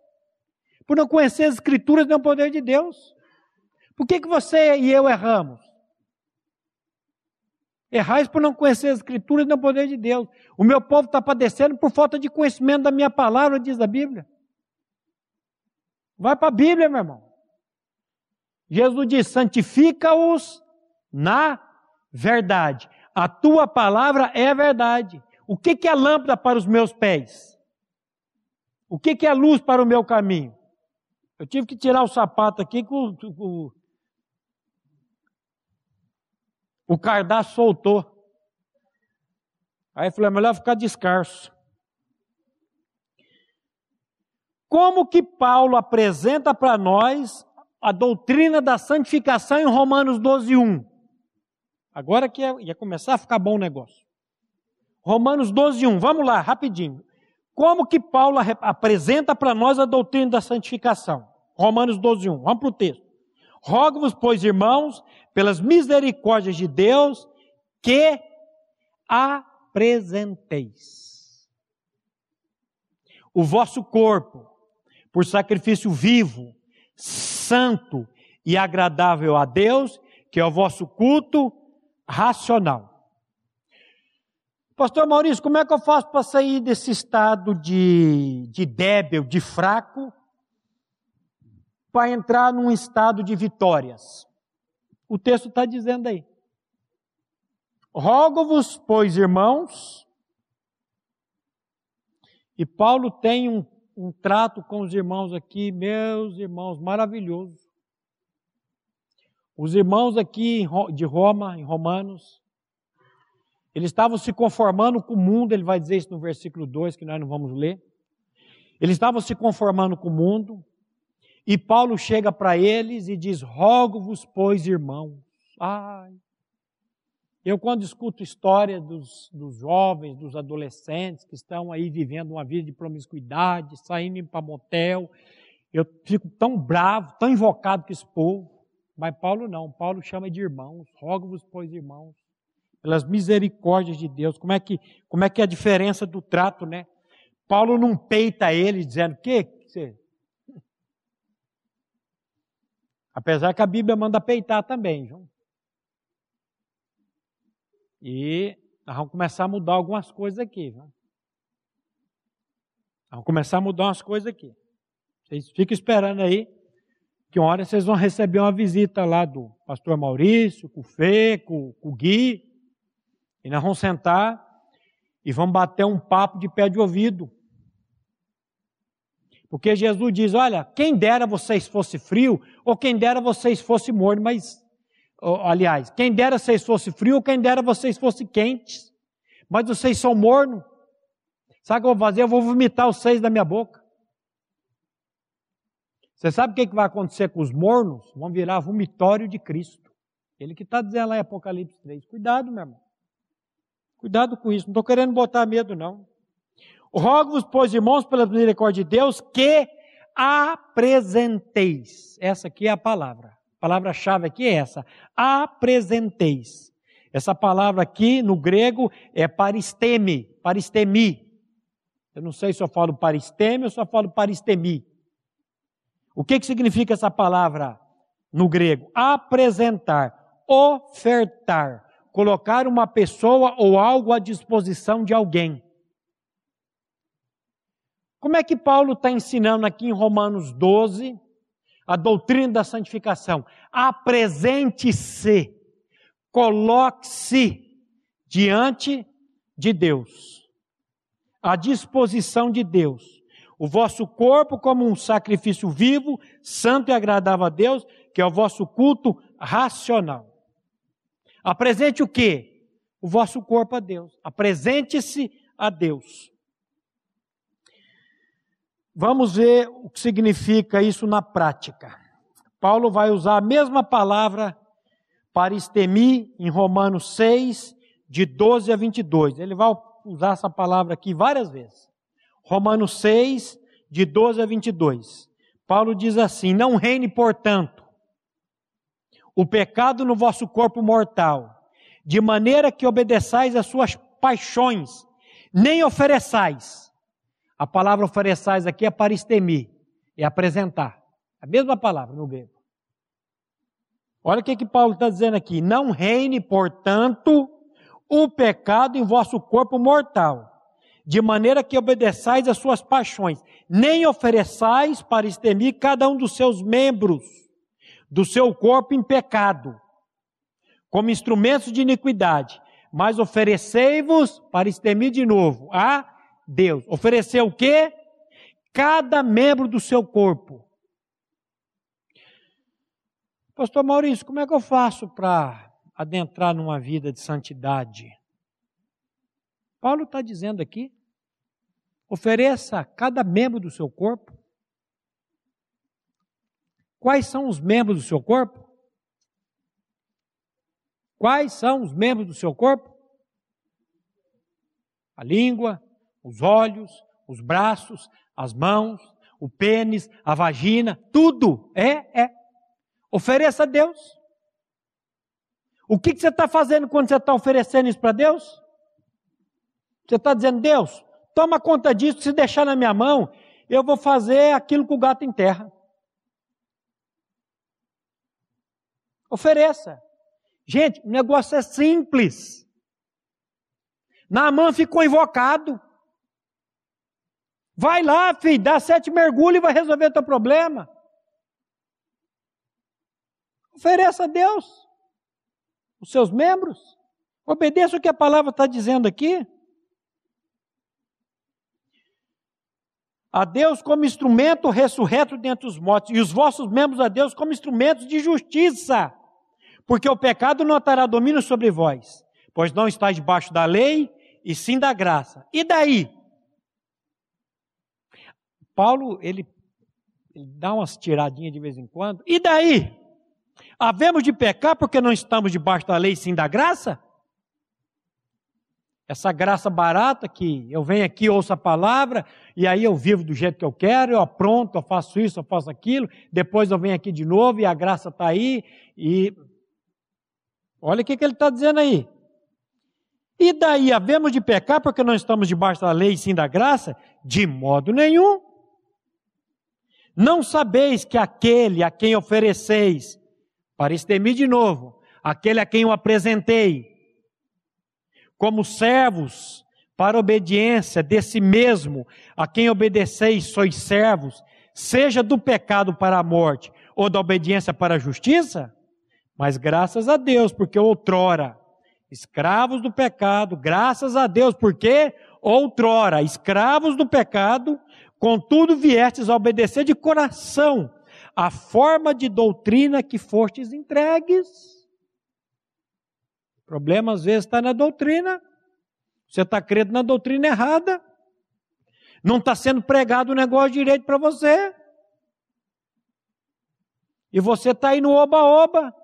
Por 0.86 0.96
não 0.96 1.08
conhecer 1.08 1.46
as 1.46 1.56
escrituras 1.56 2.06
e 2.08 2.14
o 2.14 2.20
poder 2.20 2.52
de 2.52 2.62
Deus. 2.62 3.16
Por 3.96 4.06
que, 4.06 4.20
que 4.20 4.28
você 4.28 4.78
e 4.78 4.92
eu 4.92 5.10
erramos? 5.10 5.60
Errais 7.92 8.28
por 8.28 8.40
não 8.40 8.54
conhecer 8.54 8.90
as 8.90 8.98
escrituras 9.00 9.48
e 9.50 9.54
o 9.54 9.58
poder 9.58 9.88
de 9.88 9.98
Deus. 9.98 10.28
O 10.56 10.64
meu 10.64 10.80
povo 10.80 11.08
está 11.08 11.20
padecendo 11.20 11.76
por 11.76 11.90
falta 11.90 12.20
de 12.20 12.30
conhecimento 12.30 12.84
da 12.84 12.92
minha 12.92 13.10
palavra, 13.10 13.60
diz 13.60 13.82
a 13.82 13.88
Bíblia. 13.88 14.24
Vai 16.16 16.36
para 16.36 16.50
a 16.50 16.52
Bíblia, 16.52 16.88
meu 16.88 17.00
irmão. 17.00 17.24
Jesus 18.70 19.08
diz: 19.08 19.26
santifica-os 19.26 20.64
na 21.12 21.60
verdade. 22.14 22.88
A 23.16 23.28
tua 23.28 23.66
palavra 23.66 24.30
é 24.36 24.54
verdade. 24.54 25.24
O 25.48 25.58
que, 25.58 25.76
que 25.76 25.88
é 25.88 25.96
lâmpada 25.96 26.38
para 26.38 26.60
os 26.60 26.68
meus 26.68 26.94
pés? 26.94 27.55
O 28.88 29.00
que, 29.00 29.16
que 29.16 29.26
é 29.26 29.34
luz 29.34 29.60
para 29.60 29.82
o 29.82 29.86
meu 29.86 30.04
caminho? 30.04 30.56
Eu 31.38 31.46
tive 31.46 31.66
que 31.68 31.76
tirar 31.76 32.04
o 32.04 32.08
sapato 32.08 32.62
aqui 32.62 32.84
com, 32.84 33.16
com, 33.16 33.72
o 36.88 36.98
cardápio 36.98 37.52
soltou. 37.54 38.12
Aí 39.94 40.08
eu 40.08 40.12
falei, 40.12 40.28
é 40.28 40.32
melhor 40.32 40.54
ficar 40.54 40.76
descalço. 40.76 41.54
Como 44.68 45.06
que 45.06 45.24
Paulo 45.24 45.76
apresenta 45.76 46.54
para 46.54 46.78
nós 46.78 47.46
a 47.82 47.92
doutrina 47.92 48.62
da 48.62 48.78
santificação 48.78 49.58
em 49.58 49.66
Romanos 49.66 50.20
12, 50.20 50.56
1? 50.56 50.86
Agora 51.94 52.28
que 52.28 52.42
ia, 52.42 52.56
ia 52.60 52.76
começar 52.76 53.14
a 53.14 53.18
ficar 53.18 53.40
bom 53.40 53.56
o 53.56 53.60
negócio. 53.60 54.06
Romanos 55.02 55.52
12, 55.52 55.86
1. 55.88 56.00
Vamos 56.00 56.26
lá, 56.26 56.42
rapidinho. 56.42 57.04
Como 57.56 57.88
que 57.88 58.00
Paulo 58.00 58.38
apresenta 58.60 59.34
para 59.34 59.56
nós 59.56 59.80
a 59.80 59.86
doutrina 59.86 60.32
da 60.32 60.42
santificação? 60.42 61.26
Romanos 61.56 61.98
12, 61.98 62.30
1. 62.30 62.38
Vamos 62.40 62.60
para 62.60 62.68
o 62.68 62.74
texto. 62.74 63.06
Rogo-vos, 63.62 64.14
pois, 64.14 64.44
irmãos, 64.44 65.02
pelas 65.34 65.62
misericórdias 65.62 66.58
de 66.58 66.68
Deus, 66.68 67.26
que 67.82 68.20
apresenteis 69.08 71.50
o 73.34 73.44
vosso 73.44 73.84
corpo 73.84 74.48
por 75.12 75.26
sacrifício 75.26 75.92
vivo, 75.92 76.56
santo 76.96 78.08
e 78.46 78.56
agradável 78.58 79.36
a 79.36 79.46
Deus, 79.46 80.00
que 80.30 80.40
é 80.40 80.46
o 80.46 80.52
vosso 80.52 80.86
culto 80.86 81.52
racional. 82.08 82.95
Pastor 84.76 85.08
Maurício, 85.08 85.42
como 85.42 85.58
é 85.58 85.66
que 85.66 85.72
eu 85.72 85.80
faço 85.80 86.08
para 86.08 86.22
sair 86.22 86.60
desse 86.60 86.92
estado 86.92 87.56
de, 87.56 88.46
de 88.48 88.66
débil, 88.66 89.24
de 89.24 89.40
fraco, 89.40 90.12
para 91.94 92.10
entrar 92.10 92.52
num 92.52 92.70
estado 92.70 93.24
de 93.24 93.36
vitórias? 93.38 94.28
O 95.08 95.18
texto 95.18 95.48
está 95.48 95.66
dizendo 95.66 96.08
aí. 96.08 96.26
Rogo-vos, 97.94 98.78
pois, 98.78 99.16
irmãos, 99.16 100.06
e 102.58 102.66
Paulo 102.66 103.10
tem 103.10 103.48
um, 103.48 103.66
um 103.96 104.12
trato 104.12 104.62
com 104.62 104.82
os 104.82 104.94
irmãos 104.94 105.34
aqui, 105.34 105.72
meus 105.72 106.38
irmãos, 106.38 106.82
maravilhoso. 106.82 107.58
Os 109.56 109.74
irmãos 109.74 110.18
aqui 110.18 110.68
de 110.94 111.06
Roma, 111.06 111.58
em 111.58 111.64
Romanos, 111.64 112.44
eles 113.76 113.90
estavam 113.90 114.18
se 114.18 114.32
conformando 114.32 115.04
com 115.04 115.16
o 115.16 115.18
mundo, 115.18 115.52
ele 115.52 115.64
vai 115.64 115.82
dizer 115.82 115.98
isso 115.98 116.10
no 116.10 116.18
versículo 116.18 116.66
2, 116.66 116.96
que 116.96 117.04
nós 117.04 117.20
não 117.20 117.28
vamos 117.28 117.52
ler. 117.52 117.84
Eles 118.80 118.96
estavam 118.96 119.20
se 119.20 119.36
conformando 119.36 119.98
com 119.98 120.08
o 120.08 120.12
mundo, 120.12 120.64
e 121.46 121.58
Paulo 121.58 121.98
chega 121.98 122.32
para 122.32 122.58
eles 122.58 123.10
e 123.10 123.18
diz: 123.18 123.42
Rogo-vos, 123.42 124.26
pois, 124.26 124.66
irmãos. 124.66 125.20
Ai. 125.60 126.14
Eu, 127.44 127.60
quando 127.60 127.84
escuto 127.84 128.24
história 128.24 128.80
dos, 128.80 129.30
dos 129.32 129.58
jovens, 129.58 130.18
dos 130.18 130.36
adolescentes 130.36 131.26
que 131.26 131.36
estão 131.36 131.72
aí 131.72 131.90
vivendo 131.90 132.32
uma 132.32 132.44
vida 132.44 132.64
de 132.64 132.72
promiscuidade, 132.72 133.78
saindo 133.86 134.26
para 134.26 134.42
motel, 134.42 135.12
eu 135.72 135.86
fico 136.04 136.28
tão 136.28 136.58
bravo, 136.58 137.14
tão 137.20 137.30
invocado 137.30 137.84
com 137.84 137.92
esse 137.92 138.06
povo. 138.06 138.50
Mas 138.98 139.16
Paulo 139.18 139.48
não, 139.48 139.70
Paulo 139.70 140.02
chama 140.02 140.32
de 140.32 140.42
irmãos. 140.42 140.88
Rogo-vos, 140.96 141.44
pois, 141.44 141.72
irmãos, 141.72 142.16
pelas 142.86 143.04
misericórdias 143.04 143.98
de 143.98 144.08
Deus. 144.08 144.38
Como 144.38 144.54
é 144.54 144.60
que, 144.60 144.80
como 145.10 145.24
é 145.24 145.30
que 145.30 145.42
é 145.42 145.44
a 145.44 145.48
diferença 145.48 146.06
do 146.06 146.22
trato, 146.22 146.68
né? 146.68 146.86
Paulo 147.48 147.80
não 147.80 147.98
peita 147.98 148.54
ele 148.54 148.86
dizendo, 148.86 149.18
que 149.18 149.44
você 149.66 150.00
Apesar 153.12 153.56
que 153.56 153.62
a 153.64 153.66
Bíblia 153.66 153.96
manda 153.96 154.22
peitar 154.22 154.62
também, 154.62 155.08
João. 155.08 155.28
E 158.00 158.56
nós 158.86 158.96
vamos 158.96 159.12
começar 159.12 159.46
a 159.46 159.48
mudar 159.48 159.74
algumas 159.74 160.12
coisas 160.12 160.38
aqui, 160.38 160.70
viu? 160.70 160.94
Vamos 163.10 163.26
começar 163.26 163.58
a 163.58 163.62
mudar 163.62 163.86
umas 163.86 164.04
coisas 164.04 164.28
aqui. 164.28 164.56
Vocês 165.24 165.50
ficam 165.50 165.74
esperando 165.74 166.22
aí, 166.22 166.48
que 167.32 167.40
uma 167.40 167.48
hora 167.48 167.66
vocês 167.66 167.84
vão 167.84 167.96
receber 167.96 168.38
uma 168.38 168.52
visita 168.52 169.04
lá 169.06 169.26
do 169.26 169.50
pastor 169.66 169.98
Maurício, 169.98 170.70
com 170.70 170.82
o 170.82 170.84
Fê, 170.84 171.40
com, 171.40 171.74
com 171.82 171.90
o 171.90 171.96
Gui. 171.96 172.45
E 173.46 173.50
nós 173.50 173.62
vamos 173.62 173.78
sentar 173.78 174.44
e 175.24 175.32
vamos 175.32 175.54
bater 175.54 175.86
um 175.86 176.00
papo 176.00 176.40
de 176.40 176.50
pé 176.50 176.68
de 176.68 176.80
ouvido. 176.80 177.32
Porque 179.48 179.76
Jesus 179.76 180.12
diz: 180.12 180.34
Olha, 180.34 180.66
quem 180.66 180.98
dera 180.98 181.28
vocês 181.28 181.68
fosse 181.68 182.00
frio, 182.00 182.42
ou 182.66 182.76
quem 182.76 182.98
dera 182.98 183.22
vocês 183.22 183.62
fosse 183.62 183.92
morno, 183.92 184.24
mas, 184.24 184.60
aliás, 185.44 185.92
quem 185.92 186.12
dera 186.12 186.40
vocês 186.40 186.66
fosse 186.66 186.92
frio, 186.92 187.18
ou 187.18 187.22
quem 187.22 187.40
dera 187.40 187.62
vocês 187.62 188.00
fosse 188.00 188.26
quentes, 188.26 188.92
mas 189.48 189.68
vocês 189.68 190.00
são 190.00 190.16
morno. 190.16 190.66
Sabe 191.62 191.82
o 191.82 191.82
que 191.84 191.90
eu 191.90 191.96
vou 191.96 192.08
fazer? 192.08 192.24
Eu 192.24 192.28
vou 192.28 192.42
vomitar 192.42 192.90
os 192.90 192.98
seis 192.98 193.22
da 193.22 193.30
minha 193.30 193.46
boca. 193.46 193.80
Você 196.16 196.32
sabe 196.32 196.54
o 196.54 196.56
que 196.56 196.76
vai 196.76 196.86
acontecer 196.86 197.30
com 197.30 197.42
os 197.42 197.52
mornos? 197.52 198.12
Vão 198.16 198.32
virar 198.32 198.60
vomitório 198.60 199.28
de 199.28 199.38
Cristo. 199.38 199.92
Ele 200.40 200.56
que 200.56 200.64
está 200.64 200.82
dizendo 200.82 201.10
lá 201.10 201.18
em 201.18 201.20
Apocalipse 201.20 201.78
3. 201.84 202.06
Cuidado, 202.08 202.52
meu 202.52 202.62
irmão. 202.62 202.85
Cuidado 204.06 204.38
com 204.38 204.54
isso. 204.54 204.68
Não 204.68 204.72
estou 204.72 204.84
querendo 204.84 205.14
botar 205.14 205.48
medo, 205.48 205.76
não. 205.76 206.06
Rogo-vos, 206.94 207.44
pois, 207.44 207.74
irmãos, 207.74 208.06
pela 208.06 208.28
misericórdia 208.28 208.84
de 208.84 208.90
Deus, 208.92 209.20
que 209.20 209.68
apresenteis. 210.14 212.16
Essa 212.22 212.48
aqui 212.48 212.68
é 212.68 212.70
a 212.70 212.78
palavra. 212.78 213.30
A 213.30 213.60
palavra-chave 213.60 214.28
aqui 214.28 214.48
é 214.48 214.54
essa. 214.54 214.86
Apresenteis. 215.16 216.72
Essa 217.12 217.34
palavra 217.34 217.82
aqui 217.82 218.22
no 218.22 218.36
grego 218.36 218.92
é 219.12 219.28
paristeme, 219.28 220.26
paristemi. 220.44 221.28
Eu 222.14 222.22
não 222.22 222.32
sei 222.32 222.54
se 222.54 222.62
eu 222.62 222.68
falo 222.68 222.94
paristeme 222.94 223.64
ou 223.64 223.72
se 223.72 223.80
eu 223.80 223.88
falo 223.88 224.12
paristemi. 224.12 224.86
O 226.14 226.24
que, 226.24 226.40
que 226.40 226.46
significa 226.46 226.94
essa 226.94 227.10
palavra 227.10 227.80
no 228.32 228.48
grego? 228.48 228.92
Apresentar, 228.94 230.44
ofertar, 230.48 231.85
colocar 232.16 232.66
uma 232.66 232.88
pessoa 232.88 233.56
ou 233.58 233.78
algo 233.78 234.14
à 234.14 234.20
disposição 234.20 235.04
de 235.04 235.14
alguém. 235.14 235.62
Como 238.22 238.38
é 238.38 238.42
que 238.42 238.56
Paulo 238.56 238.94
está 238.94 239.12
ensinando 239.12 239.66
aqui 239.66 239.88
em 239.88 239.92
Romanos 239.92 240.54
12 240.54 241.20
a 241.86 241.98
doutrina 241.98 242.54
da 242.54 242.64
santificação? 242.64 243.46
Apresente-se, 243.70 245.54
coloque-se 246.32 247.78
diante 248.26 249.06
de 249.58 249.74
Deus, 249.74 250.50
à 251.44 251.58
disposição 251.58 252.50
de 252.50 252.64
Deus. 252.64 253.22
O 253.60 253.68
vosso 253.68 254.08
corpo 254.08 254.58
como 254.58 254.88
um 254.88 254.96
sacrifício 254.96 255.70
vivo, 255.70 256.18
santo 256.42 256.92
e 256.92 256.94
agradável 256.94 257.46
a 257.46 257.50
Deus, 257.50 257.86
que 258.14 258.22
é 258.22 258.26
o 258.26 258.32
vosso 258.32 258.66
culto 258.66 259.22
racional. 259.38 260.35
Apresente 261.46 262.02
o 262.02 262.08
quê? 262.08 262.68
O 263.00 263.08
vosso 263.08 263.40
corpo 263.40 263.76
a 263.76 263.80
Deus. 263.80 264.18
Apresente-se 264.24 265.32
a 265.56 265.70
Deus. 265.70 266.32
Vamos 268.96 269.36
ver 269.36 269.68
o 269.68 269.88
que 269.88 270.00
significa 270.00 270.82
isso 270.82 271.06
na 271.06 271.22
prática. 271.22 271.96
Paulo 272.60 272.90
vai 272.90 273.12
usar 273.12 273.38
a 273.38 273.42
mesma 273.42 273.84
palavra 273.84 274.58
para 275.32 275.54
estemi 275.54 276.34
em 276.40 276.50
Romanos 276.50 277.16
6, 277.16 277.76
de 278.10 278.26
12 278.26 278.72
a 278.72 278.76
22. 278.76 279.38
Ele 279.38 279.54
vai 279.54 279.72
usar 280.04 280.32
essa 280.32 280.50
palavra 280.50 280.96
aqui 280.96 281.14
várias 281.14 281.52
vezes. 281.52 281.88
Romanos 282.42 283.00
6, 283.00 283.60
de 283.92 284.04
12 284.04 284.42
a 284.42 284.48
22. 284.48 285.30
Paulo 285.68 285.94
diz 285.94 286.18
assim: 286.18 286.56
Não 286.56 286.76
reine, 286.76 287.08
portanto, 287.08 287.85
o 289.36 289.46
pecado 289.46 290.06
no 290.06 290.16
vosso 290.16 290.48
corpo 290.48 290.82
mortal, 290.82 291.70
de 292.06 292.22
maneira 292.22 292.72
que 292.72 292.88
obedeçais 292.88 293.56
às 293.56 293.66
suas 293.66 293.96
paixões, 294.20 295.06
nem 295.54 295.84
ofereçais 295.84 296.86
a 297.58 297.66
palavra 297.66 298.06
ofereçais 298.06 298.68
aqui 298.68 298.86
é 298.86 298.92
paristemi, 298.92 299.70
é 300.18 300.26
apresentar. 300.26 301.02
A 301.42 301.48
mesma 301.48 301.78
palavra 301.78 302.16
no 302.16 302.28
grego. 302.28 302.50
Olha 304.24 304.42
o 304.42 304.44
que, 304.44 304.56
que 304.56 304.66
Paulo 304.66 304.94
está 304.94 305.10
dizendo 305.10 305.36
aqui. 305.36 305.62
Não 305.62 305.92
reine, 305.92 306.42
portanto, 306.42 307.50
o 308.10 308.28
pecado 308.28 308.98
em 308.98 309.04
vosso 309.04 309.40
corpo 309.40 309.80
mortal, 309.80 310.52
de 311.06 311.22
maneira 311.22 311.64
que 311.64 311.78
obedeçais 311.78 312.48
às 312.48 312.58
suas 312.58 312.82
paixões, 312.82 313.42
nem 313.70 314.06
ofereçais 314.06 315.02
para 315.02 315.28
extermir 315.28 315.80
cada 315.80 316.10
um 316.10 316.18
dos 316.18 316.36
seus 316.36 316.62
membros 316.62 317.24
do 318.10 318.24
seu 318.24 318.54
corpo 318.54 318.94
em 318.94 319.04
pecado, 319.04 319.80
como 320.90 321.10
instrumentos 321.10 321.72
de 321.72 321.82
iniquidade, 321.82 322.62
mas 322.92 323.20
oferecei-vos 323.20 324.40
para 324.52 324.70
extermir 324.70 325.12
de 325.12 325.26
novo 325.26 325.70
a 325.74 326.18
Deus. 326.48 326.86
Ofereceu 326.88 327.48
o 327.48 327.52
quê? 327.52 327.94
Cada 328.72 329.22
membro 329.22 329.68
do 329.68 329.80
seu 329.80 330.06
corpo. 330.06 330.64
Pastor 333.54 333.84
Maurício, 333.84 334.26
como 334.26 334.40
é 334.40 334.48
que 334.48 334.54
eu 334.54 334.60
faço 334.60 335.08
para 335.08 335.74
adentrar 335.96 336.54
numa 336.54 336.80
vida 336.80 337.12
de 337.12 337.22
santidade? 337.22 338.12
Paulo 339.80 340.04
está 340.04 340.22
dizendo 340.22 340.62
aqui: 340.62 340.92
ofereça 342.10 342.84
cada 342.84 343.24
membro 343.24 343.60
do 343.60 343.72
seu 343.72 343.90
corpo. 343.90 344.38
Quais 347.06 347.28
são 347.28 347.48
os 347.48 347.60
membros 347.60 348.00
do 348.00 348.04
seu 348.04 348.20
corpo? 348.20 348.68
Quais 351.20 351.54
são 351.54 351.84
os 351.84 351.94
membros 351.94 352.26
do 352.26 352.34
seu 352.34 352.56
corpo? 352.56 352.92
A 355.16 355.24
língua, 355.24 355.80
os 356.24 356.42
olhos, 356.42 356.92
os 357.28 357.40
braços, 357.40 358.10
as 358.36 358.56
mãos, 358.56 359.00
o 359.40 359.48
pênis, 359.48 360.10
a 360.24 360.34
vagina, 360.34 361.00
tudo. 361.12 361.72
É, 361.76 362.24
é. 362.24 362.32
Ofereça 363.12 363.62
a 363.62 363.68
Deus. 363.68 364.20
O 365.88 366.00
que, 366.00 366.12
que 366.12 366.22
você 366.22 366.30
está 366.30 366.48
fazendo 366.48 366.90
quando 366.90 367.08
você 367.08 367.18
está 367.18 367.36
oferecendo 367.36 367.88
isso 367.88 368.00
para 368.00 368.14
Deus? 368.14 368.60
Você 370.10 370.16
está 370.16 370.34
dizendo, 370.34 370.60
Deus, 370.60 371.06
toma 371.36 371.60
conta 371.60 371.94
disso, 371.94 372.20
se 372.20 372.32
deixar 372.32 372.66
na 372.66 372.76
minha 372.76 372.96
mão, 372.96 373.32
eu 373.70 373.84
vou 373.84 373.96
fazer 373.96 374.54
aquilo 374.54 374.88
que 374.88 374.94
o 374.96 374.98
gato 374.98 375.24
enterra. 375.24 375.72
Ofereça. 379.36 380.02
Gente, 380.66 381.02
o 381.02 381.10
negócio 381.10 381.58
é 381.58 381.62
simples. 381.62 382.66
Naamã 384.30 384.72
ficou 384.72 385.04
invocado. 385.04 385.80
Vai 387.76 388.02
lá, 388.02 388.34
filho, 388.34 388.64
dá 388.64 388.80
sete 388.80 389.12
mergulhos 389.12 389.58
e 389.58 389.62
vai 389.62 389.74
resolver 389.74 390.10
teu 390.10 390.24
problema. 390.24 390.90
Ofereça 393.74 394.24
a 394.24 394.28
Deus 394.28 394.88
os 396.00 396.10
seus 396.10 396.32
membros. 396.32 396.98
Obedeça 397.46 397.98
o 397.98 398.02
que 398.02 398.08
a 398.08 398.14
palavra 398.14 398.52
está 398.52 398.66
dizendo 398.66 399.06
aqui. 399.06 399.46
A 403.34 403.44
Deus 403.44 403.82
como 403.82 404.06
instrumento 404.06 404.70
ressurreto 404.70 405.38
dentre 405.38 405.68
os 405.68 405.78
mortos, 405.78 406.16
e 406.16 406.22
os 406.22 406.32
vossos 406.32 406.70
membros 406.70 407.02
a 407.02 407.10
Deus 407.10 407.34
como 407.34 407.52
instrumentos 407.52 408.08
de 408.08 408.22
justiça. 408.22 409.14
Porque 409.86 410.10
o 410.10 410.18
pecado 410.18 410.64
não 410.64 410.80
terá 410.82 411.06
domínio 411.06 411.42
sobre 411.42 411.70
vós, 411.70 412.26
pois 412.54 412.74
não 412.74 412.88
estáis 412.88 413.16
debaixo 413.16 413.54
da 413.54 413.66
lei, 413.66 414.14
e 414.44 414.54
sim 414.54 414.78
da 414.78 414.94
graça. 414.94 415.46
E 415.52 415.64
daí? 415.64 416.10
Paulo, 418.76 419.18
ele, 419.22 419.48
ele 420.36 420.46
dá 420.46 420.74
umas 420.74 420.96
tiradinhas 420.96 421.52
de 421.52 421.60
vez 421.60 421.78
em 421.78 421.88
quando. 421.88 422.24
E 422.28 422.40
daí? 422.40 422.96
Havemos 423.80 424.22
de 424.22 424.32
pecar 424.32 424.76
porque 424.76 425.02
não 425.02 425.12
estamos 425.12 425.52
debaixo 425.52 425.88
da 425.88 425.98
lei, 425.98 426.16
sim 426.16 426.36
da 426.36 426.48
graça? 426.48 427.00
Essa 429.08 429.32
graça 429.32 429.70
barata 429.70 430.28
que 430.28 430.68
eu 430.72 430.84
venho 430.84 431.06
aqui, 431.06 431.30
ouço 431.30 431.54
a 431.54 431.58
palavra, 431.58 432.26
e 432.56 432.66
aí 432.68 432.84
eu 432.84 432.96
vivo 432.96 433.24
do 433.24 433.34
jeito 433.34 433.58
que 433.58 433.66
eu 433.66 433.72
quero, 433.72 434.14
eu 434.14 434.20
apronto, 434.20 434.78
eu 434.78 434.82
faço 434.82 435.20
isso, 435.20 435.40
eu 435.40 435.44
faço 435.44 435.70
aquilo, 435.70 436.10
depois 436.32 436.72
eu 436.72 436.80
venho 436.80 436.96
aqui 436.96 437.12
de 437.12 437.24
novo 437.24 437.60
e 437.60 437.66
a 437.66 437.74
graça 437.74 438.10
está 438.10 438.28
aí, 438.28 438.64
e 438.98 439.32
olha 440.88 441.02
o 441.02 441.06
que, 441.06 441.18
que 441.18 441.26
ele 441.26 441.34
está 441.34 441.50
dizendo 441.50 441.80
aí. 441.80 442.08
E 443.40 443.52
daí, 443.52 443.92
havemos 443.92 444.32
de 444.32 444.40
pecar 444.40 444.80
porque 444.80 445.04
não 445.04 445.16
estamos 445.16 445.48
debaixo 445.48 445.82
da 445.82 445.92
lei, 445.92 446.16
sim 446.16 446.34
da 446.36 446.46
graça? 446.48 446.96
De 447.24 447.48
modo 447.48 447.92
nenhum. 447.92 448.40
Não 450.16 450.44
sabeis 450.44 451.04
que 451.04 451.18
aquele 451.18 451.84
a 451.84 451.90
quem 451.90 452.16
ofereceis, 452.16 453.20
para 453.76 453.96
extermir 453.96 454.36
de 454.36 454.48
novo, 454.48 455.02
aquele 455.24 455.60
a 455.60 455.66
quem 455.66 455.82
eu 455.82 455.92
apresentei, 455.92 456.96
como 458.38 458.64
servos 458.64 459.66
para 459.98 460.20
obediência 460.20 461.02
desse 461.02 461.42
mesmo 461.42 462.06
a 462.38 462.46
quem 462.46 462.70
obedeceis, 462.70 463.46
sois 463.46 463.76
servos, 463.76 464.44
seja 464.72 465.24
do 465.24 465.38
pecado 465.38 465.96
para 465.96 466.20
a 466.20 466.24
morte 466.24 466.72
ou 466.96 467.10
da 467.10 467.20
obediência 467.20 467.74
para 467.74 467.96
a 467.96 468.00
justiça? 468.00 468.75
Mas 469.38 469.58
graças 469.58 470.08
a 470.08 470.18
Deus, 470.18 470.52
porque 470.52 470.80
outrora, 470.80 471.60
escravos 472.10 472.82
do 472.82 472.92
pecado, 472.92 473.58
graças 473.58 474.16
a 474.16 474.28
Deus, 474.28 474.54
porque 474.54 475.14
outrora, 475.42 476.22
escravos 476.22 476.96
do 476.96 477.06
pecado, 477.06 477.80
Contudo, 478.26 478.76
viestes 478.76 479.30
a 479.30 479.36
obedecer 479.36 479.84
de 479.84 479.94
coração 479.94 480.92
a 481.36 481.52
forma 481.52 482.14
de 482.14 482.30
doutrina 482.30 483.04
que 483.04 483.18
fostes 483.18 483.74
entregues. 483.74 484.88
O 486.64 486.66
problema 486.66 487.14
às 487.14 487.26
vezes 487.26 487.46
está 487.46 487.62
na 487.62 487.74
doutrina. 487.74 488.42
Você 489.28 489.42
está 489.42 489.62
crendo 489.62 489.92
na 489.92 490.02
doutrina 490.02 490.48
errada. 490.48 491.00
Não 492.24 492.38
está 492.38 492.56
sendo 492.56 492.82
pregado 492.82 493.32
o 493.32 493.36
negócio 493.36 493.72
direito 493.72 494.06
para 494.06 494.18
você. 494.18 494.74
E 497.32 497.40
você 497.40 497.72
está 497.72 497.90
aí 497.90 498.00
no 498.02 498.12
oba-oba, 498.12 498.96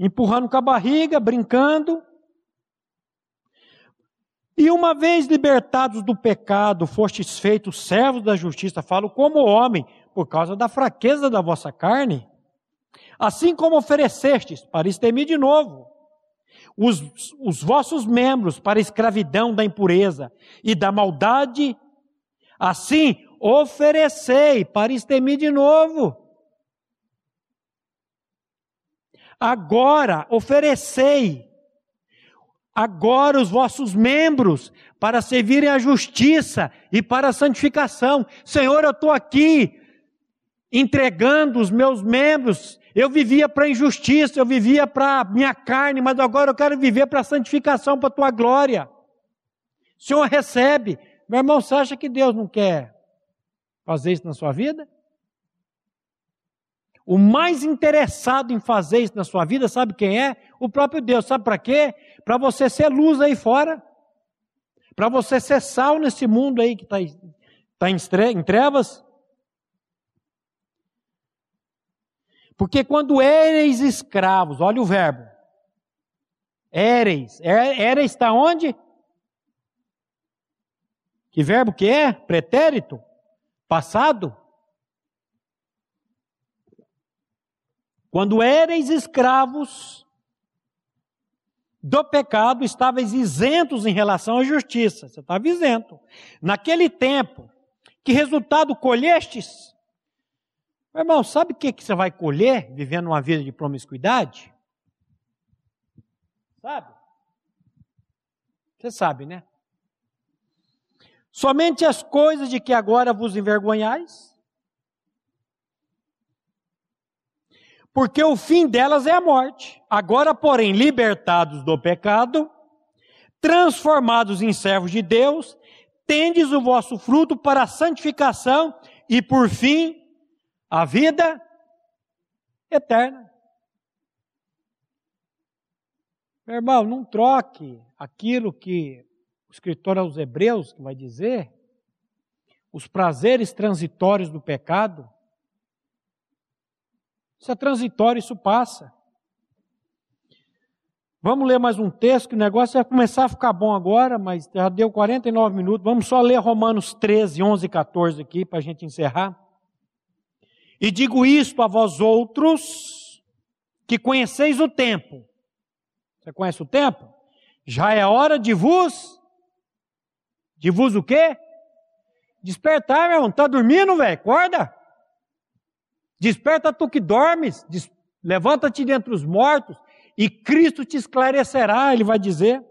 empurrando 0.00 0.48
com 0.48 0.56
a 0.56 0.62
barriga, 0.62 1.20
brincando. 1.20 2.02
E 4.56 4.70
uma 4.70 4.94
vez 4.94 5.26
libertados 5.26 6.02
do 6.02 6.16
pecado, 6.16 6.86
fostes 6.86 7.38
feitos 7.38 7.86
servos 7.86 8.22
da 8.22 8.34
justiça, 8.34 8.82
falo 8.82 9.10
como 9.10 9.44
homem, 9.44 9.84
por 10.14 10.26
causa 10.26 10.56
da 10.56 10.68
fraqueza 10.68 11.28
da 11.28 11.42
vossa 11.42 11.70
carne, 11.70 12.26
assim 13.18 13.54
como 13.54 13.76
oferecestes, 13.76 14.62
para 14.62 14.88
extermir 14.88 15.26
de 15.26 15.36
novo, 15.36 15.86
os, 16.76 17.34
os 17.38 17.62
vossos 17.62 18.06
membros 18.06 18.58
para 18.58 18.78
a 18.78 18.82
escravidão 18.82 19.54
da 19.54 19.62
impureza 19.62 20.32
e 20.64 20.74
da 20.74 20.90
maldade, 20.90 21.76
assim 22.58 23.26
oferecei 23.38 24.64
para 24.64 24.92
extermir 24.92 25.38
de 25.38 25.50
novo. 25.50 26.19
Agora 29.40 30.26
oferecei 30.28 31.50
agora 32.74 33.40
os 33.40 33.50
vossos 33.50 33.94
membros 33.94 34.72
para 34.98 35.20
servirem 35.20 35.68
à 35.68 35.78
justiça 35.78 36.70
e 36.92 37.02
para 37.02 37.28
a 37.28 37.32
santificação. 37.32 38.26
Senhor, 38.44 38.84
eu 38.84 38.90
estou 38.90 39.10
aqui 39.10 39.80
entregando 40.70 41.58
os 41.58 41.70
meus 41.70 42.02
membros. 42.02 42.78
Eu 42.94 43.08
vivia 43.08 43.48
para 43.48 43.64
a 43.64 43.68
injustiça, 43.68 44.38
eu 44.38 44.46
vivia 44.46 44.86
para 44.86 45.20
a 45.20 45.24
minha 45.24 45.54
carne, 45.54 46.00
mas 46.00 46.18
agora 46.18 46.50
eu 46.50 46.54
quero 46.54 46.78
viver 46.78 47.06
para 47.06 47.20
a 47.20 47.24
santificação, 47.24 47.98
para 47.98 48.08
a 48.08 48.12
tua 48.12 48.30
glória. 48.30 48.88
Senhor 49.98 50.26
recebe. 50.26 50.98
Meu 51.28 51.40
irmão, 51.40 51.60
você 51.60 51.74
acha 51.74 51.96
que 51.96 52.08
Deus 52.08 52.34
não 52.34 52.46
quer 52.46 52.94
fazer 53.84 54.12
isso 54.12 54.26
na 54.26 54.34
sua 54.34 54.52
vida? 54.52 54.88
O 57.10 57.18
mais 57.18 57.64
interessado 57.64 58.52
em 58.52 58.60
fazer 58.60 59.00
isso 59.00 59.16
na 59.16 59.24
sua 59.24 59.44
vida, 59.44 59.66
sabe 59.66 59.94
quem 59.94 60.22
é? 60.22 60.36
O 60.60 60.68
próprio 60.68 61.02
Deus. 61.02 61.26
Sabe 61.26 61.42
para 61.42 61.58
quê? 61.58 61.92
Para 62.24 62.38
você 62.38 62.70
ser 62.70 62.88
luz 62.88 63.20
aí 63.20 63.34
fora. 63.34 63.82
Para 64.94 65.08
você 65.08 65.40
ser 65.40 65.60
sal 65.60 65.98
nesse 65.98 66.28
mundo 66.28 66.62
aí 66.62 66.76
que 66.76 66.84
está 66.84 66.98
tá 67.80 67.90
em 67.90 68.42
trevas. 68.44 69.04
Porque 72.56 72.84
quando 72.84 73.20
éreis 73.20 73.80
escravos, 73.80 74.60
olha 74.60 74.80
o 74.80 74.84
verbo. 74.84 75.28
Éreis. 76.70 77.40
Éreis 77.40 78.12
está 78.12 78.32
onde? 78.32 78.72
Que 81.32 81.42
verbo 81.42 81.72
que 81.72 81.90
é? 81.90 82.12
Pretérito? 82.12 83.02
Passado? 83.66 84.36
Quando 88.10 88.42
éreis 88.42 88.90
escravos 88.90 90.06
do 91.82 92.04
pecado, 92.04 92.64
estavais 92.64 93.12
isentos 93.12 93.86
em 93.86 93.92
relação 93.92 94.38
à 94.38 94.44
justiça. 94.44 95.08
Você 95.08 95.20
estava 95.20 95.48
isento. 95.48 95.98
Naquele 96.42 96.90
tempo, 96.90 97.50
que 98.04 98.12
resultado 98.12 98.74
colhestes? 98.76 99.74
Meu 100.92 101.02
irmão, 101.02 101.22
sabe 101.22 101.52
o 101.52 101.56
que, 101.56 101.72
que 101.72 101.84
você 101.84 101.94
vai 101.94 102.10
colher 102.10 102.70
vivendo 102.72 103.06
uma 103.06 103.22
vida 103.22 103.42
de 103.42 103.52
promiscuidade? 103.52 104.52
Sabe? 106.60 106.92
Você 108.76 108.90
sabe, 108.90 109.24
né? 109.24 109.42
Somente 111.30 111.84
as 111.84 112.02
coisas 112.02 112.50
de 112.50 112.58
que 112.58 112.72
agora 112.72 113.12
vos 113.12 113.36
envergonhais, 113.36 114.29
porque 117.92 118.22
o 118.22 118.36
fim 118.36 118.68
delas 118.68 119.06
é 119.06 119.12
a 119.12 119.20
morte. 119.20 119.82
Agora, 119.88 120.34
porém, 120.34 120.72
libertados 120.72 121.62
do 121.64 121.78
pecado, 121.78 122.50
transformados 123.40 124.42
em 124.42 124.52
servos 124.52 124.90
de 124.90 125.02
Deus, 125.02 125.56
tendes 126.06 126.52
o 126.52 126.60
vosso 126.60 126.98
fruto 126.98 127.36
para 127.36 127.62
a 127.62 127.66
santificação 127.66 128.74
e, 129.08 129.20
por 129.20 129.48
fim, 129.48 130.02
a 130.68 130.84
vida 130.84 131.40
eterna. 132.70 133.30
Meu 136.46 136.56
irmão, 136.56 136.84
não 136.84 137.04
troque 137.04 137.80
aquilo 137.98 138.52
que 138.52 139.04
o 139.48 139.52
escritor 139.52 139.98
aos 139.98 140.16
Hebreus 140.16 140.74
vai 140.78 140.94
dizer, 140.94 141.52
os 142.72 142.86
prazeres 142.86 143.52
transitórios 143.52 144.30
do 144.30 144.40
pecado, 144.40 145.08
isso 147.40 147.50
é 147.50 147.54
transitório, 147.54 148.18
isso 148.18 148.36
passa. 148.36 148.92
Vamos 151.22 151.48
ler 151.48 151.58
mais 151.58 151.78
um 151.78 151.88
texto, 151.88 152.28
que 152.28 152.34
o 152.34 152.38
negócio 152.38 152.74
vai 152.74 152.84
começar 152.84 153.24
a 153.24 153.28
ficar 153.30 153.52
bom 153.52 153.74
agora, 153.74 154.18
mas 154.18 154.48
já 154.54 154.68
deu 154.68 154.90
49 154.90 155.56
minutos. 155.56 155.82
Vamos 155.82 156.06
só 156.06 156.20
ler 156.20 156.36
Romanos 156.36 156.92
13, 156.92 157.42
11 157.42 157.64
e 157.64 157.68
14 157.68 158.20
aqui, 158.20 158.44
para 158.44 158.58
a 158.58 158.62
gente 158.62 158.84
encerrar. 158.84 159.38
E 160.78 160.90
digo 160.90 161.24
isto 161.24 161.62
a 161.62 161.66
vós 161.66 161.98
outros, 161.98 163.22
que 163.86 163.98
conheceis 163.98 164.60
o 164.60 164.68
tempo. 164.68 165.24
Você 166.20 166.32
conhece 166.34 166.62
o 166.62 166.66
tempo? 166.66 167.08
Já 167.64 167.94
é 167.94 168.04
hora 168.04 168.38
de 168.38 168.52
vos, 168.52 169.18
de 170.58 170.70
vos 170.70 170.94
o 170.94 171.02
quê? 171.02 171.38
Despertar, 172.42 173.08
meu 173.08 173.16
irmão. 173.16 173.30
Está 173.30 173.46
dormindo, 173.46 173.96
velho? 173.96 174.14
Acorda. 174.14 174.79
Desperta 176.20 176.70
tu 176.70 176.86
que 176.86 177.00
dormes, 177.00 177.66
levanta-te 178.22 178.84
dentre 178.84 179.14
os 179.14 179.24
mortos, 179.24 179.74
e 180.18 180.28
Cristo 180.28 180.84
te 180.84 180.98
esclarecerá, 180.98 181.94
ele 181.94 182.04
vai 182.04 182.18
dizer. 182.18 182.62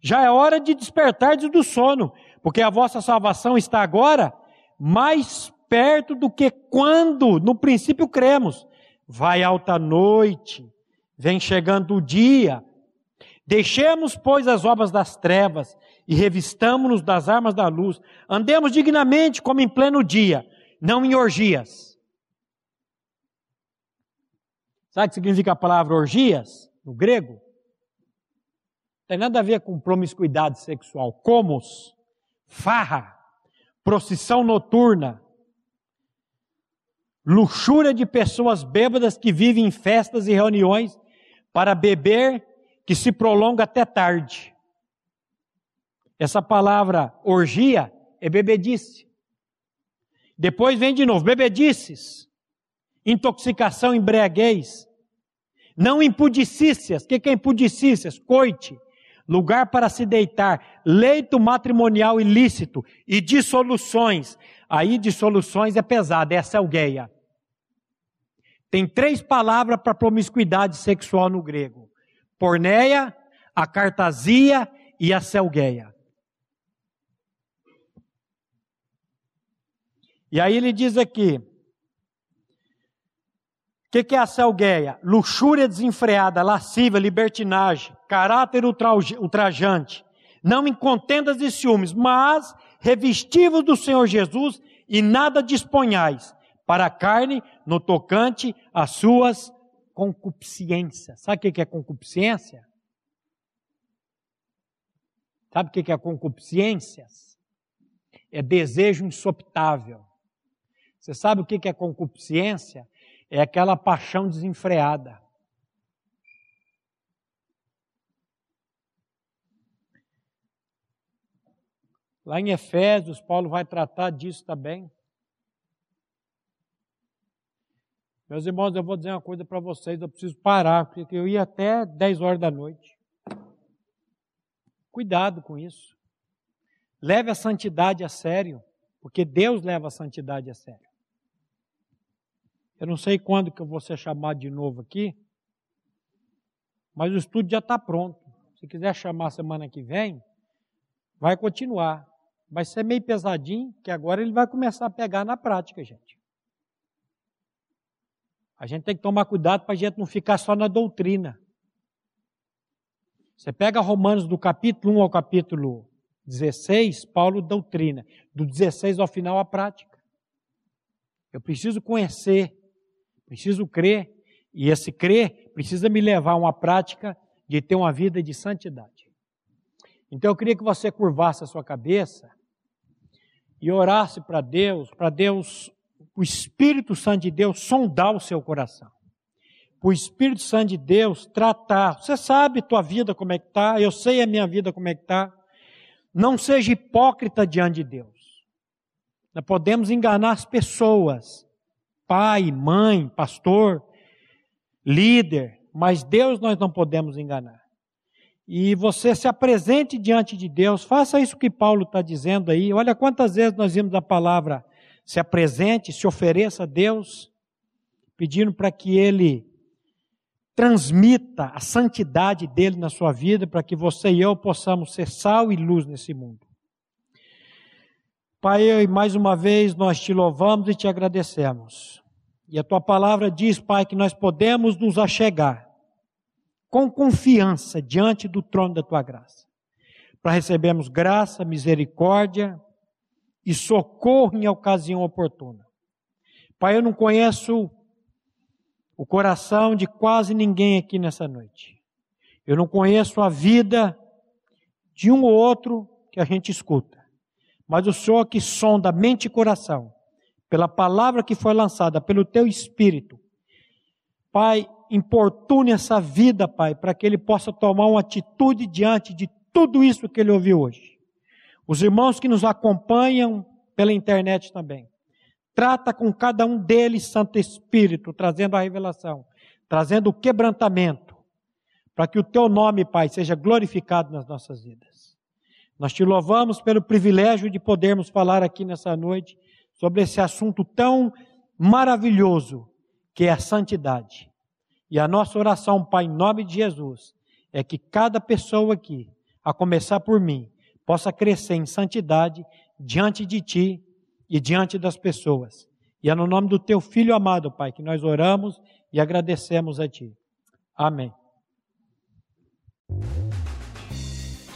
Já 0.00 0.22
é 0.24 0.30
hora 0.30 0.58
de 0.58 0.74
despertar 0.74 1.36
do 1.36 1.62
sono, 1.62 2.12
porque 2.42 2.60
a 2.60 2.68
vossa 2.68 3.00
salvação 3.00 3.56
está 3.56 3.80
agora 3.80 4.34
mais 4.78 5.52
perto 5.68 6.16
do 6.16 6.28
que 6.28 6.50
quando 6.50 7.38
no 7.38 7.54
princípio 7.54 8.08
cremos. 8.08 8.66
Vai 9.06 9.44
alta 9.44 9.78
noite, 9.78 10.68
vem 11.16 11.38
chegando 11.38 11.94
o 11.94 12.00
dia. 12.00 12.62
Deixemos, 13.46 14.16
pois, 14.16 14.48
as 14.48 14.64
obras 14.64 14.90
das 14.90 15.16
trevas 15.16 15.76
e 16.08 16.14
revistamo-nos 16.16 17.02
das 17.02 17.28
armas 17.28 17.54
da 17.54 17.68
luz. 17.68 18.00
Andemos 18.28 18.72
dignamente 18.72 19.40
como 19.40 19.60
em 19.60 19.68
pleno 19.68 20.02
dia, 20.02 20.44
não 20.80 21.04
em 21.04 21.14
orgias 21.14 21.93
Sabe 24.94 25.06
o 25.06 25.08
que 25.08 25.14
significa 25.14 25.50
a 25.50 25.56
palavra 25.56 25.92
orgias, 25.92 26.70
no 26.84 26.94
grego? 26.94 27.32
Não 27.32 27.40
tem 29.08 29.18
nada 29.18 29.40
a 29.40 29.42
ver 29.42 29.60
com 29.60 29.76
promiscuidade 29.80 30.60
sexual. 30.60 31.12
Comos, 31.12 31.96
farra, 32.46 33.18
procissão 33.82 34.44
noturna, 34.44 35.20
luxúria 37.26 37.92
de 37.92 38.06
pessoas 38.06 38.62
bêbadas 38.62 39.18
que 39.18 39.32
vivem 39.32 39.66
em 39.66 39.70
festas 39.72 40.28
e 40.28 40.32
reuniões 40.32 40.96
para 41.52 41.74
beber 41.74 42.46
que 42.86 42.94
se 42.94 43.10
prolonga 43.10 43.64
até 43.64 43.84
tarde. 43.84 44.54
Essa 46.20 46.40
palavra 46.40 47.12
orgia 47.24 47.92
é 48.20 48.30
bebedice. 48.30 49.08
Depois 50.38 50.78
vem 50.78 50.94
de 50.94 51.04
novo, 51.04 51.24
bebedices 51.24 52.32
intoxicação, 53.04 53.94
embriaguez. 53.94 54.88
Não 55.76 56.02
impudicícias. 56.02 57.04
O 57.04 57.06
que 57.06 57.28
é 57.28 57.32
impudicícias? 57.32 58.18
Coite. 58.18 58.78
Lugar 59.28 59.66
para 59.66 59.88
se 59.88 60.06
deitar. 60.06 60.82
Leito 60.84 61.40
matrimonial 61.40 62.20
ilícito. 62.20 62.84
E 63.06 63.20
dissoluções. 63.20 64.38
Aí 64.68 64.98
dissoluções 64.98 65.76
é 65.76 65.82
pesada, 65.82 66.34
é 66.34 66.38
a 66.38 66.42
selgueia. 66.42 67.10
Tem 68.70 68.88
três 68.88 69.22
palavras 69.22 69.78
para 69.80 69.94
promiscuidade 69.94 70.76
sexual 70.76 71.28
no 71.28 71.40
grego: 71.40 71.88
porneia, 72.38 73.16
a 73.54 73.66
cartasia 73.66 74.68
e 74.98 75.12
a 75.12 75.20
selgueia. 75.20 75.94
E 80.32 80.40
aí 80.40 80.56
ele 80.56 80.72
diz 80.72 80.96
aqui: 80.96 81.40
que, 83.94 84.02
que 84.02 84.16
é 84.16 84.18
a 84.18 84.26
selgueia? 84.26 84.98
Luxúria 85.04 85.68
desenfreada, 85.68 86.42
lasciva, 86.42 86.98
libertinagem, 86.98 87.96
caráter 88.08 88.64
ultrajante. 88.64 90.04
Não 90.42 90.66
em 90.66 90.74
contendas 90.74 91.40
e 91.40 91.48
ciúmes, 91.48 91.92
mas 91.92 92.52
revestivos 92.80 93.62
do 93.62 93.76
Senhor 93.76 94.04
Jesus 94.08 94.60
e 94.88 95.00
nada 95.00 95.40
disponhais 95.40 96.34
para 96.66 96.86
a 96.86 96.90
carne 96.90 97.40
no 97.64 97.78
tocante 97.78 98.52
às 98.72 98.90
suas 98.90 99.52
concupiscências. 99.94 101.20
Sabe 101.20 101.48
o 101.48 101.52
que 101.52 101.60
é 101.60 101.64
concupiscência? 101.64 102.66
Sabe 105.52 105.68
o 105.68 105.72
que 105.72 105.92
é 105.92 105.96
concupiscências? 105.96 107.38
É 108.32 108.42
desejo 108.42 109.06
insoptável. 109.06 110.04
Você 110.98 111.14
sabe 111.14 111.42
o 111.42 111.44
que 111.44 111.68
é 111.68 111.72
concupiscência? 111.72 112.88
É 113.30 113.40
aquela 113.40 113.76
paixão 113.76 114.28
desenfreada. 114.28 115.22
Lá 122.24 122.40
em 122.40 122.50
Efésios, 122.50 123.20
Paulo 123.20 123.50
vai 123.50 123.64
tratar 123.64 124.10
disso 124.10 124.44
também. 124.44 124.90
Meus 128.28 128.46
irmãos, 128.46 128.74
eu 128.74 128.82
vou 128.82 128.96
dizer 128.96 129.10
uma 129.10 129.20
coisa 129.20 129.44
para 129.44 129.60
vocês, 129.60 130.00
eu 130.00 130.08
preciso 130.08 130.36
parar, 130.38 130.86
porque 130.86 131.14
eu 131.14 131.28
ia 131.28 131.42
até 131.42 131.84
10 131.84 132.22
horas 132.22 132.40
da 132.40 132.50
noite. 132.50 132.98
Cuidado 134.90 135.42
com 135.42 135.58
isso. 135.58 135.94
Leve 137.02 137.30
a 137.30 137.34
santidade 137.34 138.02
a 138.02 138.08
sério, 138.08 138.62
porque 139.00 139.24
Deus 139.24 139.62
leva 139.62 139.88
a 139.88 139.90
santidade 139.90 140.48
a 140.48 140.54
sério. 140.54 140.93
Eu 142.78 142.86
não 142.86 142.96
sei 142.96 143.18
quando 143.18 143.50
que 143.50 143.62
eu 143.62 143.66
vou 143.66 143.80
ser 143.80 143.96
chamado 143.96 144.38
de 144.38 144.50
novo 144.50 144.80
aqui, 144.80 145.16
mas 146.94 147.12
o 147.12 147.16
estudo 147.16 147.50
já 147.50 147.58
está 147.58 147.78
pronto. 147.78 148.18
Se 148.54 148.66
quiser 148.66 148.94
chamar 148.94 149.30
semana 149.30 149.68
que 149.68 149.82
vem, 149.82 150.22
vai 151.18 151.36
continuar. 151.36 152.08
Vai 152.50 152.64
ser 152.64 152.84
meio 152.84 153.02
pesadinho, 153.02 153.74
que 153.82 153.90
agora 153.90 154.22
ele 154.22 154.32
vai 154.32 154.46
começar 154.46 154.86
a 154.86 154.90
pegar 154.90 155.24
na 155.24 155.36
prática, 155.36 155.82
gente. 155.82 156.18
A 158.56 158.66
gente 158.66 158.84
tem 158.84 158.96
que 158.96 159.02
tomar 159.02 159.24
cuidado 159.24 159.64
para 159.64 159.72
a 159.74 159.76
gente 159.76 159.98
não 159.98 160.06
ficar 160.06 160.38
só 160.38 160.54
na 160.54 160.68
doutrina. 160.68 161.38
Você 163.36 163.52
pega 163.52 163.80
Romanos 163.80 164.26
do 164.26 164.38
capítulo 164.38 164.98
1 164.98 165.02
ao 165.02 165.10
capítulo 165.10 165.88
16, 166.26 167.04
Paulo 167.06 167.42
doutrina. 167.42 168.06
Do 168.34 168.46
16 168.46 168.98
ao 168.98 169.06
final, 169.06 169.38
a 169.38 169.44
prática. 169.44 169.98
Eu 171.32 171.40
preciso 171.40 171.82
conhecer, 171.82 172.56
preciso 173.26 173.66
crer, 173.66 174.12
e 174.52 174.70
esse 174.70 174.92
crer 174.92 175.50
precisa 175.54 175.88
me 175.88 176.00
levar 176.00 176.32
a 176.32 176.36
uma 176.36 176.52
prática 176.52 177.16
de 177.48 177.60
ter 177.60 177.74
uma 177.74 177.92
vida 177.92 178.22
de 178.22 178.32
santidade. 178.32 179.08
Então 180.10 180.30
eu 180.30 180.36
queria 180.36 180.56
que 180.56 180.62
você 180.62 180.92
curvasse 180.92 181.42
a 181.42 181.46
sua 181.46 181.64
cabeça 181.64 182.30
e 183.60 183.70
orasse 183.72 184.20
para 184.20 184.40
Deus, 184.40 184.90
para 184.90 185.10
Deus, 185.10 185.72
o 186.14 186.22
Espírito 186.22 186.94
Santo 186.94 187.22
de 187.22 187.30
Deus 187.30 187.60
sondar 187.60 188.14
o 188.14 188.20
seu 188.20 188.40
coração. 188.40 188.90
O 189.82 189.92
Espírito 189.92 190.40
Santo 190.40 190.68
de 190.68 190.78
Deus 190.78 191.26
tratar. 191.26 192.00
Você 192.00 192.16
sabe 192.16 192.62
tua 192.62 192.80
vida 192.80 193.14
como 193.14 193.32
é 193.32 193.38
que 193.38 193.48
está, 193.48 193.80
eu 193.80 193.90
sei 193.90 194.22
a 194.22 194.26
minha 194.26 194.46
vida 194.46 194.72
como 194.72 194.88
é 194.88 194.94
que 194.94 195.02
está. 195.02 195.32
Não 196.12 196.38
seja 196.38 196.72
hipócrita 196.72 197.46
diante 197.46 197.76
de 197.76 197.84
Deus. 197.84 198.44
Nós 199.34 199.44
podemos 199.44 199.90
enganar 199.90 200.30
as 200.30 200.44
pessoas, 200.44 201.43
pai, 202.06 202.50
mãe, 202.50 203.08
pastor, 203.08 203.82
líder, 204.84 205.60
mas 205.72 206.02
Deus 206.02 206.38
nós 206.40 206.58
não 206.58 206.70
podemos 206.70 207.16
enganar. 207.16 207.62
E 208.46 208.74
você 208.74 209.14
se 209.14 209.26
apresente 209.26 209.98
diante 209.98 210.36
de 210.36 210.48
Deus, 210.48 210.84
faça 210.84 211.18
isso 211.18 211.36
que 211.36 211.48
Paulo 211.48 211.84
está 211.84 212.02
dizendo 212.02 212.50
aí. 212.50 212.72
Olha 212.72 212.94
quantas 212.94 213.34
vezes 213.36 213.56
nós 213.56 213.74
vimos 213.74 213.94
a 213.94 214.02
palavra 214.02 214.64
se 215.04 215.20
apresente, 215.20 215.92
se 215.92 216.06
ofereça 216.06 216.62
a 216.62 216.66
Deus, 216.66 217.30
pedindo 218.16 218.52
para 218.52 218.70
que 218.70 218.96
Ele 218.96 219.46
transmita 220.54 221.46
a 221.54 221.60
santidade 221.60 222.46
dele 222.46 222.76
na 222.76 222.88
sua 222.88 223.12
vida, 223.12 223.46
para 223.46 223.62
que 223.62 223.74
você 223.74 224.10
e 224.10 224.20
eu 224.20 224.36
possamos 224.36 224.94
ser 224.94 225.08
sal 225.08 225.52
e 225.52 225.56
luz 225.56 225.84
nesse 225.84 226.14
mundo. 226.14 226.46
Pai, 228.44 228.86
mais 228.86 229.14
uma 229.14 229.34
vez 229.34 229.74
nós 229.74 229.98
te 229.98 230.12
louvamos 230.12 230.68
e 230.68 230.74
te 230.74 230.86
agradecemos. 230.86 232.04
E 232.46 232.58
a 232.58 232.62
tua 232.62 232.78
palavra 232.78 233.30
diz, 233.30 233.58
Pai, 233.58 233.86
que 233.86 233.96
nós 233.96 234.12
podemos 234.12 234.76
nos 234.76 234.98
achegar 234.98 235.66
com 236.68 236.90
confiança 236.90 237.80
diante 237.80 238.28
do 238.28 238.42
trono 238.42 238.74
da 238.74 238.82
tua 238.82 239.00
graça, 239.00 239.46
para 240.22 240.32
recebermos 240.32 240.88
graça, 240.88 241.42
misericórdia 241.42 242.60
e 243.46 243.54
socorro 243.54 244.36
em 244.36 244.46
ocasião 244.46 245.02
oportuna. 245.02 245.66
Pai, 246.58 246.76
eu 246.76 246.82
não 246.82 246.92
conheço 246.92 247.70
o 248.94 249.06
coração 249.06 249.74
de 249.74 249.86
quase 249.86 250.34
ninguém 250.34 250.76
aqui 250.76 250.98
nessa 250.98 251.26
noite. 251.26 251.82
Eu 252.46 252.56
não 252.56 252.68
conheço 252.68 253.22
a 253.22 253.30
vida 253.30 253.98
de 254.94 255.10
um 255.10 255.22
ou 255.22 255.32
outro 255.32 255.88
que 256.12 256.20
a 256.20 256.26
gente 256.26 256.50
escuta. 256.50 257.03
Mas 257.66 257.86
o 257.86 257.92
Senhor 257.92 258.26
que 258.26 258.40
sonda 258.40 258.92
mente 258.92 259.26
e 259.26 259.30
coração, 259.30 259.92
pela 260.48 260.68
palavra 260.68 261.22
que 261.22 261.34
foi 261.34 261.54
lançada, 261.54 262.00
pelo 262.00 262.24
teu 262.24 262.46
espírito, 262.46 263.18
Pai, 264.30 264.68
importune 264.90 265.70
essa 265.70 266.00
vida, 266.00 266.48
Pai, 266.48 266.74
para 266.74 266.92
que 266.92 267.06
ele 267.06 267.16
possa 267.16 267.52
tomar 267.52 267.86
uma 267.86 268.00
atitude 268.00 268.66
diante 268.66 269.14
de 269.14 269.30
tudo 269.52 269.84
isso 269.84 270.08
que 270.08 270.20
ele 270.20 270.32
ouviu 270.32 270.60
hoje. 270.60 270.98
Os 271.66 271.82
irmãos 271.82 272.18
que 272.18 272.26
nos 272.26 272.44
acompanham 272.44 273.46
pela 273.76 273.92
internet 273.92 274.52
também. 274.52 274.88
Trata 275.54 275.94
com 275.94 276.12
cada 276.12 276.44
um 276.44 276.58
deles, 276.58 277.06
Santo 277.06 277.38
Espírito, 277.38 278.12
trazendo 278.12 278.56
a 278.56 278.60
revelação, 278.60 279.24
trazendo 279.68 280.10
o 280.10 280.12
quebrantamento, 280.12 281.16
para 281.94 282.08
que 282.08 282.18
o 282.18 282.24
teu 282.24 282.48
nome, 282.48 282.84
Pai, 282.84 283.08
seja 283.08 283.36
glorificado 283.36 284.12
nas 284.12 284.26
nossas 284.26 284.64
vidas. 284.64 284.93
Nós 285.78 285.92
te 285.92 286.04
louvamos 286.04 286.60
pelo 286.60 286.80
privilégio 286.80 287.50
de 287.50 287.58
podermos 287.58 288.08
falar 288.08 288.42
aqui 288.42 288.64
nessa 288.64 288.96
noite 288.96 289.36
sobre 289.74 290.02
esse 290.02 290.20
assunto 290.20 290.64
tão 290.64 291.12
maravilhoso 291.58 292.68
que 293.14 293.24
é 293.24 293.30
a 293.30 293.38
santidade. 293.38 294.30
E 294.90 294.98
a 294.98 295.08
nossa 295.08 295.38
oração, 295.38 295.84
Pai, 295.84 296.04
em 296.04 296.08
nome 296.08 296.44
de 296.44 296.54
Jesus, 296.54 297.14
é 297.52 297.62
que 297.64 297.78
cada 297.78 298.20
pessoa 298.20 298.74
aqui, 298.74 299.10
a 299.42 299.52
começar 299.52 300.00
por 300.00 300.20
mim, 300.20 300.50
possa 300.86 301.12
crescer 301.12 301.54
em 301.54 301.66
santidade 301.66 302.44
diante 302.78 303.24
de 303.24 303.40
Ti 303.40 303.84
e 304.28 304.40
diante 304.40 304.78
das 304.78 304.96
pessoas. 304.96 305.68
E 306.02 306.10
é 306.10 306.14
no 306.14 306.26
nome 306.26 306.48
do 306.48 306.58
Teu 306.58 306.80
Filho 306.80 307.14
amado, 307.14 307.50
Pai, 307.50 307.72
que 307.72 307.82
nós 307.82 308.04
oramos 308.04 308.60
e 308.92 309.00
agradecemos 309.00 309.80
a 309.80 309.88
Ti. 309.88 310.16
Amém. 310.76 311.12